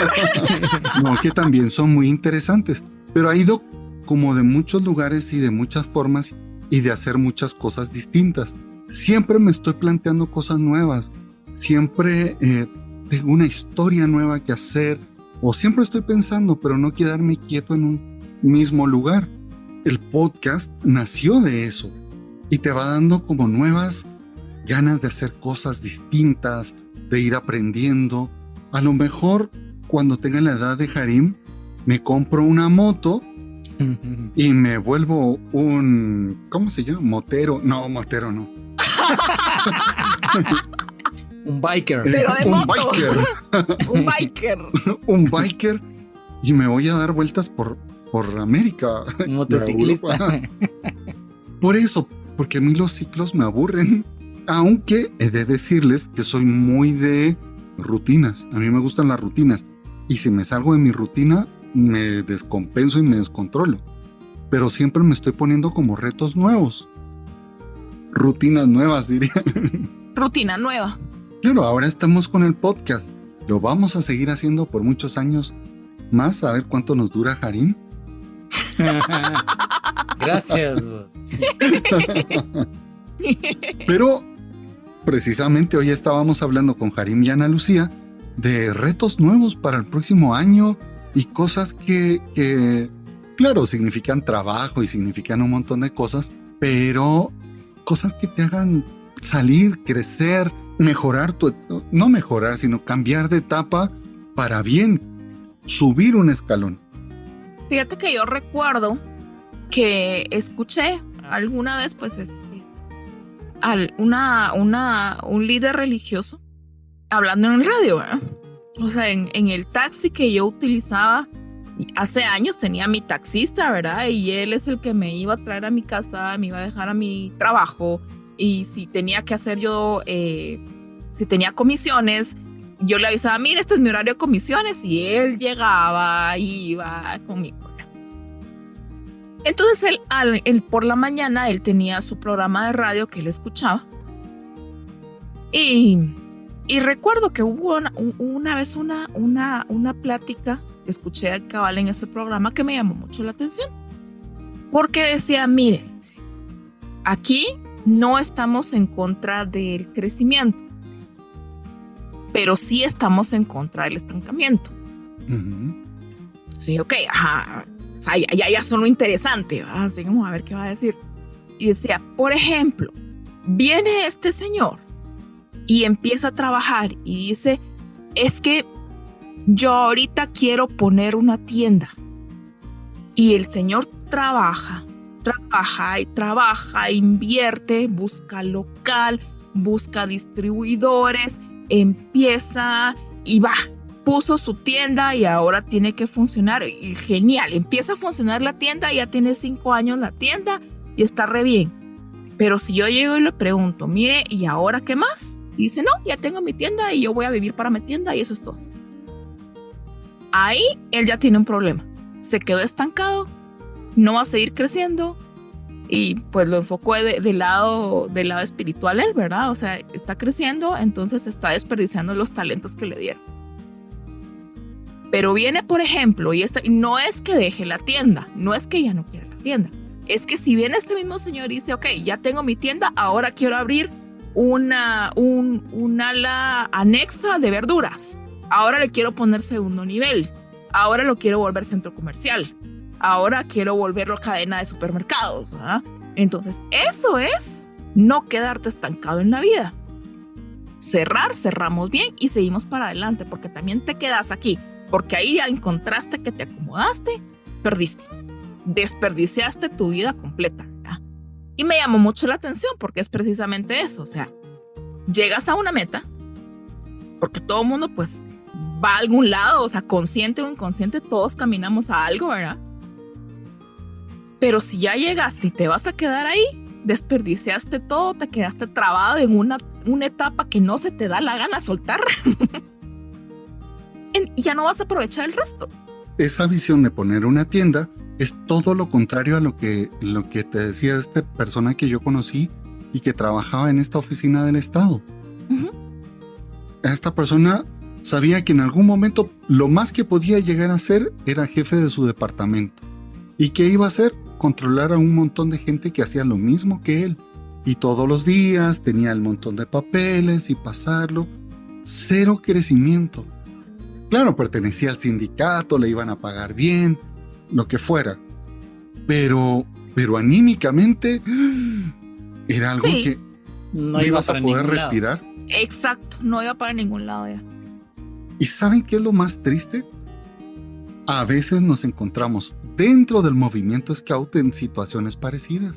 no, 1.03 1.18
que 1.22 1.32
también 1.32 1.70
son 1.70 1.93
muy 1.93 2.07
interesantes. 2.07 2.84
Pero 3.13 3.30
ha 3.30 3.36
ido 3.36 3.61
como 4.05 4.34
de 4.34 4.43
muchos 4.43 4.82
lugares 4.84 5.34
y 5.34 5.39
de 5.39 5.51
muchas 5.51 5.86
formas 5.86 6.34
y 6.70 6.80
de 6.80 6.91
hacer 6.91 7.18
muchas 7.18 7.53
cosas 7.53 7.91
distintas. 7.91 8.55
Siempre 8.88 9.39
me 9.39 9.51
estoy 9.51 9.74
planteando 9.74 10.32
cosas 10.32 10.57
nuevas 10.57 11.11
siempre 11.56 12.36
eh, 12.41 12.68
tengo 13.10 13.32
una 13.32 13.45
historia 13.45 14.08
nueva 14.08 14.41
que 14.41 14.51
hacer 14.51 14.99
o 15.41 15.53
siempre 15.53 15.84
estoy 15.84 16.01
pensando, 16.01 16.60
pero 16.60 16.78
no 16.78 16.91
quedarme 16.91 17.38
quieto 17.38 17.76
en 17.76 17.86
un 17.86 18.20
mismo 18.41 18.88
lugar. 18.88 19.28
El 19.86 19.99
podcast 19.99 20.72
nació 20.84 21.39
de 21.39 21.66
eso 21.66 21.89
y 22.49 22.58
te 22.58 22.72
va 22.72 22.89
dando 22.89 23.24
como 23.24 23.47
nuevas 23.47 24.06
ganas 24.68 25.01
de 25.01 25.08
hacer 25.08 25.34
cosas 25.34 25.82
distintas, 25.82 26.76
de 27.10 27.22
ir 27.22 27.36
aprendiendo. 27.36 28.30
A 28.72 28.82
lo 28.82 28.91
mejor 28.91 29.49
cuando 29.88 30.18
tenga 30.18 30.41
la 30.41 30.51
edad 30.51 30.78
de 30.78 30.89
Harim, 30.93 31.36
me 31.86 32.03
compro 32.03 32.43
una 32.43 32.68
moto 32.68 33.22
y 34.36 34.51
me 34.51 34.78
vuelvo 34.78 35.39
un, 35.53 36.47
¿cómo 36.49 36.70
se 36.70 36.84
llama? 36.84 37.01
Motero. 37.01 37.62
No, 37.64 37.88
motero 37.88 38.32
no. 38.32 38.49
Un 41.46 41.62
biker. 41.62 42.02
Pero 42.04 42.34
de 42.34 42.50
un 42.50 42.66
biker. 42.66 43.88
un 43.89 44.06
biker. 44.06 44.58
un 45.06 45.26
biker. 45.26 45.82
Y 46.41 46.54
me 46.54 46.68
voy 46.68 46.89
a 46.89 46.96
dar 46.96 47.12
vueltas 47.12 47.50
por, 47.50 47.78
por 48.12 48.38
América. 48.39 49.04
Motociclista. 49.28 50.41
por 51.62 51.76
eso, 51.76 52.08
porque 52.36 52.58
a 52.58 52.62
mí 52.62 52.74
los 52.74 52.91
ciclos 52.91 53.36
me 53.36 53.46
aburren. 53.46 54.04
Aunque 54.48 55.12
he 55.20 55.30
de 55.30 55.46
decirles 55.46 56.10
que 56.10 56.24
soy 56.24 56.46
muy 56.46 56.91
de 56.91 57.38
rutinas. 57.78 58.48
A 58.54 58.60
mí 58.60 58.70
me 58.70 58.80
gustan 58.80 59.08
las 59.08 59.20
rutinas. 59.20 59.66
Y 60.08 60.18
si 60.18 60.30
me 60.30 60.46
salgo 60.46 60.74
de 60.74 60.80
mi 60.80 60.91
rutina, 60.91 61.48
me 61.74 62.22
descompenso 62.24 63.00
y 63.00 63.04
me 63.04 63.18
descontrolo. 63.18 63.80
Pero 64.50 64.70
siempre 64.70 65.04
me 65.04 65.14
estoy 65.14 65.34
poniendo 65.34 65.72
como 65.72 65.96
retos 65.96 66.36
nuevos. 66.36 66.88
Rutinas 68.12 68.68
nuevas, 68.68 69.08
diría. 69.08 69.34
Rutina 70.16 70.58
nueva. 70.58 70.98
Claro, 71.46 71.64
ahora 71.64 71.86
estamos 71.86 72.28
con 72.28 72.41
el 72.41 72.56
podcast. 72.56 73.08
Lo 73.48 73.60
vamos 73.60 73.96
a 73.96 74.02
seguir 74.02 74.32
haciendo 74.32 74.66
por 74.66 74.82
muchos 74.82 75.16
años 75.16 75.54
más, 76.10 76.43
a 76.43 76.52
ver 76.52 76.64
cuánto 76.64 76.96
nos 76.96 77.12
dura 77.12 77.38
Harim. 77.39 77.76
Gracias, 80.20 80.88
vos. 80.88 81.12
Pero 83.86 84.24
precisamente 85.06 85.78
hoy 85.78 85.91
estábamos 85.91 86.41
hablando 86.41 86.76
con 86.78 86.91
Harim 86.98 87.24
y 87.24 87.30
Ana 87.30 87.48
Lucía 87.48 87.91
de 88.38 88.74
retos 88.74 89.20
nuevos 89.20 89.56
para 89.56 89.78
el 89.78 89.86
próximo 89.86 90.34
año 90.34 90.80
y 91.14 91.26
cosas 91.26 91.76
que, 91.76 92.24
que, 92.34 92.89
claro, 93.38 93.68
significan 93.68 94.24
trabajo 94.24 94.82
y 94.82 94.88
significan 94.88 95.43
un 95.43 95.52
montón 95.52 95.82
de 95.82 95.91
cosas, 95.91 96.32
pero 96.60 97.32
cosas 97.84 98.16
que 98.16 98.26
te 98.26 98.41
hagan 98.41 98.84
salir, 99.22 99.84
crecer, 99.84 100.52
mejorar 100.78 101.34
tu, 101.34 101.54
no 101.92 102.10
mejorar, 102.10 102.58
sino 102.58 102.84
cambiar 102.84 103.30
de 103.30 103.38
etapa 103.38 103.92
para 104.36 104.62
bien, 104.62 105.02
subir 105.66 106.16
un 106.16 106.30
escalón. 106.30 106.80
Fíjate 107.70 107.98
que 107.98 108.14
yo 108.14 108.26
recuerdo 108.26 108.98
que 109.72 110.28
escuché 110.32 111.02
alguna 111.24 111.78
vez, 111.78 111.96
pues, 111.96 112.18
es, 112.20 112.42
una, 113.98 114.54
una, 114.54 115.20
un 115.24 115.48
líder 115.48 115.76
religioso 115.76 116.40
hablando 117.10 117.48
en 117.48 117.54
el 117.56 117.66
radio, 117.66 118.04
O 118.82 118.90
sea, 118.90 119.10
en, 119.10 119.30
en 119.34 119.48
el 119.48 119.66
taxi 119.66 120.10
que 120.10 120.32
yo 120.34 120.46
utilizaba 120.46 121.28
hace 121.96 122.24
años 122.24 122.58
tenía 122.58 122.88
mi 122.88 123.02
taxista, 123.02 123.72
¿verdad? 123.72 124.08
Y 124.08 124.32
él 124.32 124.54
es 124.54 124.68
el 124.68 124.80
que 124.80 124.94
me 124.94 125.16
iba 125.16 125.34
a 125.34 125.38
traer 125.38 125.66
a 125.66 125.72
mi 125.72 125.82
casa, 125.82 126.38
me 126.38 126.48
iba 126.48 126.58
a 126.58 126.66
dejar 126.66 126.90
a 126.90 126.94
mi 126.94 127.34
trabajo, 127.38 128.02
y 128.38 128.66
si 128.66 128.88
tenía 128.88 129.24
que 129.24 129.34
hacer 129.34 129.60
yo, 129.60 130.02
eh, 130.06 130.60
si 131.12 131.26
tenía 131.26 131.52
comisiones, 131.52 132.36
yo 132.80 133.00
le 133.00 133.08
avisaba, 133.08 133.40
mira, 133.40 133.62
este 133.62 133.76
es 133.76 133.80
mi 133.80 133.90
horario 133.90 134.14
de 134.14 134.18
comisiones 134.18 134.84
y 134.84 135.08
él 135.08 135.38
llegaba, 135.38 136.38
iba 136.38 137.20
conmigo. 137.26 137.58
Entonces 139.46 140.00
él, 140.44 140.62
por 140.64 140.84
la 140.84 140.96
mañana, 140.96 141.50
él 141.50 141.62
tenía 141.62 142.02
su 142.02 142.20
programa 142.20 142.68
de 142.68 142.74
radio 142.74 143.08
que 143.08 143.20
él 143.20 143.28
escuchaba. 143.28 143.86
Y, 145.52 146.00
y 146.68 146.80
recuerdo 146.80 147.32
que 147.32 147.44
hubo 147.44 147.78
una, 148.18 148.56
vez 148.56 148.76
una, 148.76 149.08
una, 149.14 149.66
una 149.70 149.94
plática 149.94 150.62
que 150.84 150.90
escuché 150.90 151.32
al 151.32 151.48
cabal 151.48 151.78
en 151.78 151.88
ese 151.88 152.08
programa 152.08 152.56
que 152.56 152.64
me 152.64 152.76
llamó 152.76 152.96
mucho 152.96 153.24
la 153.24 153.32
atención. 153.32 153.70
Porque 154.72 155.04
decía, 155.04 155.46
mire, 155.46 155.86
aquí 157.04 157.46
no 157.86 158.20
estamos 158.20 158.74
en 158.74 158.88
contra 158.88 159.46
del 159.46 159.88
crecimiento, 159.94 160.58
pero 162.34 162.58
sí 162.58 162.84
estamos 162.84 163.32
en 163.34 163.46
contra 163.46 163.84
del 163.86 163.96
estancamiento. 163.96 164.72
Sí, 166.58 166.80
ok, 166.80 166.94
ajá. 167.10 167.66
O 168.00 168.04
sea, 168.04 168.18
ya, 168.18 168.50
ya, 168.50 168.62
son 168.62 168.82
lo 168.82 168.88
interesante, 168.88 169.64
así 169.64 170.04
vamos 170.04 170.28
a 170.28 170.32
ver 170.32 170.44
qué 170.44 170.56
va 170.56 170.64
a 170.64 170.70
decir. 170.70 170.96
Y 171.58 171.68
decía, 171.68 172.02
por 172.18 172.34
ejemplo, 172.34 172.92
viene 173.46 174.06
este 174.06 174.34
señor 174.34 174.80
y 175.68 175.84
empieza 175.86 176.30
a 176.30 176.36
trabajar 176.36 176.92
y 177.04 177.30
dice, 177.30 177.60
es 178.16 178.42
que 178.42 178.66
yo 179.48 179.74
ahorita 179.74 180.28
quiero 180.28 180.68
poner 180.68 181.16
una 181.16 181.38
tienda. 181.38 181.90
Y 183.16 183.36
el 183.36 183.46
señor 183.46 183.86
trabaja 184.10 184.84
trabaja 185.26 186.00
y 186.00 186.06
trabaja, 186.06 186.92
invierte, 186.92 187.88
busca 187.88 188.44
local, 188.44 189.20
busca 189.54 190.06
distribuidores, 190.06 191.42
empieza 191.70 192.96
y 193.24 193.40
va. 193.40 193.54
Puso 194.04 194.38
su 194.38 194.54
tienda 194.54 195.16
y 195.16 195.26
ahora 195.26 195.64
tiene 195.64 195.94
que 195.94 196.06
funcionar. 196.06 196.64
Genial, 196.64 197.54
empieza 197.54 197.94
a 197.94 197.96
funcionar 197.96 198.44
la 198.44 198.60
tienda, 198.60 198.94
ya 198.94 199.08
tiene 199.08 199.34
cinco 199.34 199.74
años 199.74 199.98
la 199.98 200.12
tienda 200.12 200.62
y 200.96 201.02
está 201.02 201.26
re 201.26 201.44
bien. 201.44 201.72
Pero 202.38 202.60
si 202.60 202.76
yo 202.76 202.88
llego 202.88 203.18
y 203.18 203.22
le 203.22 203.32
pregunto, 203.32 203.88
mire, 203.88 204.24
¿y 204.30 204.46
ahora 204.46 204.82
qué 204.82 204.96
más? 204.96 205.40
Y 205.58 205.64
dice, 205.64 205.82
no, 205.82 205.92
ya 206.06 206.18
tengo 206.18 206.42
mi 206.42 206.54
tienda 206.54 206.94
y 206.94 207.02
yo 207.02 207.14
voy 207.14 207.26
a 207.26 207.32
vivir 207.32 207.54
para 207.54 207.72
mi 207.72 207.80
tienda 207.80 208.16
y 208.16 208.22
eso 208.22 208.34
es 208.34 208.42
todo. 208.42 208.60
Ahí 210.32 210.64
él 210.92 211.08
ya 211.08 211.18
tiene 211.18 211.40
un 211.40 211.46
problema. 211.46 211.84
Se 212.20 212.40
quedó 212.40 212.60
estancado 212.60 213.28
no 213.96 214.14
va 214.14 214.22
a 214.22 214.26
seguir 214.26 214.54
creciendo 214.54 215.18
y 215.88 216.16
pues 216.16 216.48
lo 216.48 216.58
enfocó 216.58 216.96
del 216.96 217.39
lado 217.39 218.08
del 218.08 218.30
lado 218.30 218.41
espiritual 218.41 219.00
él, 219.00 219.14
¿verdad? 219.14 219.52
O 219.52 219.56
sea, 219.56 219.78
está 219.93 220.18
creciendo, 220.18 220.76
entonces 220.78 221.28
está 221.28 221.50
desperdiciando 221.50 222.16
los 222.16 222.34
talentos 222.34 222.76
que 222.76 222.86
le 222.86 222.96
dieron. 222.96 223.22
Pero 225.12 225.34
viene, 225.34 225.64
por 225.64 225.82
ejemplo, 225.82 226.34
y 226.34 226.41
esta, 226.41 226.62
no 226.68 227.00
es 227.00 227.22
que 227.22 227.36
deje 227.36 227.66
la 227.66 227.78
tienda, 227.78 228.28
no 228.36 228.54
es 228.54 228.68
que 228.68 228.84
ya 228.84 228.93
no 228.93 229.06
quiera 229.06 229.28
la 229.28 229.36
tienda. 229.38 229.70
Es 230.08 230.26
que 230.26 230.38
si 230.38 230.56
viene 230.56 230.78
este 230.78 230.96
mismo 230.96 231.20
señor 231.20 231.52
y 231.52 231.56
dice, 231.56 231.74
ok, 231.74 231.86
ya 232.04 232.18
tengo 232.18 232.43
mi 232.43 232.56
tienda, 232.56 232.91
ahora 232.96 233.32
quiero 233.32 233.56
abrir 233.56 233.89
una, 234.34 235.12
un, 235.16 235.66
un 235.72 236.02
ala 236.02 236.70
anexa 236.72 237.39
de 237.39 237.52
verduras. 237.52 238.20
Ahora 238.50 238.80
le 238.80 238.89
quiero 238.89 239.14
poner 239.14 239.41
segundo 239.41 239.86
nivel. 239.86 240.30
Ahora 240.72 241.04
lo 241.04 241.16
quiero 241.16 241.39
volver 241.39 241.66
centro 241.66 241.93
comercial. 241.93 242.54
Ahora 243.08 243.43
quiero 243.43 243.76
volverlo 243.76 244.18
cadena 244.18 244.58
de 244.58 244.66
supermercados. 244.66 245.45
Entonces, 246.16 246.60
eso 246.72 247.20
es 247.20 247.68
no 247.93 248.26
quedarte 248.26 248.68
estancado 248.68 249.20
en 249.20 249.30
la 249.30 249.41
vida. 249.41 249.76
Cerrar, 250.78 251.36
cerramos 251.36 251.91
bien 251.91 252.16
y 252.20 252.30
seguimos 252.30 252.66
para 252.66 252.88
adelante, 252.88 253.24
porque 253.24 253.47
también 253.47 253.86
te 253.86 253.93
quedas 253.93 254.32
aquí, 254.32 254.58
porque 254.89 255.18
ahí 255.18 255.36
ya 255.36 255.45
encontraste 255.45 256.24
que 256.24 256.32
te 256.32 256.43
acomodaste, 256.43 257.22
perdiste, 257.62 258.03
desperdiciaste 258.66 259.70
tu 259.70 259.89
vida 259.89 260.14
completa. 260.14 260.66
Y 261.56 261.64
me 261.64 261.78
llamó 261.78 261.99
mucho 261.99 262.26
la 262.26 262.34
atención 262.34 262.74
porque 262.80 263.01
es 263.01 263.10
precisamente 263.10 263.82
eso, 263.82 264.01
o 264.01 264.08
sea, 264.08 264.30
llegas 265.14 265.47
a 265.47 265.53
una 265.53 265.72
meta, 265.72 266.01
porque 267.20 267.39
todo 267.39 267.62
el 267.62 267.68
mundo 267.68 267.88
pues 267.88 268.24
va 268.84 268.95
a 268.95 268.97
algún 268.97 269.30
lado, 269.30 269.64
o 269.64 269.70
sea, 269.70 269.84
consciente 269.84 270.41
o 270.41 270.49
inconsciente, 270.49 271.01
todos 271.01 271.36
caminamos 271.36 271.91
a 271.91 272.08
algo, 272.08 272.30
¿verdad? 272.30 272.58
Pero 274.40 274.62
si 274.62 274.80
ya 274.80 274.96
llegaste 274.96 275.48
y 275.48 275.52
te 275.52 275.68
vas 275.68 275.88
a 275.88 275.94
quedar 275.94 276.26
ahí, 276.26 276.44
desperdiciaste 276.84 277.80
todo, 277.80 278.14
te 278.14 278.28
quedaste 278.28 278.68
trabado 278.68 279.18
en 279.18 279.38
una, 279.38 279.58
una 279.86 280.06
etapa 280.06 280.48
que 280.48 280.62
no 280.62 280.80
se 280.80 280.92
te 280.92 281.08
da 281.08 281.22
la 281.22 281.38
gana 281.38 281.62
soltar. 281.62 282.02
y 284.36 284.42
ya 284.42 284.56
no 284.56 284.66
vas 284.66 284.80
a 284.80 284.84
aprovechar 284.84 285.26
el 285.26 285.34
resto. 285.34 285.70
Esa 286.18 286.48
visión 286.48 286.84
de 286.84 286.92
poner 286.92 287.26
una 287.26 287.46
tienda 287.46 287.90
es 288.18 288.36
todo 288.46 288.74
lo 288.74 288.90
contrario 288.90 289.38
a 289.38 289.42
lo 289.42 289.58
que, 289.58 289.90
lo 290.00 290.30
que 290.30 290.44
te 290.44 290.60
decía 290.60 290.96
esta 290.96 291.24
persona 291.24 291.74
que 291.74 291.90
yo 291.90 292.00
conocí 292.00 292.50
y 292.94 293.02
que 293.02 293.14
trabajaba 293.14 293.70
en 293.70 293.80
esta 293.80 293.98
oficina 293.98 294.46
del 294.46 294.56
Estado. 294.56 295.02
Esta 296.84 297.16
persona 297.16 297.66
sabía 298.04 298.46
que 298.46 298.52
en 298.52 298.62
algún 298.62 298.86
momento 298.86 299.32
lo 299.48 299.68
más 299.68 299.92
que 299.92 300.06
podía 300.06 300.40
llegar 300.40 300.70
a 300.70 300.78
ser 300.78 301.12
era 301.26 301.48
jefe 301.48 301.76
de 301.76 301.90
su 301.90 302.06
departamento. 302.06 302.84
¿Y 303.38 303.50
qué 303.50 303.66
iba 303.66 303.86
a 303.86 303.88
hacer? 303.90 304.14
Controlar 304.38 304.94
a 304.94 304.98
un 304.98 305.14
montón 305.14 305.50
de 305.50 305.58
gente 305.58 305.92
que 305.92 306.02
hacía 306.02 306.24
lo 306.24 306.38
mismo 306.38 306.82
que 306.82 307.04
él. 307.04 307.18
Y 307.66 307.76
todos 307.76 308.08
los 308.08 308.26
días 308.26 308.82
tenía 308.82 309.12
el 309.12 309.22
montón 309.22 309.56
de 309.56 309.66
papeles 309.66 310.50
y 310.50 310.56
pasarlo. 310.56 311.28
Cero 311.84 312.42
crecimiento. 312.44 313.26
Claro, 314.10 314.36
pertenecía 314.36 314.92
al 314.92 314.98
sindicato, 314.98 315.80
le 315.80 315.90
iban 315.90 316.10
a 316.10 316.20
pagar 316.20 316.54
bien, 316.54 316.98
lo 317.52 317.68
que 317.68 317.78
fuera. 317.78 318.18
Pero, 319.08 319.66
pero 319.94 320.18
anímicamente 320.18 321.22
era 322.48 322.72
algo 322.72 322.86
que 322.86 323.20
no, 323.74 324.02
ibas 324.02 324.30
a 324.30 324.40
poder 324.40 324.68
respirar. 324.68 325.22
Exacto, 325.50 326.18
no 326.22 326.42
iba 326.42 326.54
para 326.56 326.74
ningún 326.74 327.06
lado 327.06 327.28
ya. 327.28 327.44
¿Y 328.40 328.46
saben 328.46 328.84
qué 328.84 328.98
es 328.98 329.02
lo 329.02 329.12
más 329.12 329.42
triste? 329.42 329.84
A 331.08 331.24
veces 331.26 331.62
nos 331.62 331.84
encontramos 331.84 332.56
dentro 332.78 333.22
del 333.22 333.34
movimiento 333.34 333.94
Scout 333.94 334.36
en 334.36 334.54
situaciones 334.54 335.16
parecidas. 335.16 335.76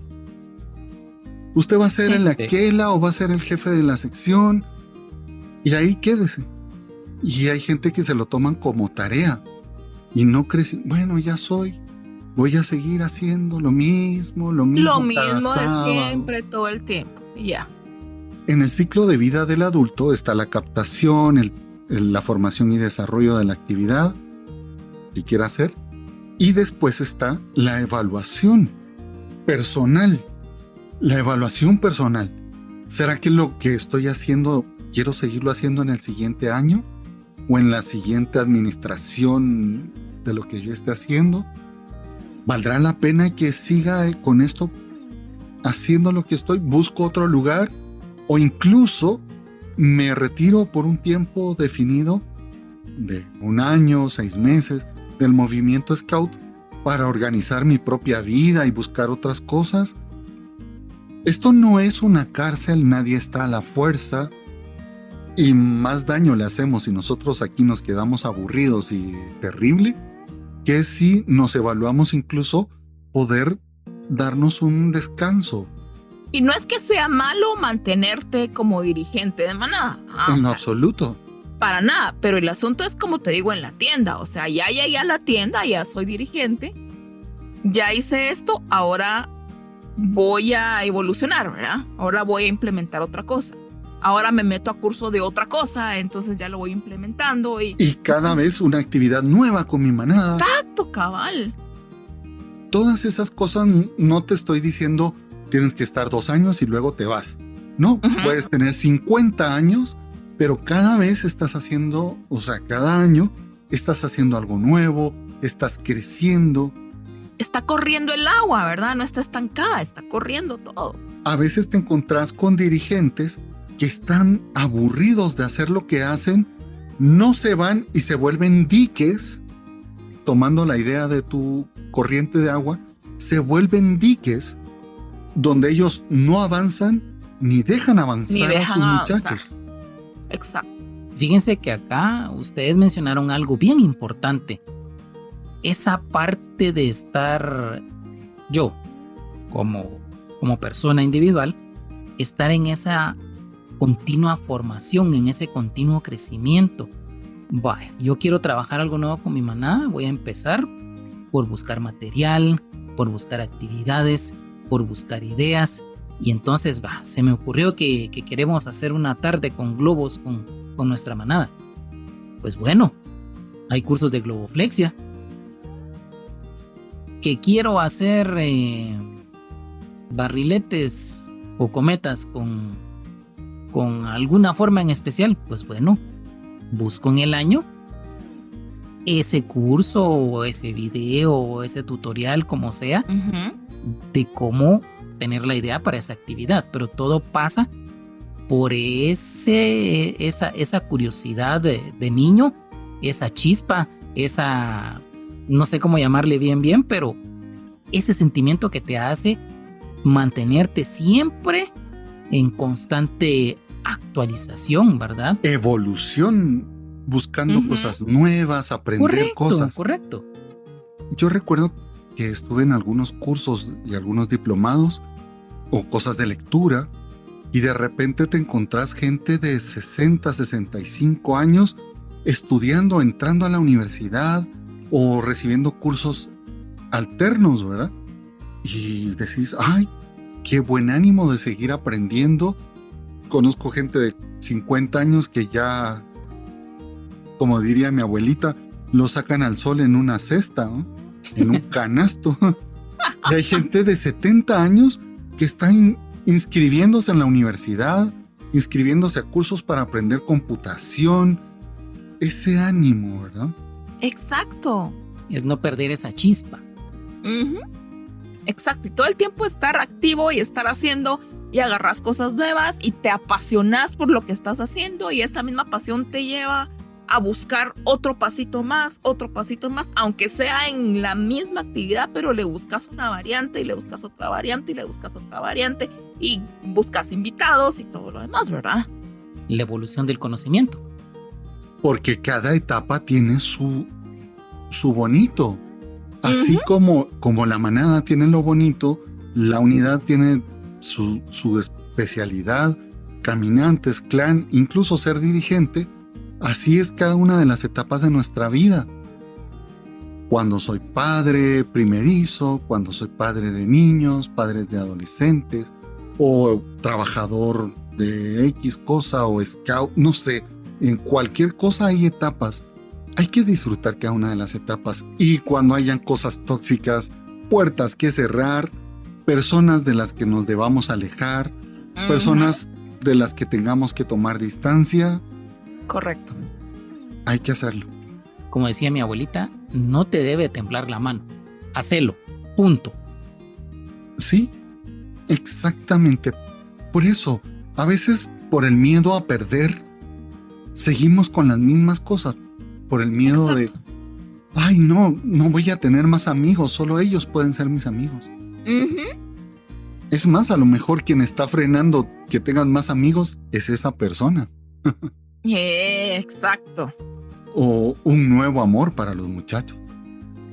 Usted 1.55 1.79
va 1.79 1.87
a 1.87 1.91
ser 1.91 2.13
el 2.13 2.29
aquela 2.29 2.93
o 2.93 3.01
va 3.01 3.09
a 3.09 3.13
ser 3.13 3.31
el 3.31 3.41
jefe 3.41 3.71
de 3.71 3.83
la 3.83 3.97
sección 3.97 4.65
y 5.65 5.75
ahí 5.75 5.97
quédese. 5.97 6.47
Y 7.23 7.49
hay 7.49 7.61
gente 7.61 7.93
que 7.93 8.03
se 8.03 8.15
lo 8.15 8.27
toman 8.27 8.55
como 8.55 8.91
tarea 8.91 9.43
y 10.15 10.25
no 10.25 10.45
crece. 10.45 10.81
Bueno, 10.85 11.19
ya 11.19 11.37
soy. 11.37 11.81
Voy 12.37 12.55
a 12.57 12.63
seguir 12.63 13.03
haciendo 13.03 13.59
lo 13.59 13.73
mismo, 13.73 14.53
lo 14.53 14.65
mismo. 14.65 14.89
Lo 14.89 15.01
mismo 15.01 15.53
de 15.55 15.93
siempre, 15.93 16.43
todo 16.43 16.69
el 16.69 16.83
tiempo. 16.83 17.21
Ya. 17.37 17.67
En 18.47 18.63
el 18.63 18.71
ciclo 18.71 19.07
de 19.07 19.17
vida 19.17 19.45
del 19.45 19.63
adulto 19.63 20.13
está 20.13 20.35
la 20.35 20.47
captación, 20.47 21.39
el 21.39 21.53
la 21.89 22.21
formación 22.21 22.73
y 22.73 22.79
desarrollo 22.79 23.39
de 23.39 23.45
la 23.45 23.55
actividad 23.55 24.15
que 25.15 25.23
quiera 25.23 25.47
hacer. 25.47 25.73
Y 26.41 26.53
después 26.53 27.01
está 27.01 27.41
la 27.55 27.81
evaluación 27.81 28.71
personal. 29.45 30.25
La 31.01 31.19
evaluación 31.19 31.79
personal. 31.79 32.33
¿Será 32.87 33.21
que 33.21 33.29
lo 33.29 33.59
que 33.59 33.75
estoy 33.75 34.07
haciendo 34.07 34.65
quiero 34.93 35.13
seguirlo 35.13 35.51
haciendo 35.51 35.83
en 35.83 35.89
el 35.89 35.99
siguiente 35.99 36.53
año? 36.53 36.85
¿O 37.49 37.59
en 37.59 37.73
la 37.73 37.83
siguiente 37.83 38.39
administración 38.39 39.93
de 40.25 40.33
lo 40.33 40.47
que 40.47 40.63
yo 40.63 40.73
esté 40.73 40.93
haciendo? 40.93 41.45
¿Valdrá 42.47 42.79
la 42.79 42.99
pena 42.99 43.35
que 43.35 43.51
siga 43.51 44.09
con 44.23 44.41
esto 44.41 44.71
haciendo 45.65 46.13
lo 46.13 46.25
que 46.25 46.37
estoy? 46.37 46.61
¿Busco 46.61 47.03
otro 47.03 47.27
lugar? 47.27 47.69
¿O 48.29 48.39
incluso 48.39 49.21
me 49.77 50.15
retiro 50.15 50.67
por 50.67 50.87
un 50.87 50.99
tiempo 50.99 51.57
definido 51.59 52.23
de 52.97 53.27
un 53.41 53.59
año, 53.59 54.09
seis 54.09 54.37
meses 54.37 54.87
del 55.19 55.33
movimiento 55.33 55.95
Scout 55.95 56.31
para 56.85 57.07
organizar 57.07 57.65
mi 57.65 57.79
propia 57.79 58.21
vida 58.21 58.67
y 58.67 58.71
buscar 58.71 59.11
otras 59.11 59.41
cosas. 59.41 59.97
Esto 61.25 61.53
no 61.53 61.81
es 61.81 62.03
una 62.03 62.33
cárcel, 62.33 62.89
nadie 62.89 63.17
está 63.17 63.45
a 63.45 63.49
la 63.49 63.61
fuerza 63.61 64.31
y 65.37 65.55
más 65.55 66.07
daño 66.07 66.37
le 66.37 66.45
hacemos 66.45 66.85
si 66.85 66.93
nosotros 66.93 67.43
aquí 67.43 67.65
nos 67.65 67.83
quedamos 67.83 68.25
aburridos 68.25 68.93
y 68.93 69.15
terrible 69.41 69.97
que 70.65 70.85
si 70.85 71.25
nos 71.27 71.55
evaluamos 71.57 72.15
incluso 72.15 72.69
poder 73.13 73.59
darnos 74.09 74.63
un 74.63 74.91
descanso, 74.93 75.67
y 76.31 76.43
no 76.43 76.53
es 76.53 76.67
que 76.67 76.79
sea 76.79 77.09
malo 77.09 77.57
mantenerte 77.57 78.53
como 78.53 78.83
dirigente 78.83 79.45
de 79.45 79.55
manada. 79.55 79.99
Ah, 80.15 80.35
en 80.37 80.45
absoluto. 80.45 81.17
Para 81.59 81.81
nada, 81.81 82.15
pero 82.21 82.39
el 82.39 82.49
asunto 82.49 82.85
es 82.85 82.95
como 82.95 83.19
te 83.19 83.31
digo 83.31 83.53
en 83.53 83.63
la 83.63 83.73
tienda, 83.73 84.19
o 84.19 84.27
sea, 84.27 84.49
ya 84.49 84.67
llegué 84.69 84.99
a 84.99 85.05
la 85.05 85.19
tienda, 85.19 85.65
ya 85.65 85.85
soy 85.85 86.05
dirigente, 86.05 86.73
ya 87.65 87.93
hice 87.93 88.31
esto, 88.31 88.63
ahora 88.71 89.29
voy 89.97 90.55
a 90.55 90.85
evolucionar, 90.85 91.53
¿verdad? 91.53 91.81
Ahora 91.97 92.23
voy 92.23 92.45
a 92.45 92.47
implementar 92.47 93.03
otra 93.03 93.25
cosa. 93.25 93.57
Ahora 94.01 94.31
me 94.31 94.45
meto 94.45 94.71
a 94.71 94.75
curso 94.75 95.11
de 95.11 95.21
otra 95.21 95.47
cosa, 95.47 95.99
entonces 95.99 96.39
ya 96.39 96.49
lo 96.49 96.59
voy 96.59 96.71
implementando 96.71 97.61
y... 97.61 97.75
Y 97.79 97.95
cada 97.95 98.37
vez 98.37 98.61
una 98.61 98.79
actividad 98.79 99.25
nueva 99.25 99.67
con 99.67 99.83
mi 99.83 99.91
manada. 99.91 100.39
Exacto, 100.39 100.93
cabal. 100.93 101.53
Todas 102.71 103.05
esas 103.05 103.33
cosas 103.33 103.67
no 103.97 104.23
te 104.23 104.35
estoy 104.35 104.61
diciendo 104.61 105.17
tienes 105.49 105.75
que 105.75 105.83
estar 105.83 106.11
dos 106.11 106.31
años 106.31 106.63
y 106.63 106.67
luego 106.67 106.93
te 106.93 107.07
vas. 107.07 107.39
No, 107.77 108.01
puedes 108.25 108.49
tener 108.49 108.75
50 108.75 109.55
años, 109.55 109.97
pero 110.39 110.65
cada 110.65 110.97
vez 110.97 111.25
estás 111.25 111.57
haciendo, 111.57 112.17
o 112.29 112.41
sea, 112.41 112.61
cada 112.61 113.01
año 113.01 113.31
estás 113.71 114.05
haciendo 114.05 114.39
algo 114.39 114.59
nuevo, 114.59 115.13
estás 115.43 115.81
creciendo. 115.83 116.73
Está 117.39 117.63
corriendo 117.63 118.15
el 118.15 118.27
agua, 118.27 118.65
¿verdad? 118.65 118.95
No 118.95 119.03
está 119.03 119.21
estancada, 119.21 119.83
está 119.83 120.03
corriendo 120.09 120.57
todo. 120.57 120.95
A 121.25 121.35
veces 121.37 121.69
te 121.69 121.77
encontrás 121.77 122.33
con 122.33 122.57
dirigentes 122.57 123.41
que 123.79 123.87
están 123.87 124.41
aburridos 124.55 125.37
de 125.37 125.45
hacer 125.45 125.71
lo 125.71 125.87
que 125.87 126.05
hacen, 126.05 126.47
no 127.01 127.35
se 127.35 127.55
van 127.55 127.87
y 127.93 128.01
se 128.01 128.15
vuelven 128.15 128.69
diques, 128.69 129.43
tomando 130.25 130.65
la 130.65 130.79
idea 130.79 131.09
de 131.09 131.23
tu 131.23 131.69
corriente 131.91 132.39
de 132.39 132.51
agua, 132.51 132.79
se 133.19 133.41
vuelven 133.41 133.99
diques 133.99 134.57
donde 135.35 135.71
ellos 135.71 136.05
no 136.11 136.43
avanzan 136.43 137.03
ni 137.41 137.63
dejan 137.63 137.99
avanzar 137.99 138.57
a 138.57 138.67
sus 138.67 138.77
muchachos. 138.77 139.58
Exacto. 140.31 140.71
Fíjense 141.17 141.57
que 141.57 141.73
acá 141.73 142.31
ustedes 142.35 142.77
mencionaron 142.77 143.31
algo 143.31 143.57
bien 143.57 143.81
importante. 143.81 144.63
Esa 145.63 146.01
parte 146.01 146.73
de 146.73 146.89
estar 146.89 147.83
yo 148.51 148.73
como, 149.51 149.85
como 150.41 150.61
persona 150.61 151.03
individual, 151.03 151.57
estar 152.19 152.51
en 152.53 152.69
esa 152.69 153.17
continua 153.79 154.37
formación, 154.37 155.15
en 155.15 155.29
ese 155.29 155.49
continuo 155.49 156.03
crecimiento. 156.03 156.89
Vaya, 157.51 157.93
yo 157.99 158.19
quiero 158.19 158.41
trabajar 158.41 158.81
algo 158.81 158.99
nuevo 158.99 159.17
con 159.19 159.33
mi 159.33 159.43
manada, 159.43 159.89
voy 159.89 160.05
a 160.05 160.09
empezar 160.09 160.65
por 161.31 161.49
buscar 161.49 161.81
material, 161.81 162.63
por 162.97 163.09
buscar 163.09 163.41
actividades, 163.41 164.35
por 164.69 164.83
buscar 164.85 165.25
ideas. 165.25 165.83
Y 166.21 166.31
entonces, 166.31 166.83
va, 166.85 167.01
se 167.05 167.23
me 167.23 167.33
ocurrió 167.33 167.77
que, 167.77 168.11
queremos 168.27 168.67
hacer 168.67 168.93
una 168.93 169.15
tarde 169.15 169.51
con 169.51 169.77
globos 169.77 170.19
con, 170.19 170.45
con 170.77 170.89
nuestra 170.89 171.15
manada. 171.15 171.49
Pues 172.41 172.57
bueno, 172.57 172.93
hay 173.71 173.83
cursos 173.83 174.11
de 174.11 174.21
globoflexia. 174.21 174.95
Que 177.23 177.39
quiero 177.41 177.81
hacer 177.81 178.33
eh, 178.39 178.97
barriletes 180.11 181.23
o 181.59 181.69
cometas 181.69 182.27
con, 182.27 182.77
con 183.71 184.07
alguna 184.07 184.55
forma 184.55 184.83
en 184.83 184.91
especial. 184.91 185.37
Pues 185.37 185.67
bueno, 185.67 185.99
busco 186.73 187.11
en 187.11 187.19
el 187.19 187.35
año 187.35 187.65
ese 189.07 189.43
curso 189.43 190.07
o 190.07 190.45
ese 190.45 190.73
video 190.73 191.35
o 191.35 191.63
ese 191.63 191.83
tutorial, 191.83 192.47
como 192.47 192.73
sea, 192.73 193.05
de 194.13 194.27
cómo 194.33 194.83
tener 195.19 195.47
la 195.47 195.55
idea 195.55 195.83
para 195.83 195.99
esa 195.99 196.13
actividad. 196.13 196.67
Pero 196.73 196.89
todo 196.89 197.21
pasa 197.21 197.69
por 198.49 198.73
ese, 198.73 200.17
esa, 200.27 200.49
esa 200.49 200.81
curiosidad 200.81 201.61
de, 201.61 201.81
de 201.99 202.11
niño, 202.11 202.55
esa 203.03 203.29
chispa, 203.29 203.89
esa, 204.15 205.03
no 205.49 205.67
sé 205.67 205.79
cómo 205.79 205.99
llamarle 205.99 206.39
bien, 206.39 206.63
bien, 206.63 206.83
pero 206.83 207.15
ese 207.93 208.15
sentimiento 208.15 208.71
que 208.71 208.81
te 208.81 208.99
hace 208.99 209.39
mantenerte 210.05 210.85
siempre 210.85 211.65
en 212.31 212.51
constante 212.51 213.59
actualización, 213.85 214.99
¿verdad? 214.99 215.39
Evolución, 215.43 216.67
buscando 217.07 217.67
cosas 217.67 218.03
nuevas, 218.03 218.73
aprender 218.73 219.27
cosas. 219.35 219.75
Correcto. 219.75 220.25
Yo 221.17 221.29
recuerdo 221.29 221.73
que 222.19 222.31
estuve 222.31 222.65
en 222.65 222.73
algunos 222.73 223.13
cursos 223.13 223.75
y 223.87 223.95
algunos 223.95 224.29
diplomados 224.29 225.01
o 225.71 225.89
cosas 225.89 226.17
de 226.17 226.27
lectura 226.27 226.89
y 227.53 227.61
de 227.61 227.73
repente 227.73 228.27
te 228.27 228.39
encontrás 228.39 228.93
gente 228.93 229.39
de 229.39 229.61
60, 229.61 230.33
65 230.33 231.37
años 231.37 231.77
estudiando, 232.25 233.03
entrando 233.03 233.47
a 233.47 233.49
la 233.49 233.61
universidad 233.61 234.45
o 234.91 235.21
recibiendo 235.21 235.79
cursos 235.79 236.33
alternos, 236.91 237.65
¿verdad? 237.65 237.93
Y 238.65 239.11
decís, 239.11 239.55
ay, 239.57 239.89
qué 240.43 240.59
buen 240.59 240.91
ánimo 240.91 241.31
de 241.31 241.39
seguir 241.39 241.71
aprendiendo. 241.71 242.57
Conozco 243.29 243.71
gente 243.71 244.01
de 244.01 244.17
50 244.41 244.99
años 244.99 245.29
que 245.29 245.47
ya, 245.47 246.05
como 247.39 247.61
diría 247.61 247.93
mi 247.93 248.03
abuelita, 248.03 248.57
lo 248.93 249.07
sacan 249.07 249.45
al 249.45 249.57
sol 249.57 249.79
en 249.79 249.95
una 249.95 250.19
cesta, 250.19 250.69
en 251.43 251.51
un 251.51 251.61
canasto. 251.61 252.37
y 253.31 253.35
hay 253.35 253.43
gente 253.43 253.85
de 253.85 253.97
70 253.97 254.63
años 254.63 255.01
que 255.37 255.45
están 255.45 255.99
inscribiéndose 256.27 257.13
en 257.13 257.19
la 257.19 257.25
universidad, 257.25 258.13
inscribiéndose 258.53 259.21
a 259.21 259.23
cursos 259.23 259.63
para 259.63 259.83
aprender 259.83 260.23
computación. 260.25 261.41
Ese 262.21 262.59
ánimo, 262.59 263.23
¿verdad? 263.23 263.49
Exacto. 264.01 264.93
Es 265.31 265.45
no 265.45 265.61
perder 265.61 265.91
esa 265.91 266.13
chispa. 266.13 266.59
Exacto. 268.47 268.89
Y 268.89 268.91
todo 268.91 269.07
el 269.07 269.17
tiempo 269.17 269.47
estar 269.47 269.77
activo 269.77 270.33
y 270.33 270.41
estar 270.41 270.67
haciendo 270.67 271.21
y 271.53 271.61
agarras 271.61 272.01
cosas 272.01 272.35
nuevas 272.35 272.79
y 272.83 272.93
te 272.93 273.11
apasionas 273.11 273.97
por 273.97 274.11
lo 274.11 274.25
que 274.25 274.33
estás 274.33 274.61
haciendo 274.61 275.11
y 275.11 275.23
esta 275.23 275.43
misma 275.43 275.65
pasión 275.65 276.05
te 276.11 276.25
lleva 276.25 276.69
a 277.09 277.19
buscar 277.19 277.75
otro 277.85 278.19
pasito 278.19 278.63
más, 278.63 279.01
otro 279.03 279.33
pasito 279.33 279.71
más, 279.71 279.89
aunque 279.97 280.29
sea 280.29 280.69
en 280.69 281.01
la 281.03 281.15
misma 281.15 281.63
actividad, 281.63 282.11
pero 282.13 282.33
le 282.33 282.45
buscas 282.45 282.89
una 282.93 283.09
variante 283.09 283.61
y 283.61 283.65
le 283.65 283.75
buscas 283.75 284.05
otra 284.05 284.29
variante 284.29 284.73
y 284.73 284.75
le 284.75 284.85
buscas 284.85 285.17
otra 285.17 285.41
variante 285.41 285.89
y 286.21 286.43
buscas 286.63 287.11
invitados 287.11 287.81
y 287.81 287.85
todo 287.85 288.11
lo 288.11 288.21
demás, 288.21 288.51
¿verdad? 288.51 288.87
La 289.49 289.63
evolución 289.63 290.07
del 290.07 290.19
conocimiento. 290.19 290.85
Porque 291.81 292.21
cada 292.21 292.55
etapa 292.55 293.01
tiene 293.01 293.41
su, 293.41 293.87
su 294.69 294.93
bonito. 294.93 295.59
Así 296.23 296.59
como, 296.67 297.09
como 297.21 297.47
la 297.47 297.59
manada 297.59 298.03
tiene 298.03 298.27
lo 298.27 298.43
bonito, 298.43 299.01
la 299.35 299.61
unidad 299.61 300.01
tiene 300.01 300.43
su, 300.81 301.23
su 301.31 301.59
especialidad, 301.59 302.77
caminantes, 303.23 304.03
clan, 304.03 304.49
incluso 304.51 304.99
ser 304.99 305.21
dirigente 305.21 305.87
Así 306.41 306.79
es 306.79 306.93
cada 306.93 307.15
una 307.15 307.39
de 307.39 307.47
las 307.47 307.65
etapas 307.65 308.03
de 308.03 308.11
nuestra 308.11 308.49
vida. 308.49 308.87
Cuando 310.29 310.61
soy 310.61 310.79
padre 310.79 311.65
primerizo, 311.65 312.61
cuando 312.69 312.93
soy 312.93 313.09
padre 313.09 313.51
de 313.51 313.67
niños, 313.67 314.29
padres 314.29 314.69
de 314.69 314.79
adolescentes, 314.79 315.73
o 316.19 316.63
trabajador 316.83 317.73
de 317.97 318.47
X 318.49 318.77
cosa 318.77 319.27
o 319.27 319.45
scout, 319.45 319.91
no 319.97 320.13
sé, 320.13 320.45
en 320.81 320.97
cualquier 320.97 321.57
cosa 321.57 321.87
hay 321.87 322.07
etapas. 322.07 322.63
Hay 323.17 323.27
que 323.27 323.43
disfrutar 323.43 323.99
cada 323.99 324.13
una 324.13 324.31
de 324.31 324.37
las 324.37 324.55
etapas 324.55 325.05
y 325.19 325.39
cuando 325.39 325.75
hayan 325.75 325.99
cosas 325.99 326.41
tóxicas, 326.45 327.11
puertas 327.51 327.97
que 327.97 328.11
cerrar, 328.11 328.71
personas 329.25 329.85
de 329.85 329.95
las 329.95 330.13
que 330.13 330.27
nos 330.27 330.47
debamos 330.47 330.91
alejar, 330.91 331.51
personas 332.07 332.69
de 333.01 333.15
las 333.15 333.35
que 333.35 333.45
tengamos 333.45 333.93
que 333.93 334.05
tomar 334.05 334.39
distancia, 334.39 335.21
Correcto. 335.89 336.35
Hay 337.25 337.41
que 337.41 337.53
hacerlo. 337.53 337.87
Como 338.51 338.69
decía 338.69 338.91
mi 338.91 339.01
abuelita, 339.01 339.51
no 339.73 340.07
te 340.07 340.23
debe 340.23 340.49
temblar 340.49 340.89
la 340.89 341.01
mano. 341.01 341.23
Hacelo. 341.75 342.17
Punto. 342.57 342.93
Sí, 344.19 344.51
exactamente. 345.29 346.33
Por 346.93 347.05
eso, 347.05 347.41
a 347.75 347.85
veces 347.85 348.29
por 348.51 348.65
el 348.65 348.77
miedo 348.77 349.15
a 349.15 349.27
perder, 349.27 349.83
seguimos 350.75 351.31
con 351.31 351.49
las 351.49 351.59
mismas 351.59 352.01
cosas. 352.01 352.37
Por 352.89 353.03
el 353.03 353.11
miedo 353.11 353.55
de, 353.55 353.71
ay, 354.55 354.79
no, 354.79 355.17
no 355.23 355.51
voy 355.51 355.71
a 355.71 355.77
tener 355.77 356.07
más 356.07 356.29
amigos, 356.29 356.73
solo 356.73 357.01
ellos 357.01 357.27
pueden 357.27 357.53
ser 357.53 357.69
mis 357.69 357.87
amigos. 357.87 358.25
Es 360.11 360.27
más, 360.27 360.51
a 360.51 360.57
lo 360.57 360.67
mejor 360.67 361.05
quien 361.05 361.21
está 361.21 361.49
frenando 361.49 362.09
que 362.29 362.41
tengan 362.41 362.71
más 362.71 362.91
amigos 362.91 363.39
es 363.53 363.69
esa 363.69 363.93
persona. 363.93 364.51
exacto. 365.57 366.93
O 367.55 367.97
un 368.05 368.29
nuevo 368.29 368.63
amor 368.63 368.95
para 368.95 369.15
los 369.15 369.29
muchachos. 369.29 369.79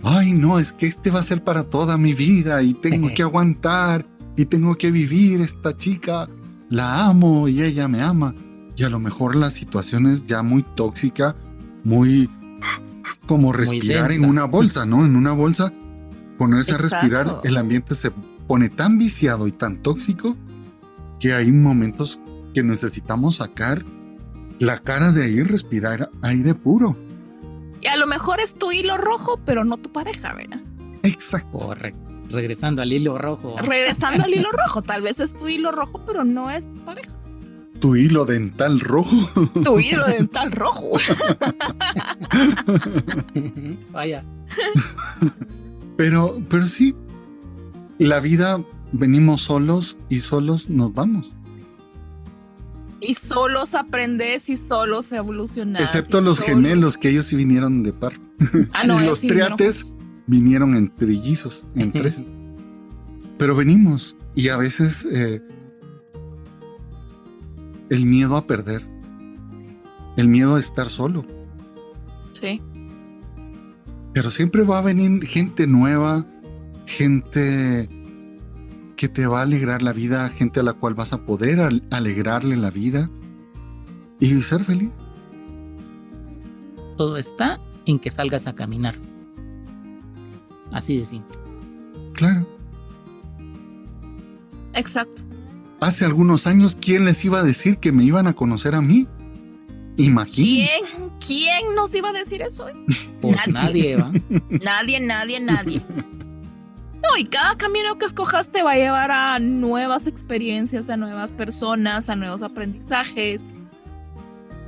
Ay, 0.03 0.33
no, 0.33 0.59
es 0.59 0.71
que 0.71 0.85
este 0.85 1.09
va 1.09 1.19
a 1.19 1.23
ser 1.23 1.43
para 1.43 1.63
toda 1.63 1.97
mi 1.97 2.13
vida 2.13 2.61
y 2.61 2.73
tengo 2.73 3.09
que 3.15 3.21
aguantar 3.23 4.05
y 4.35 4.45
tengo 4.45 4.75
que 4.75 4.91
vivir 4.91 5.41
esta 5.41 5.75
chica. 5.75 6.27
La 6.69 7.05
amo 7.05 7.47
y 7.47 7.63
ella 7.63 7.87
me 7.87 8.01
ama. 8.01 8.35
Y 8.75 8.83
a 8.83 8.89
lo 8.89 8.99
mejor 8.99 9.35
la 9.35 9.49
situación 9.49 10.05
es 10.05 10.27
ya 10.27 10.43
muy 10.43 10.63
tóxica, 10.75 11.35
muy 11.83 12.29
como 13.25 13.53
respirar 13.53 14.11
en 14.11 14.25
una 14.25 14.45
bolsa, 14.45 14.85
¿no? 14.85 15.05
En 15.05 15.15
una 15.15 15.31
bolsa, 15.31 15.73
ponerse 16.37 16.73
a 16.73 16.77
respirar, 16.77 17.39
el 17.43 17.57
ambiente 17.57 17.95
se 17.95 18.11
pone 18.47 18.69
tan 18.69 18.97
viciado 18.97 19.47
y 19.47 19.51
tan 19.51 19.81
tóxico 19.81 20.35
que 21.19 21.33
hay 21.33 21.51
momentos 21.51 22.21
que 22.53 22.63
necesitamos 22.63 23.37
sacar 23.37 23.83
la 24.59 24.79
cara 24.79 25.11
de 25.11 25.25
ahí 25.25 25.43
respirar 25.43 26.09
aire 26.21 26.55
puro. 26.55 26.95
Y 27.81 27.87
a 27.87 27.97
lo 27.97 28.07
mejor 28.07 28.39
es 28.39 28.55
tu 28.55 28.71
hilo 28.71 28.97
rojo, 28.97 29.39
pero 29.45 29.63
no 29.63 29.77
tu 29.77 29.91
pareja, 29.91 30.33
¿verdad? 30.33 30.59
Exacto. 31.03 31.59
Correcto. 31.59 31.99
Regresando 32.29 32.81
al 32.81 32.91
hilo 32.91 33.17
rojo. 33.17 33.55
Regresando 33.59 34.23
al 34.23 34.33
hilo 34.33 34.49
rojo. 34.65 34.81
Tal 34.81 35.01
vez 35.01 35.19
es 35.19 35.35
tu 35.35 35.47
hilo 35.47 35.71
rojo, 35.71 36.01
pero 36.05 36.23
no 36.23 36.49
es 36.49 36.71
tu 36.71 36.79
pareja. 36.83 37.11
Tu 37.79 37.95
hilo 37.97 38.25
dental 38.25 38.79
rojo. 38.79 39.29
Tu 39.63 39.79
hilo 39.79 40.05
dental 40.05 40.51
rojo. 40.51 40.91
Vaya. 43.91 44.23
Pero, 45.97 46.41
pero 46.49 46.67
sí, 46.67 46.95
la 47.99 48.19
vida 48.19 48.61
venimos 48.91 49.41
solos 49.41 49.97
y 50.09 50.21
solos 50.21 50.69
nos 50.69 50.93
vamos. 50.93 51.33
Y 53.01 53.15
solos 53.15 53.75
aprendes 53.75 54.49
y 54.49 54.57
solos 54.57 55.11
evolucionas. 55.11 55.81
Excepto 55.81 56.21
los 56.21 56.39
gemelos, 56.39 56.97
que 56.97 57.09
ellos 57.09 57.25
sí 57.25 57.35
vinieron 57.35 57.83
de 57.83 57.93
par. 57.93 58.13
Ah, 58.71 58.85
no, 58.85 59.01
y 59.01 59.05
los 59.05 59.21
triates 59.21 59.95
vinieron 60.27 60.75
en 60.75 60.93
trillizos, 60.93 61.67
en 61.75 61.91
tres. 61.91 62.23
Pero 63.37 63.55
venimos 63.55 64.15
y 64.33 64.49
a 64.49 64.57
veces 64.57 65.05
eh, 65.11 65.41
el 67.89 68.05
miedo 68.05 68.37
a 68.37 68.47
perder, 68.47 68.85
el 70.17 70.27
miedo 70.27 70.55
a 70.55 70.59
estar 70.59 70.89
solo. 70.89 71.25
Sí. 72.33 72.61
Pero 74.13 74.31
siempre 74.31 74.63
va 74.63 74.79
a 74.79 74.81
venir 74.81 75.25
gente 75.27 75.67
nueva, 75.67 76.25
gente 76.85 77.89
que 78.95 79.09
te 79.09 79.27
va 79.27 79.39
a 79.39 79.43
alegrar 79.43 79.81
la 79.81 79.93
vida, 79.93 80.29
gente 80.29 80.59
a 80.59 80.63
la 80.63 80.73
cual 80.73 80.93
vas 80.93 81.13
a 81.13 81.25
poder 81.25 81.59
alegrarle 81.91 82.55
la 82.55 82.71
vida 82.71 83.09
y 84.19 84.41
ser 84.41 84.63
feliz. 84.63 84.91
Todo 86.97 87.17
está 87.17 87.59
en 87.85 87.99
que 87.99 88.09
salgas 88.09 88.47
a 88.47 88.55
caminar. 88.55 88.95
Así 90.71 90.97
de 90.97 91.05
simple. 91.05 91.37
Claro. 92.13 92.47
Exacto. 94.73 95.21
Hace 95.81 96.05
algunos 96.05 96.47
años, 96.47 96.77
¿quién 96.79 97.05
les 97.05 97.23
iba 97.25 97.39
a 97.39 97.43
decir 97.43 97.77
que 97.77 97.91
me 97.91 98.03
iban 98.03 98.27
a 98.27 98.33
conocer 98.33 98.75
a 98.75 98.81
mí? 98.81 99.07
Imagínense. 99.97 100.71
¿Quién? 100.87 101.09
¿Quién 101.25 101.75
nos 101.75 101.93
iba 101.95 102.09
a 102.09 102.13
decir 102.13 102.41
eso? 102.41 102.65
Pues 103.21 103.47
nadie, 103.47 103.95
¿va? 103.97 104.11
nadie, 104.49 104.99
nadie, 104.99 105.39
nadie 105.39 105.81
y 107.17 107.25
cada 107.25 107.57
camino 107.57 107.97
que 107.97 108.05
escojas 108.05 108.49
te 108.51 108.63
va 108.63 108.73
a 108.73 108.75
llevar 108.75 109.11
a 109.11 109.39
nuevas 109.39 110.07
experiencias, 110.07 110.89
a 110.89 110.97
nuevas 110.97 111.31
personas, 111.31 112.09
a 112.09 112.15
nuevos 112.15 112.43
aprendizajes. 112.43 113.41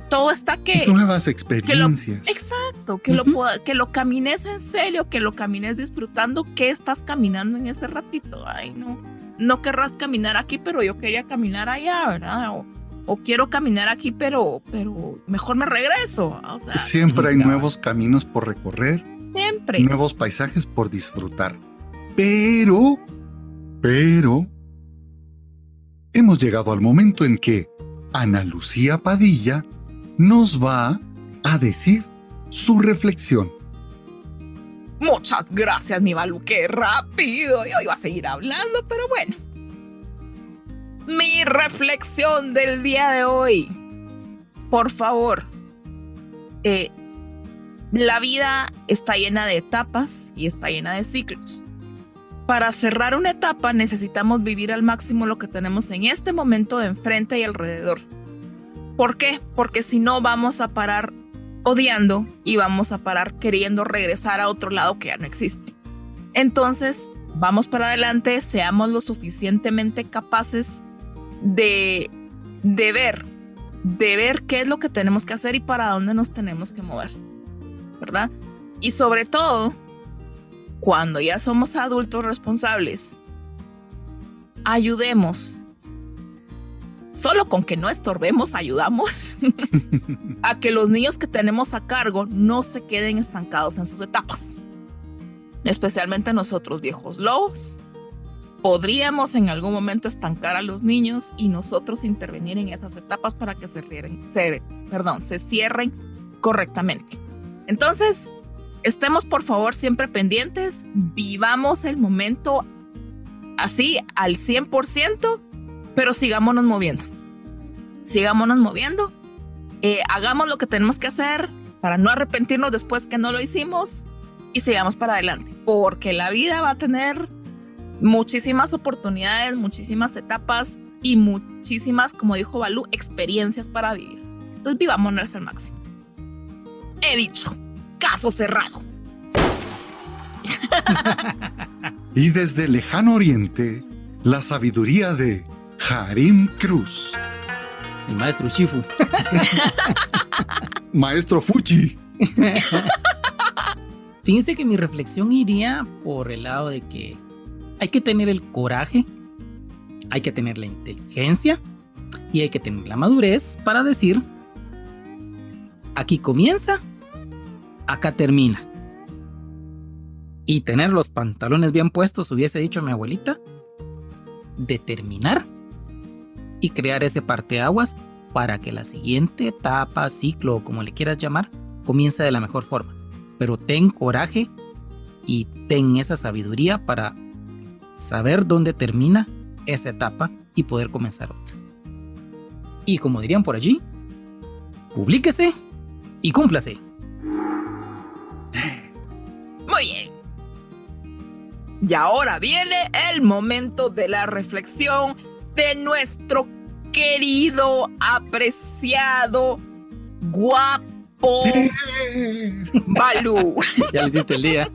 todo 0.08 0.30
está 0.30 0.56
que... 0.56 0.86
Nuevas 0.86 1.28
experiencias. 1.28 2.26
exacto, 2.26 2.98
que, 2.98 3.12
lo, 3.12 3.24
que 3.64 3.74
lo 3.74 3.92
camines 3.92 4.46
en 4.46 4.60
serio, 4.60 5.08
que 5.08 5.20
lo 5.20 5.34
camines 5.34 5.76
disfrutando, 5.76 6.46
que 6.54 6.70
estás 6.70 7.02
caminando 7.02 7.58
en 7.58 7.66
ese 7.66 7.86
ratito. 7.86 8.42
Ay, 8.46 8.70
no, 8.70 8.98
no 9.38 9.62
querrás 9.62 9.92
caminar 9.92 10.36
aquí, 10.36 10.58
pero 10.58 10.82
yo 10.82 10.98
quería 10.98 11.24
caminar 11.24 11.68
allá, 11.68 12.08
¿verdad? 12.08 12.64
O, 13.06 13.16
quiero 13.16 13.48
caminar 13.48 13.88
aquí, 13.88 14.12
pero, 14.12 14.62
pero 14.70 15.18
mejor 15.26 15.56
me 15.56 15.66
regreso. 15.66 16.40
Siempre 16.76 17.30
hay 17.30 17.36
nuevos 17.36 17.78
caminos 17.78 18.24
por 18.24 18.46
recorrer. 18.46 19.02
Siempre. 19.34 19.80
Nuevos 19.80 20.12
paisajes 20.14 20.66
por 20.66 20.90
disfrutar. 20.90 21.54
Pero, 22.18 22.98
pero, 23.80 24.44
hemos 26.12 26.38
llegado 26.40 26.72
al 26.72 26.80
momento 26.80 27.24
en 27.24 27.38
que 27.38 27.68
Ana 28.12 28.42
Lucía 28.42 28.98
Padilla 28.98 29.64
nos 30.16 30.60
va 30.60 30.98
a 31.44 31.58
decir 31.58 32.04
su 32.50 32.80
reflexión. 32.80 33.52
Muchas 34.98 35.46
gracias, 35.52 36.02
mi 36.02 36.12
Balu, 36.12 36.42
qué 36.44 36.66
rápido. 36.66 37.64
Yo 37.64 37.80
iba 37.80 37.92
a 37.92 37.96
seguir 37.96 38.26
hablando, 38.26 38.84
pero 38.88 39.06
bueno. 39.06 39.36
Mi 41.06 41.44
reflexión 41.44 42.52
del 42.52 42.82
día 42.82 43.10
de 43.10 43.22
hoy. 43.26 43.68
Por 44.70 44.90
favor, 44.90 45.44
eh, 46.64 46.90
la 47.92 48.18
vida 48.18 48.72
está 48.88 49.14
llena 49.14 49.46
de 49.46 49.58
etapas 49.58 50.32
y 50.34 50.48
está 50.48 50.68
llena 50.68 50.94
de 50.94 51.04
ciclos. 51.04 51.62
Para 52.48 52.72
cerrar 52.72 53.14
una 53.14 53.32
etapa 53.32 53.74
necesitamos 53.74 54.42
vivir 54.42 54.72
al 54.72 54.82
máximo 54.82 55.26
lo 55.26 55.36
que 55.36 55.48
tenemos 55.48 55.90
en 55.90 56.04
este 56.04 56.32
momento 56.32 56.80
enfrente 56.80 57.38
y 57.38 57.42
alrededor. 57.42 58.00
¿Por 58.96 59.18
qué? 59.18 59.38
Porque 59.54 59.82
si 59.82 60.00
no 60.00 60.22
vamos 60.22 60.62
a 60.62 60.68
parar 60.68 61.12
odiando 61.62 62.26
y 62.44 62.56
vamos 62.56 62.90
a 62.92 62.96
parar 63.04 63.34
queriendo 63.34 63.84
regresar 63.84 64.40
a 64.40 64.48
otro 64.48 64.70
lado 64.70 64.98
que 64.98 65.08
ya 65.08 65.18
no 65.18 65.26
existe. 65.26 65.74
Entonces, 66.32 67.10
vamos 67.34 67.68
para 67.68 67.88
adelante, 67.88 68.40
seamos 68.40 68.88
lo 68.88 69.02
suficientemente 69.02 70.04
capaces 70.04 70.82
de, 71.42 72.10
de 72.62 72.92
ver, 72.94 73.26
de 73.84 74.16
ver 74.16 74.44
qué 74.44 74.62
es 74.62 74.66
lo 74.66 74.78
que 74.78 74.88
tenemos 74.88 75.26
que 75.26 75.34
hacer 75.34 75.54
y 75.54 75.60
para 75.60 75.90
dónde 75.90 76.14
nos 76.14 76.30
tenemos 76.30 76.72
que 76.72 76.80
mover, 76.80 77.10
¿verdad? 78.00 78.30
Y 78.80 78.92
sobre 78.92 79.26
todo, 79.26 79.74
cuando 80.80 81.20
ya 81.20 81.38
somos 81.38 81.76
adultos 81.76 82.24
responsables, 82.24 83.20
ayudemos. 84.64 85.60
Solo 87.12 87.48
con 87.48 87.64
que 87.64 87.76
no 87.76 87.88
estorbemos, 87.88 88.54
ayudamos 88.54 89.38
a 90.42 90.60
que 90.60 90.70
los 90.70 90.88
niños 90.88 91.18
que 91.18 91.26
tenemos 91.26 91.74
a 91.74 91.84
cargo 91.84 92.26
no 92.26 92.62
se 92.62 92.86
queden 92.86 93.18
estancados 93.18 93.78
en 93.78 93.86
sus 93.86 94.00
etapas. 94.00 94.56
Especialmente 95.64 96.32
nosotros 96.32 96.80
viejos 96.80 97.18
lobos. 97.18 97.80
Podríamos 98.62 99.34
en 99.34 99.48
algún 99.48 99.72
momento 99.72 100.06
estancar 100.06 100.54
a 100.56 100.62
los 100.62 100.82
niños 100.82 101.32
y 101.36 101.48
nosotros 101.48 102.04
intervenir 102.04 102.58
en 102.58 102.68
esas 102.68 102.96
etapas 102.96 103.34
para 103.34 103.54
que 103.54 103.66
se, 103.66 103.82
se, 104.28 104.62
perdón, 104.90 105.20
se 105.20 105.38
cierren 105.38 105.92
correctamente. 106.40 107.18
Entonces, 107.66 108.30
estemos 108.82 109.24
por 109.24 109.42
favor 109.42 109.74
siempre 109.74 110.08
pendientes, 110.08 110.84
vivamos 110.94 111.84
el 111.84 111.96
momento 111.96 112.64
así 113.56 113.98
al 114.14 114.36
100%, 114.36 115.40
pero 115.94 116.14
sigámonos 116.14 116.64
moviendo. 116.64 117.04
Sigámonos 118.02 118.58
moviendo, 118.58 119.12
eh, 119.82 120.00
hagamos 120.08 120.48
lo 120.48 120.56
que 120.58 120.66
tenemos 120.66 120.98
que 120.98 121.08
hacer 121.08 121.50
para 121.80 121.98
no 121.98 122.10
arrepentirnos 122.10 122.72
después 122.72 123.06
que 123.06 123.18
no 123.18 123.32
lo 123.32 123.40
hicimos 123.40 124.04
y 124.52 124.60
sigamos 124.60 124.96
para 124.96 125.14
adelante, 125.14 125.52
porque 125.64 126.12
la 126.12 126.30
vida 126.30 126.60
va 126.62 126.70
a 126.70 126.78
tener 126.78 127.28
muchísimas 128.00 128.72
oportunidades, 128.72 129.56
muchísimas 129.56 130.16
etapas 130.16 130.78
y 131.02 131.16
muchísimas, 131.16 132.12
como 132.12 132.34
dijo 132.34 132.58
Balú, 132.58 132.86
experiencias 132.92 133.68
para 133.68 133.94
vivir. 133.94 134.20
Entonces 134.56 134.78
vivámonos 134.78 135.34
al 135.36 135.42
máximo. 135.42 135.78
He 137.02 137.16
dicho 137.16 137.56
caso 137.98 138.30
cerrado. 138.30 138.82
y 142.14 142.30
desde 142.30 142.64
el 142.64 142.72
lejano 142.72 143.14
oriente, 143.14 143.84
la 144.22 144.42
sabiduría 144.42 145.14
de 145.14 145.44
Harim 145.88 146.48
Cruz. 146.58 147.12
El 148.08 148.16
maestro 148.16 148.48
Shifu. 148.48 148.82
maestro 150.92 151.40
Fuchi. 151.40 151.96
Fíjense 154.24 154.54
que 154.54 154.64
mi 154.64 154.76
reflexión 154.76 155.32
iría 155.32 155.86
por 156.04 156.30
el 156.30 156.42
lado 156.42 156.68
de 156.68 156.80
que 156.82 157.16
hay 157.80 157.88
que 157.88 158.00
tener 158.00 158.28
el 158.28 158.42
coraje, 158.42 159.06
hay 160.10 160.20
que 160.20 160.32
tener 160.32 160.58
la 160.58 160.66
inteligencia 160.66 161.60
y 162.32 162.40
hay 162.40 162.48
que 162.48 162.60
tener 162.60 162.86
la 162.86 162.96
madurez 162.96 163.58
para 163.64 163.82
decir, 163.82 164.22
aquí 165.94 166.18
comienza 166.18 166.80
acá 167.88 168.12
termina. 168.12 168.64
Y 170.46 170.60
tener 170.60 170.92
los 170.92 171.08
pantalones 171.08 171.72
bien 171.72 171.90
puestos, 171.90 172.30
hubiese 172.30 172.60
dicho 172.60 172.80
mi 172.82 172.92
abuelita, 172.92 173.38
determinar 174.56 175.44
y 176.60 176.70
crear 176.70 177.02
ese 177.02 177.22
parteaguas 177.22 177.96
para 178.32 178.58
que 178.58 178.72
la 178.72 178.84
siguiente 178.84 179.48
etapa, 179.48 180.08
ciclo 180.10 180.56
o 180.56 180.64
como 180.64 180.82
le 180.82 180.92
quieras 180.92 181.18
llamar, 181.18 181.50
comience 181.84 182.22
de 182.22 182.30
la 182.30 182.40
mejor 182.40 182.62
forma. 182.62 182.94
Pero 183.38 183.56
ten 183.56 183.90
coraje 183.90 184.48
y 185.26 185.46
ten 185.68 185.96
esa 185.96 186.16
sabiduría 186.16 186.84
para 186.86 187.14
saber 187.92 188.46
dónde 188.46 188.72
termina 188.72 189.26
esa 189.66 189.90
etapa 189.90 190.30
y 190.54 190.64
poder 190.64 190.90
comenzar 190.90 191.30
otra. 191.30 191.56
Y 192.86 192.98
como 192.98 193.20
dirían 193.20 193.42
por 193.42 193.54
allí, 193.54 193.80
publíquese 194.94 195.52
y 196.22 196.32
cúmplase. 196.32 196.87
Muy 199.78 199.86
bien. 199.86 200.10
Y 201.88 201.94
ahora 201.94 202.40
viene 202.40 202.90
el 203.12 203.22
momento 203.22 203.90
de 203.90 204.08
la 204.08 204.26
reflexión 204.26 205.16
de 205.54 205.76
nuestro 205.76 206.48
querido, 206.90 207.88
apreciado, 208.00 209.60
guapo 210.32 210.82
Balú. 212.88 213.54
Ya 213.92 214.02
le 214.02 214.08
hiciste 214.08 214.34
el 214.34 214.42
día. 214.42 214.68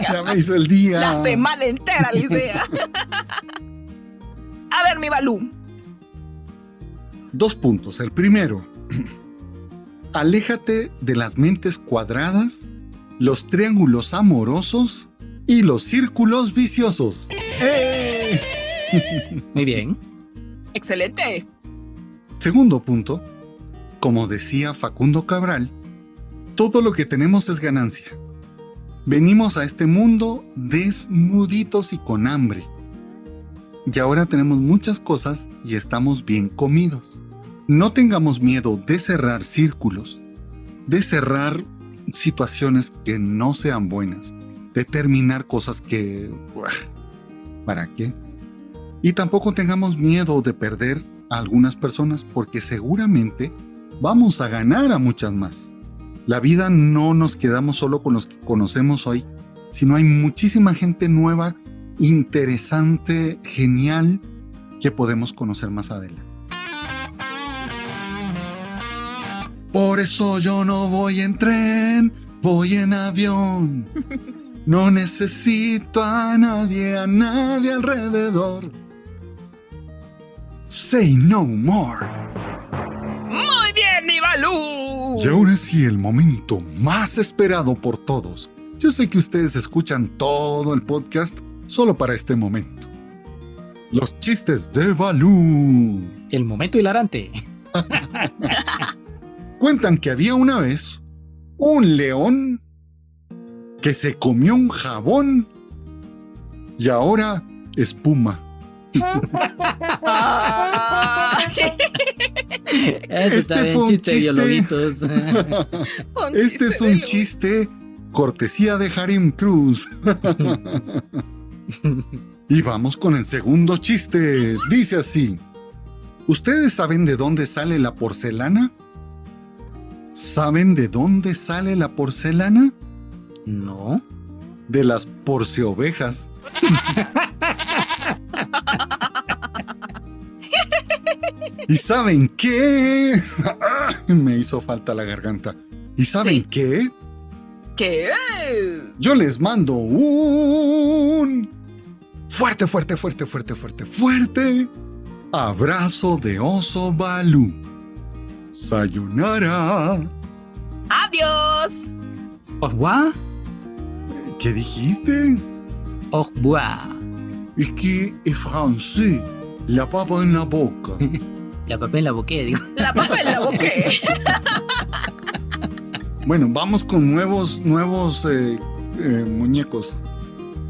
Ya 0.00 0.24
me 0.24 0.34
hizo 0.34 0.56
el 0.56 0.66
día. 0.66 0.98
La 0.98 1.22
semana 1.22 1.64
entera, 1.64 2.10
Licea. 2.12 2.64
A 4.72 4.82
ver, 4.82 4.98
mi 4.98 5.08
Balú. 5.08 5.52
Dos 7.32 7.54
puntos. 7.54 8.00
El 8.00 8.10
primero, 8.10 8.66
aléjate 10.12 10.90
de 11.00 11.14
las 11.14 11.38
mentes 11.38 11.78
cuadradas 11.78 12.72
los 13.22 13.46
triángulos 13.46 14.14
amorosos 14.14 15.08
y 15.46 15.62
los 15.62 15.84
círculos 15.84 16.54
viciosos. 16.54 17.28
¡Eh! 17.60 18.40
Muy 19.54 19.64
bien. 19.64 19.96
Excelente. 20.74 21.46
Segundo 22.40 22.82
punto, 22.82 23.22
como 24.00 24.26
decía 24.26 24.74
Facundo 24.74 25.24
Cabral, 25.24 25.70
todo 26.56 26.82
lo 26.82 26.92
que 26.92 27.06
tenemos 27.06 27.48
es 27.48 27.60
ganancia. 27.60 28.06
Venimos 29.06 29.56
a 29.56 29.62
este 29.62 29.86
mundo 29.86 30.44
desnuditos 30.56 31.92
y 31.92 31.98
con 31.98 32.26
hambre. 32.26 32.64
Y 33.86 34.00
ahora 34.00 34.26
tenemos 34.26 34.58
muchas 34.58 34.98
cosas 34.98 35.48
y 35.64 35.76
estamos 35.76 36.24
bien 36.24 36.48
comidos. 36.48 37.20
No 37.68 37.92
tengamos 37.92 38.40
miedo 38.40 38.82
de 38.84 38.98
cerrar 38.98 39.44
círculos, 39.44 40.20
de 40.88 41.02
cerrar 41.02 41.62
situaciones 42.12 42.92
que 43.04 43.18
no 43.18 43.54
sean 43.54 43.88
buenas, 43.88 44.32
determinar 44.74 45.46
cosas 45.46 45.80
que... 45.80 46.30
¿Para 47.64 47.86
qué? 47.94 48.12
Y 49.02 49.12
tampoco 49.12 49.52
tengamos 49.52 49.96
miedo 49.96 50.42
de 50.42 50.54
perder 50.54 51.04
a 51.30 51.38
algunas 51.38 51.76
personas 51.76 52.24
porque 52.24 52.60
seguramente 52.60 53.52
vamos 54.00 54.40
a 54.40 54.48
ganar 54.48 54.92
a 54.92 54.98
muchas 54.98 55.32
más. 55.32 55.70
La 56.26 56.40
vida 56.40 56.70
no 56.70 57.14
nos 57.14 57.36
quedamos 57.36 57.76
solo 57.76 58.02
con 58.02 58.14
los 58.14 58.26
que 58.26 58.38
conocemos 58.40 59.06
hoy, 59.06 59.24
sino 59.70 59.96
hay 59.96 60.04
muchísima 60.04 60.74
gente 60.74 61.08
nueva, 61.08 61.56
interesante, 61.98 63.40
genial, 63.42 64.20
que 64.80 64.90
podemos 64.90 65.32
conocer 65.32 65.70
más 65.70 65.90
adelante. 65.90 66.31
Por 69.72 70.00
eso 70.00 70.38
yo 70.38 70.64
no 70.64 70.88
voy 70.88 71.22
en 71.22 71.38
tren, 71.38 72.12
voy 72.42 72.74
en 72.74 72.92
avión. 72.92 73.86
No 74.66 74.90
necesito 74.90 76.04
a 76.04 76.36
nadie, 76.36 76.98
a 76.98 77.06
nadie 77.06 77.72
alrededor. 77.72 78.70
Say 80.68 81.16
no 81.16 81.44
more. 81.44 82.06
Muy 83.28 83.72
bien, 83.74 84.06
mi 84.06 84.20
Balú. 84.20 85.22
Y 85.22 85.28
ahora 85.28 85.56
sí, 85.56 85.84
el 85.84 85.98
momento 85.98 86.60
más 86.78 87.18
esperado 87.18 87.74
por 87.74 87.96
todos. 87.96 88.50
Yo 88.78 88.92
sé 88.92 89.08
que 89.08 89.18
ustedes 89.18 89.56
escuchan 89.56 90.08
todo 90.18 90.74
el 90.74 90.82
podcast 90.82 91.38
solo 91.66 91.96
para 91.96 92.14
este 92.14 92.36
momento. 92.36 92.88
Los 93.90 94.18
chistes 94.18 94.72
de 94.72 94.92
Balú. 94.92 96.02
El 96.30 96.44
momento 96.44 96.78
hilarante. 96.78 97.30
Cuentan 99.62 99.96
que 99.96 100.10
había 100.10 100.34
una 100.34 100.58
vez 100.58 101.00
un 101.56 101.96
león 101.96 102.60
que 103.80 103.94
se 103.94 104.14
comió 104.14 104.56
un 104.56 104.68
jabón 104.68 105.46
y 106.80 106.88
ahora 106.88 107.44
espuma. 107.76 108.40
Este 113.08 113.72
fue 113.72 113.82
un 113.82 114.00
chiste, 114.00 114.30
Este 116.34 116.66
es 116.66 116.80
un 116.80 117.00
chiste 117.02 117.68
cortesía 118.10 118.78
de 118.78 118.90
Harim 118.90 119.30
Cruz. 119.30 119.88
y 122.48 122.62
vamos 122.62 122.96
con 122.96 123.14
el 123.14 123.24
segundo 123.24 123.76
chiste. 123.76 124.56
Dice 124.68 124.96
así. 124.96 125.38
¿Ustedes 126.26 126.72
saben 126.72 127.04
de 127.04 127.14
dónde 127.14 127.46
sale 127.46 127.78
la 127.78 127.94
porcelana? 127.94 128.72
¿Saben 130.12 130.74
de 130.74 130.88
dónde 130.88 131.34
sale 131.34 131.74
la 131.76 131.88
porcelana? 131.94 132.72
No. 133.46 134.00
De 134.68 134.84
las 134.84 135.06
porceovejas. 135.06 136.30
¿Y 141.68 141.76
saben 141.76 142.28
qué? 142.28 143.22
Me 144.08 144.36
hizo 144.36 144.60
falta 144.60 144.94
la 144.94 145.04
garganta. 145.04 145.54
¿Y 145.96 146.04
saben 146.04 146.34
Sí. 146.42 146.46
qué? 146.50 146.90
¿Qué? 147.76 148.08
Yo 148.98 149.14
les 149.14 149.40
mando 149.40 149.74
un 149.74 151.48
fuerte, 152.28 152.66
fuerte, 152.66 152.96
fuerte, 152.96 153.24
fuerte, 153.26 153.54
fuerte, 153.54 153.86
fuerte 153.86 154.68
abrazo 155.32 156.18
de 156.22 156.38
oso 156.38 156.92
Balú. 156.92 157.52
Sayonara. 158.52 159.98
Adiós. 160.88 161.90
Au 162.60 162.68
revoir. 162.68 163.12
¿Qué 164.38 164.52
dijiste? 164.52 165.38
Au 166.12 166.24
revoir. 166.24 166.78
Es 167.56 167.72
que 167.72 168.14
es 168.24 168.36
francés. 168.36 169.20
La 169.66 169.88
papa 169.88 170.22
en 170.22 170.34
la 170.34 170.44
boca. 170.44 170.92
La 171.68 171.78
papel 171.78 172.00
en 172.00 172.04
la 172.04 172.12
boqué, 172.12 172.44
digo. 172.44 172.58
La 172.76 172.92
papa 172.92 173.20
en 173.20 173.26
la 173.26 173.40
boca. 173.40 173.66
Bueno, 176.24 176.46
vamos 176.48 176.84
con 176.84 177.12
nuevos, 177.12 177.60
nuevos 177.64 178.24
eh, 178.26 178.56
eh, 179.00 179.24
muñecos. 179.26 179.96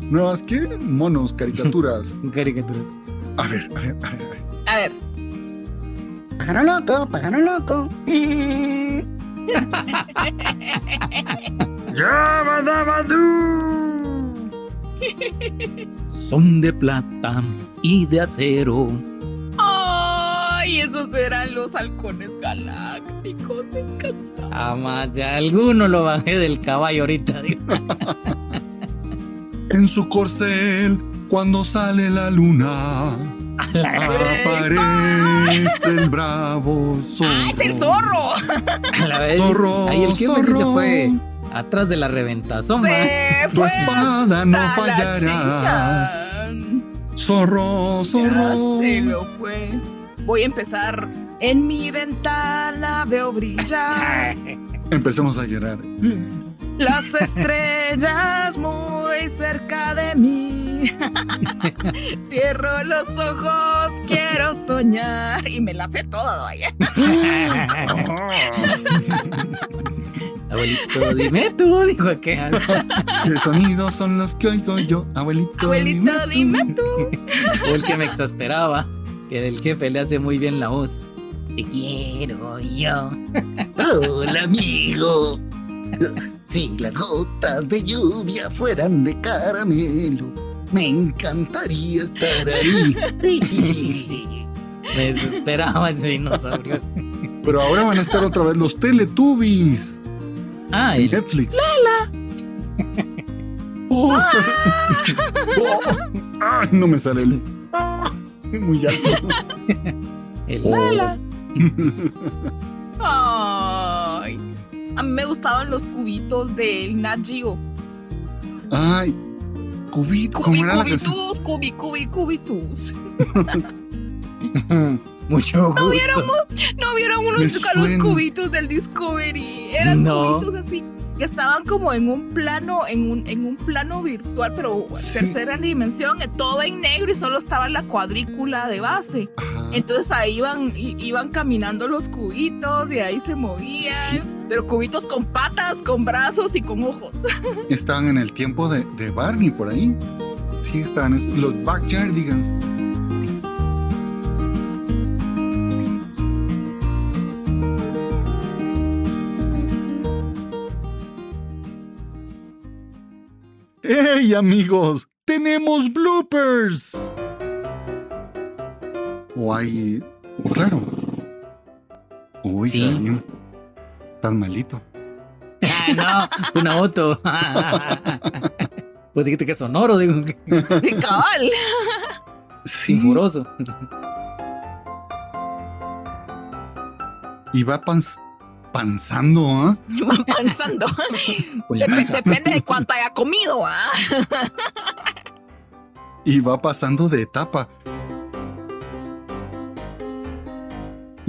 ¿Nuevas 0.00 0.42
qué? 0.42 0.60
Monos, 0.80 1.34
caricaturas. 1.34 2.14
Caricaturas. 2.34 2.96
A 3.36 3.46
ver, 3.48 3.68
a 3.76 3.80
ver, 3.80 3.96
a 4.02 4.10
ver. 4.10 4.22
a 4.22 4.28
ver. 4.30 4.42
A 4.66 4.76
ver. 4.76 5.11
Pájaro 6.44 6.64
loco, 6.64 7.08
pájaro 7.08 7.38
loco. 7.38 7.88
Son 16.08 16.60
de 16.60 16.72
plata 16.72 17.44
y 17.80 18.06
de 18.06 18.22
acero. 18.22 18.90
Ay, 19.56 20.80
esos 20.80 21.14
eran 21.14 21.54
los 21.54 21.76
halcones 21.76 22.30
galácticos. 22.40 23.64
Me 23.72 23.78
encantaba. 23.78 24.48
Ah, 24.50 24.74
más 24.74 25.14
de 25.14 25.22
alguno 25.22 25.86
lo 25.86 26.02
bajé 26.02 26.40
del 26.40 26.60
caballo 26.60 27.02
ahorita, 27.02 27.40
digo. 27.42 27.62
En 29.70 29.86
su 29.86 30.08
corcel, 30.08 30.98
cuando 31.28 31.62
sale 31.62 32.10
la 32.10 32.30
luna, 32.30 33.16
aparece 33.58 34.74
el 35.90 36.08
bravo 36.08 37.00
zorro. 37.04 37.30
¡Ah, 37.34 37.48
es 37.50 37.60
el 37.60 37.74
zorro! 37.74 38.30
A 39.02 39.06
la 39.06 39.20
vez. 39.20 39.38
Zorro, 39.38 39.88
Ahí 39.88 40.04
el 40.04 40.16
sí 40.16 40.26
se 40.26 40.34
zorro. 40.34 40.72
fue 40.72 41.10
atrás 41.52 41.88
de 41.88 41.96
la 41.96 42.08
reventazón, 42.08 42.82
Tu 42.82 43.64
espada 43.64 44.44
no 44.44 44.68
fallará. 44.70 46.50
Zorro, 47.16 48.02
zorro. 48.04 48.76
Dátelo, 48.76 49.26
pues. 49.38 49.74
Voy 50.24 50.42
a 50.42 50.46
empezar. 50.46 51.08
En 51.40 51.66
mi 51.66 51.90
ventana 51.90 53.04
veo 53.04 53.32
brillar 53.32 54.36
Empecemos 54.92 55.38
a 55.38 55.44
llorar. 55.44 55.78
Las 56.78 57.14
estrellas 57.14 58.56
muy 58.56 59.28
cerca 59.28 59.94
de 59.94 60.14
mí. 60.14 60.62
Cierro 62.24 62.82
los 62.84 63.08
ojos, 63.08 63.92
quiero 64.06 64.54
soñar. 64.54 65.46
Y 65.48 65.60
me 65.60 65.74
la 65.74 65.88
sé 65.88 66.04
toda, 66.04 66.42
vaya. 66.42 66.72
Abuelito, 70.50 71.14
dime 71.14 71.50
tú, 71.56 71.82
dijo 71.84 72.08
aquel. 72.08 72.58
¿Qué 73.24 73.38
sonidos 73.38 73.94
son 73.94 74.18
los 74.18 74.34
que 74.34 74.48
oigo 74.48 74.78
yo? 74.78 75.06
Abuelito, 75.14 75.52
Abuelito, 75.60 76.26
dime 76.26 76.74
tú. 76.74 76.82
O 77.70 77.74
el 77.74 77.82
que 77.84 77.96
me 77.96 78.04
exasperaba, 78.04 78.86
que 79.28 79.48
el 79.48 79.60
jefe 79.60 79.90
le 79.90 80.00
hace 80.00 80.18
muy 80.18 80.38
bien 80.38 80.60
la 80.60 80.68
voz. 80.68 81.00
Te 81.56 81.64
quiero 81.64 82.58
yo. 82.58 83.10
Hola, 83.78 84.42
amigo. 84.42 85.38
Si 86.52 86.76
las 86.76 86.98
gotas 86.98 87.66
de 87.66 87.82
lluvia 87.82 88.50
fueran 88.50 89.04
de 89.04 89.18
caramelo, 89.22 90.34
me 90.70 90.86
encantaría 90.86 92.02
estar 92.02 92.46
ahí. 92.46 92.94
Me 94.94 95.14
desesperaba 95.14 95.88
ese 95.88 96.08
dinosaurio. 96.08 96.78
Pero 97.42 97.62
ahora 97.62 97.84
van 97.84 97.96
a 97.96 98.02
estar 98.02 98.22
otra 98.22 98.42
vez 98.42 98.58
los 98.58 98.78
Teletubbies 98.78 100.02
Ah, 100.72 100.94
en 100.94 101.04
el, 101.04 101.10
Netflix. 101.12 101.56
Oh. 103.88 104.14
Oh. 105.58 105.80
Ah, 106.42 106.68
no 106.70 106.86
me 106.86 106.98
sale 106.98 107.22
el. 107.22 107.40
Ah, 107.72 108.12
muy 108.60 108.86
alto. 108.86 109.10
el 110.48 110.62
Oh. 110.66 110.70
Lala. 110.70 111.18
Ay. 113.00 113.61
A 114.96 115.02
mí 115.02 115.10
me 115.10 115.24
gustaban 115.24 115.70
los 115.70 115.86
cubitos 115.86 116.54
del 116.56 117.00
Nat 117.00 117.20
Geo. 117.24 117.56
Ay, 118.70 119.14
Cubito, 119.90 120.40
¿cómo 120.40 120.56
Cubi, 120.56 120.68
cubitus, 120.70 121.40
cubi, 121.40 121.72
cubi, 121.72 122.06
cubitus. 122.06 122.94
Mucho 125.28 125.74
¿No 125.76 125.90
vieron, 125.90 126.26
gusto. 126.26 126.46
¿No 126.78 126.94
vieron 126.94 127.26
unos 127.26 127.60
los 127.76 127.96
cubitos 127.96 128.50
del 128.50 128.68
Discovery? 128.68 129.74
Eran 129.74 130.02
No. 130.02 130.38
cubitos 130.40 130.54
así 130.66 130.82
que 131.18 131.24
estaban 131.24 131.64
como 131.64 131.92
en 131.92 132.08
un 132.08 132.30
plano, 132.32 132.86
en 132.88 133.10
un, 133.10 133.26
en 133.26 133.44
un 133.44 133.56
plano 133.56 134.02
virtual, 134.02 134.54
pero 134.56 134.88
Sí. 134.94 135.12
tercera 135.18 135.58
dimensión, 135.58 136.20
eh, 136.22 136.28
todo 136.38 136.62
en 136.62 136.80
negro 136.80 137.12
y 137.12 137.14
solo 137.14 137.36
estaba 137.38 137.68
la 137.68 137.82
cuadrícula 137.82 138.66
de 138.68 138.80
base. 138.80 139.28
Ajá. 139.36 139.68
Entonces 139.72 140.10
ahí 140.10 140.38
iban, 140.38 140.72
iban 140.74 141.28
caminando 141.28 141.86
los 141.86 142.08
cubitos 142.08 142.90
y 142.90 142.98
ahí 143.00 143.20
se 143.20 143.34
movían. 143.36 144.31
Pero 144.52 144.66
cubitos 144.66 145.06
con 145.06 145.24
patas, 145.24 145.82
con 145.82 146.04
brazos 146.04 146.54
y 146.54 146.60
con 146.60 146.82
ojos. 146.84 147.22
Estaban 147.70 148.08
en 148.08 148.18
el 148.18 148.34
tiempo 148.34 148.68
de, 148.68 148.84
de 148.98 149.08
Barney 149.10 149.50
por 149.50 149.70
ahí. 149.70 149.96
Sí, 150.60 150.80
estaban 150.80 151.14
es- 151.14 151.24
los 151.24 151.54
Backyardigans. 151.64 152.50
¡Hey 163.82 164.34
amigos! 164.34 165.08
¡Tenemos 165.24 165.92
bloopers! 165.92 167.14
O 169.36 169.54
hay. 169.54 170.02
Claro. 170.52 170.80
Uy, 172.44 172.68
Sí. 172.68 173.00
Estás 174.22 174.34
malito. 174.36 174.80
Ah, 175.64 176.28
no, 176.54 176.60
una 176.60 176.74
auto. 176.74 177.20
Pues 179.12 179.26
dijiste 179.26 179.44
que 179.44 179.50
es 179.52 179.58
sonoro, 179.58 179.98
digo, 179.98 180.14
Cabal. 181.00 181.50
Sí. 182.64 182.94
sinforoso. 182.98 183.44
Y 187.52 187.64
va 187.64 187.80
panzando, 188.72 189.44
¿ah? 189.50 189.76
La 191.68 191.86
Dep- 191.86 191.88
mancha. 191.88 192.12
depende 192.14 192.52
de 192.52 192.62
cuánto 192.62 192.94
haya 192.94 193.10
comido, 193.10 193.66
¿ah? 193.66 193.90
Y 196.24 196.38
va 196.40 196.62
pasando 196.62 197.08
de 197.10 197.22
etapa. 197.22 197.68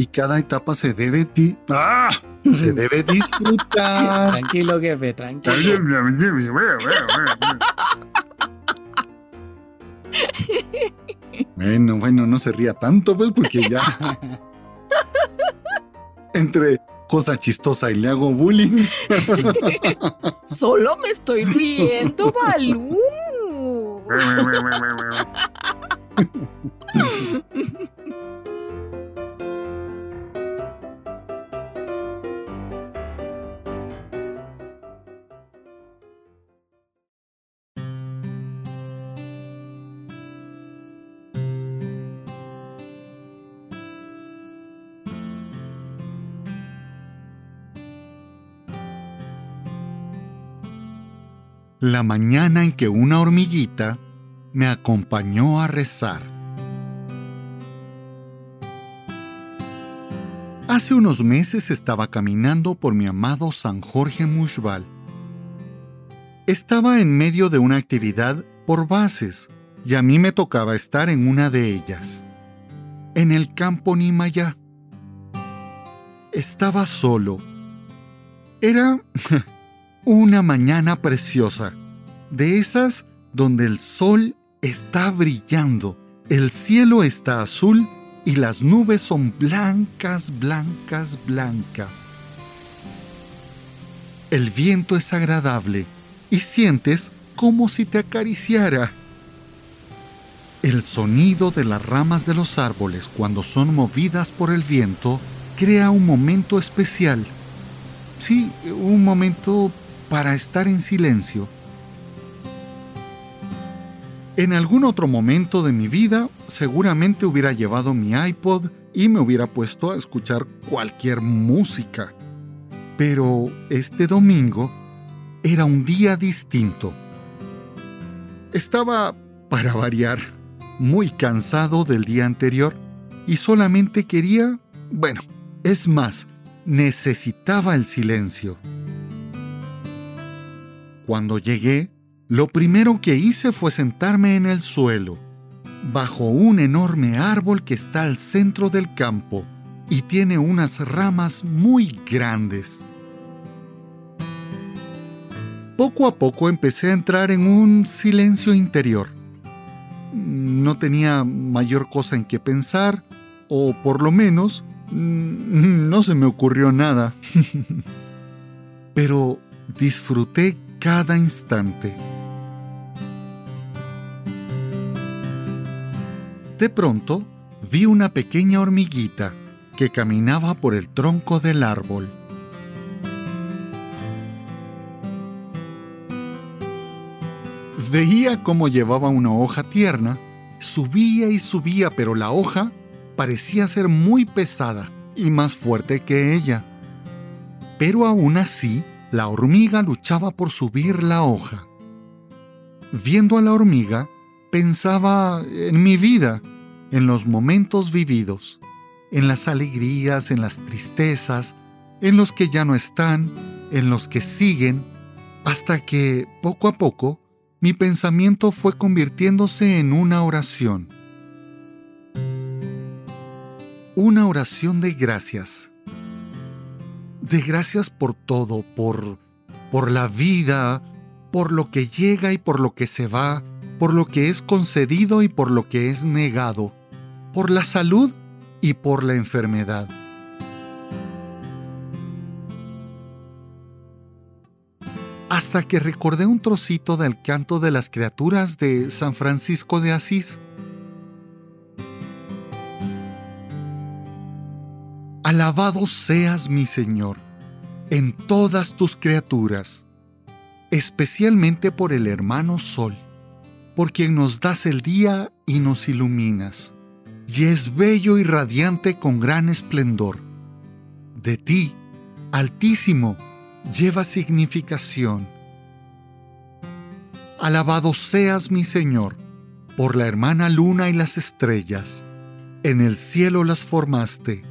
Y 0.03 0.07
cada 0.07 0.38
etapa 0.38 0.75
se 0.75 0.93
debe, 0.93 1.25
di- 1.34 1.55
¡Ah! 1.69 2.09
se 2.51 2.73
debe 2.73 3.03
disfrutar. 3.03 4.31
Tranquilo, 4.31 4.81
jefe, 4.81 5.13
tranquilo. 5.13 5.55
Bueno, 11.55 11.95
bueno, 11.97 12.27
no 12.27 12.38
se 12.38 12.51
ría 12.51 12.73
tanto, 12.73 13.15
pues, 13.15 13.31
porque 13.31 13.61
ya. 13.69 13.81
Entre 16.34 16.81
cosa 17.07 17.38
chistosa 17.38 17.89
y 17.91 17.95
le 17.95 18.09
hago 18.09 18.34
bullying. 18.34 18.84
Solo 20.45 20.97
me 20.97 21.09
estoy 21.11 21.45
riendo, 21.45 22.30
Balú. 22.34 22.97
La 51.84 52.01
mañana 52.01 52.64
en 52.64 52.72
que 52.72 52.88
una 52.88 53.19
hormiguita 53.19 53.99
me 54.53 54.68
acompañó 54.68 55.60
a 55.60 55.68
rezar. 55.68 56.22
Hace 60.69 60.93
unos 60.93 61.22
meses 61.22 61.72
estaba 61.72 62.10
caminando 62.10 62.76
por 62.76 62.95
mi 62.95 63.05
amado 63.05 63.51
San 63.51 63.81
Jorge 63.81 64.26
Mushbal. 64.26 64.88
Estaba 66.47 67.01
en 67.01 67.18
medio 67.18 67.49
de 67.49 67.57
una 67.57 67.76
actividad 67.76 68.45
por 68.65 68.88
bases 68.88 69.49
y 69.84 69.95
a 69.95 70.01
mí 70.01 70.19
me 70.19 70.31
tocaba 70.31 70.77
estar 70.77 71.10
en 71.10 71.27
una 71.27 71.49
de 71.49 71.68
ellas, 71.68 72.23
en 73.14 73.34
el 73.34 73.53
campo 73.53 73.97
Nimayá. 73.97 74.55
Estaba 76.31 76.85
solo. 76.85 77.39
Era 78.61 79.03
una 80.05 80.41
mañana 80.41 81.01
preciosa, 81.01 81.73
de 82.30 82.59
esas 82.59 83.05
donde 83.31 83.65
el 83.65 83.80
sol 83.80 84.35
está 84.61 85.11
brillando, 85.11 85.97
el 86.30 86.51
cielo 86.51 87.03
está 87.03 87.41
azul 87.41 87.88
y 88.25 88.35
las 88.35 88.63
nubes 88.63 89.01
son 89.01 89.34
blancas, 89.38 90.31
blancas, 90.39 91.17
blancas. 91.25 92.07
El 94.30 94.49
viento 94.49 94.95
es 94.95 95.13
agradable 95.13 95.85
y 96.30 96.39
sientes 96.39 97.11
como 97.35 97.69
si 97.69 97.85
te 97.85 97.99
acariciara. 97.99 98.91
El 100.63 100.81
sonido 100.81 101.51
de 101.51 101.65
las 101.65 101.85
ramas 101.85 102.25
de 102.25 102.34
los 102.34 102.57
árboles 102.57 103.09
cuando 103.15 103.43
son 103.43 103.75
movidas 103.75 104.31
por 104.31 104.51
el 104.51 104.63
viento 104.63 105.19
crea 105.57 105.91
un 105.91 106.05
momento 106.05 106.57
especial. 106.57 107.25
Sí, 108.17 108.51
un 108.65 109.03
momento 109.03 109.71
para 110.14 110.35
estar 110.35 110.68
en 110.68 110.77
silencio. 110.77 111.48
En 114.38 114.53
algún 114.53 114.84
otro 114.84 115.07
momento 115.07 115.64
de 115.64 115.73
mi 115.73 115.88
vida 115.88 116.30
seguramente 116.45 117.26
hubiera 117.26 117.52
llevado 117.52 117.95
mi 117.95 118.11
iPod 118.11 118.69
y 118.94 119.10
me 119.10 119.19
hubiera 119.19 119.48
puesto 119.48 119.90
a 119.90 119.95
escuchar 119.95 120.45
cualquier 120.69 121.22
música. 121.22 122.14
Pero 122.95 123.52
este 123.72 124.06
domingo 124.06 124.72
era 125.41 125.65
un 125.65 125.84
día 125.84 126.15
distinto. 126.15 126.94
Estaba, 128.53 129.15
para 129.49 129.73
variar, 129.73 130.19
muy 130.77 131.10
cansado 131.10 131.85
del 131.85 132.03
día 132.03 132.27
anterior 132.27 132.76
y 133.26 133.38
solamente 133.38 134.03
quería, 134.03 134.60
bueno, 134.91 135.22
es 135.64 135.88
más, 135.88 136.27
necesitaba 136.68 137.73
el 137.73 137.88
silencio. 137.88 138.60
Cuando 141.05 141.38
llegué, 141.38 141.91
lo 142.30 142.47
primero 142.47 143.01
que 143.01 143.15
hice 143.15 143.51
fue 143.51 143.71
sentarme 143.71 144.35
en 144.35 144.45
el 144.45 144.61
suelo, 144.61 145.19
bajo 145.91 146.25
un 146.25 146.59
enorme 146.59 147.17
árbol 147.17 147.63
que 147.63 147.73
está 147.73 148.03
al 148.03 148.17
centro 148.17 148.69
del 148.69 148.93
campo 148.93 149.45
y 149.89 150.01
tiene 150.03 150.38
unas 150.38 150.80
ramas 150.80 151.43
muy 151.43 151.99
grandes. 152.09 152.85
Poco 155.75 156.07
a 156.07 156.15
poco 156.15 156.47
empecé 156.47 156.89
a 156.89 156.93
entrar 156.93 157.31
en 157.31 157.47
un 157.47 157.85
silencio 157.85 158.53
interior. 158.53 159.09
No 160.13 160.77
tenía 160.77 161.23
mayor 161.23 161.89
cosa 161.89 162.15
en 162.15 162.23
que 162.23 162.39
pensar, 162.39 163.03
o 163.49 163.75
por 163.84 164.01
lo 164.01 164.11
menos 164.11 164.63
no 164.91 166.01
se 166.03 166.15
me 166.15 166.25
ocurrió 166.25 166.71
nada. 166.71 167.13
Pero 168.93 169.39
disfruté 169.77 170.57
cada 170.84 171.18
instante. 171.18 171.95
De 176.60 176.69
pronto, 176.69 177.23
vi 177.72 177.85
una 177.85 178.10
pequeña 178.10 178.60
hormiguita 178.60 179.34
que 179.77 179.89
caminaba 179.89 180.55
por 180.55 180.76
el 180.76 180.89
tronco 180.89 181.39
del 181.39 181.64
árbol. 181.64 182.10
Veía 187.89 188.43
cómo 188.43 188.68
llevaba 188.68 189.07
una 189.07 189.31
hoja 189.31 189.64
tierna, 189.64 190.18
subía 190.60 191.30
y 191.30 191.39
subía, 191.39 191.91
pero 191.91 192.14
la 192.14 192.31
hoja 192.31 192.73
parecía 193.15 193.68
ser 193.68 193.88
muy 193.88 194.26
pesada 194.26 194.91
y 195.15 195.31
más 195.31 195.53
fuerte 195.53 196.01
que 196.01 196.35
ella. 196.35 196.65
Pero 197.80 198.05
aún 198.05 198.35
así, 198.35 198.84
la 199.14 199.27
hormiga 199.27 199.84
luchaba 199.84 200.31
por 200.31 200.49
subir 200.49 201.03
la 201.03 201.22
hoja. 201.22 201.68
Viendo 202.91 203.38
a 203.38 203.44
la 203.44 203.53
hormiga, 203.53 204.10
pensaba 204.52 205.44
en 205.48 205.84
mi 205.84 205.98
vida, 205.98 206.41
en 206.90 207.06
los 207.06 207.27
momentos 207.27 207.91
vividos, 207.91 208.60
en 209.11 209.27
las 209.27 209.48
alegrías, 209.48 210.31
en 210.31 210.41
las 210.41 210.57
tristezas, 210.65 211.53
en 212.02 212.18
los 212.18 212.31
que 212.31 212.49
ya 212.49 212.65
no 212.65 212.73
están, 212.73 213.31
en 213.72 213.91
los 213.91 214.07
que 214.07 214.19
siguen, 214.19 214.84
hasta 215.45 215.77
que, 215.77 216.27
poco 216.41 216.68
a 216.68 216.80
poco, 216.80 217.22
mi 217.61 217.73
pensamiento 217.73 218.52
fue 218.52 218.76
convirtiéndose 218.76 219.77
en 219.77 219.94
una 219.94 220.23
oración. 220.23 220.90
Una 223.95 224.26
oración 224.26 224.81
de 224.81 224.94
gracias. 224.94 225.73
De 227.24 227.41
gracias 227.41 227.90
por 227.90 228.14
todo, 228.14 228.64
por 228.76 229.18
por 229.74 229.90
la 229.90 230.08
vida, 230.08 230.84
por 231.32 231.52
lo 231.52 231.72
que 231.72 231.88
llega 231.88 232.32
y 232.32 232.38
por 232.38 232.60
lo 232.60 232.76
que 232.76 232.86
se 232.86 233.08
va, 233.08 233.41
por 233.80 233.91
lo 233.91 234.06
que 234.06 234.30
es 234.30 234.44
concedido 234.44 235.24
y 235.24 235.30
por 235.30 235.50
lo 235.50 235.68
que 235.68 235.90
es 235.90 236.04
negado, 236.04 236.72
por 237.34 237.50
la 237.50 237.64
salud 237.64 238.12
y 238.62 238.76
por 238.76 239.04
la 239.04 239.16
enfermedad. 239.16 239.90
Hasta 245.28 245.64
que 245.64 245.80
recordé 245.80 246.28
un 246.28 246.40
trocito 246.40 246.98
del 246.98 247.20
canto 247.24 247.60
de 247.60 247.72
las 247.72 247.90
criaturas 247.90 248.60
de 248.60 248.91
San 248.91 249.16
Francisco 249.16 249.82
de 249.82 249.91
Asís. 249.91 250.40
Alabado 255.24 255.88
seas 255.88 256.50
mi 256.50 256.66
Señor 256.66 257.18
en 257.90 258.12
todas 258.12 258.76
tus 258.76 258.98
criaturas, 258.98 259.86
especialmente 260.70 261.72
por 261.72 261.94
el 261.94 262.08
hermano 262.08 262.60
Sol, 262.60 262.98
por 263.74 263.94
quien 263.94 264.16
nos 264.16 264.41
das 264.41 264.66
el 264.66 264.82
día 264.82 265.32
y 265.45 265.62
nos 265.62 265.88
iluminas, 265.88 266.74
y 267.26 267.45
es 267.45 267.74
bello 267.74 268.18
y 268.18 268.24
radiante 268.26 269.00
con 269.00 269.22
gran 269.22 269.48
esplendor. 269.48 270.20
De 271.16 271.38
ti, 271.38 271.74
Altísimo, 272.34 273.16
lleva 273.74 274.04
significación. 274.04 275.26
Alabado 277.40 277.94
seas 277.94 278.52
mi 278.52 278.66
Señor, 278.66 279.16
por 279.78 279.95
la 279.95 280.06
hermana 280.06 280.50
luna 280.50 280.90
y 280.90 280.94
las 280.94 281.18
estrellas. 281.18 282.04
En 282.64 282.82
el 282.82 282.98
cielo 282.98 283.44
las 283.44 283.64
formaste, 283.64 284.44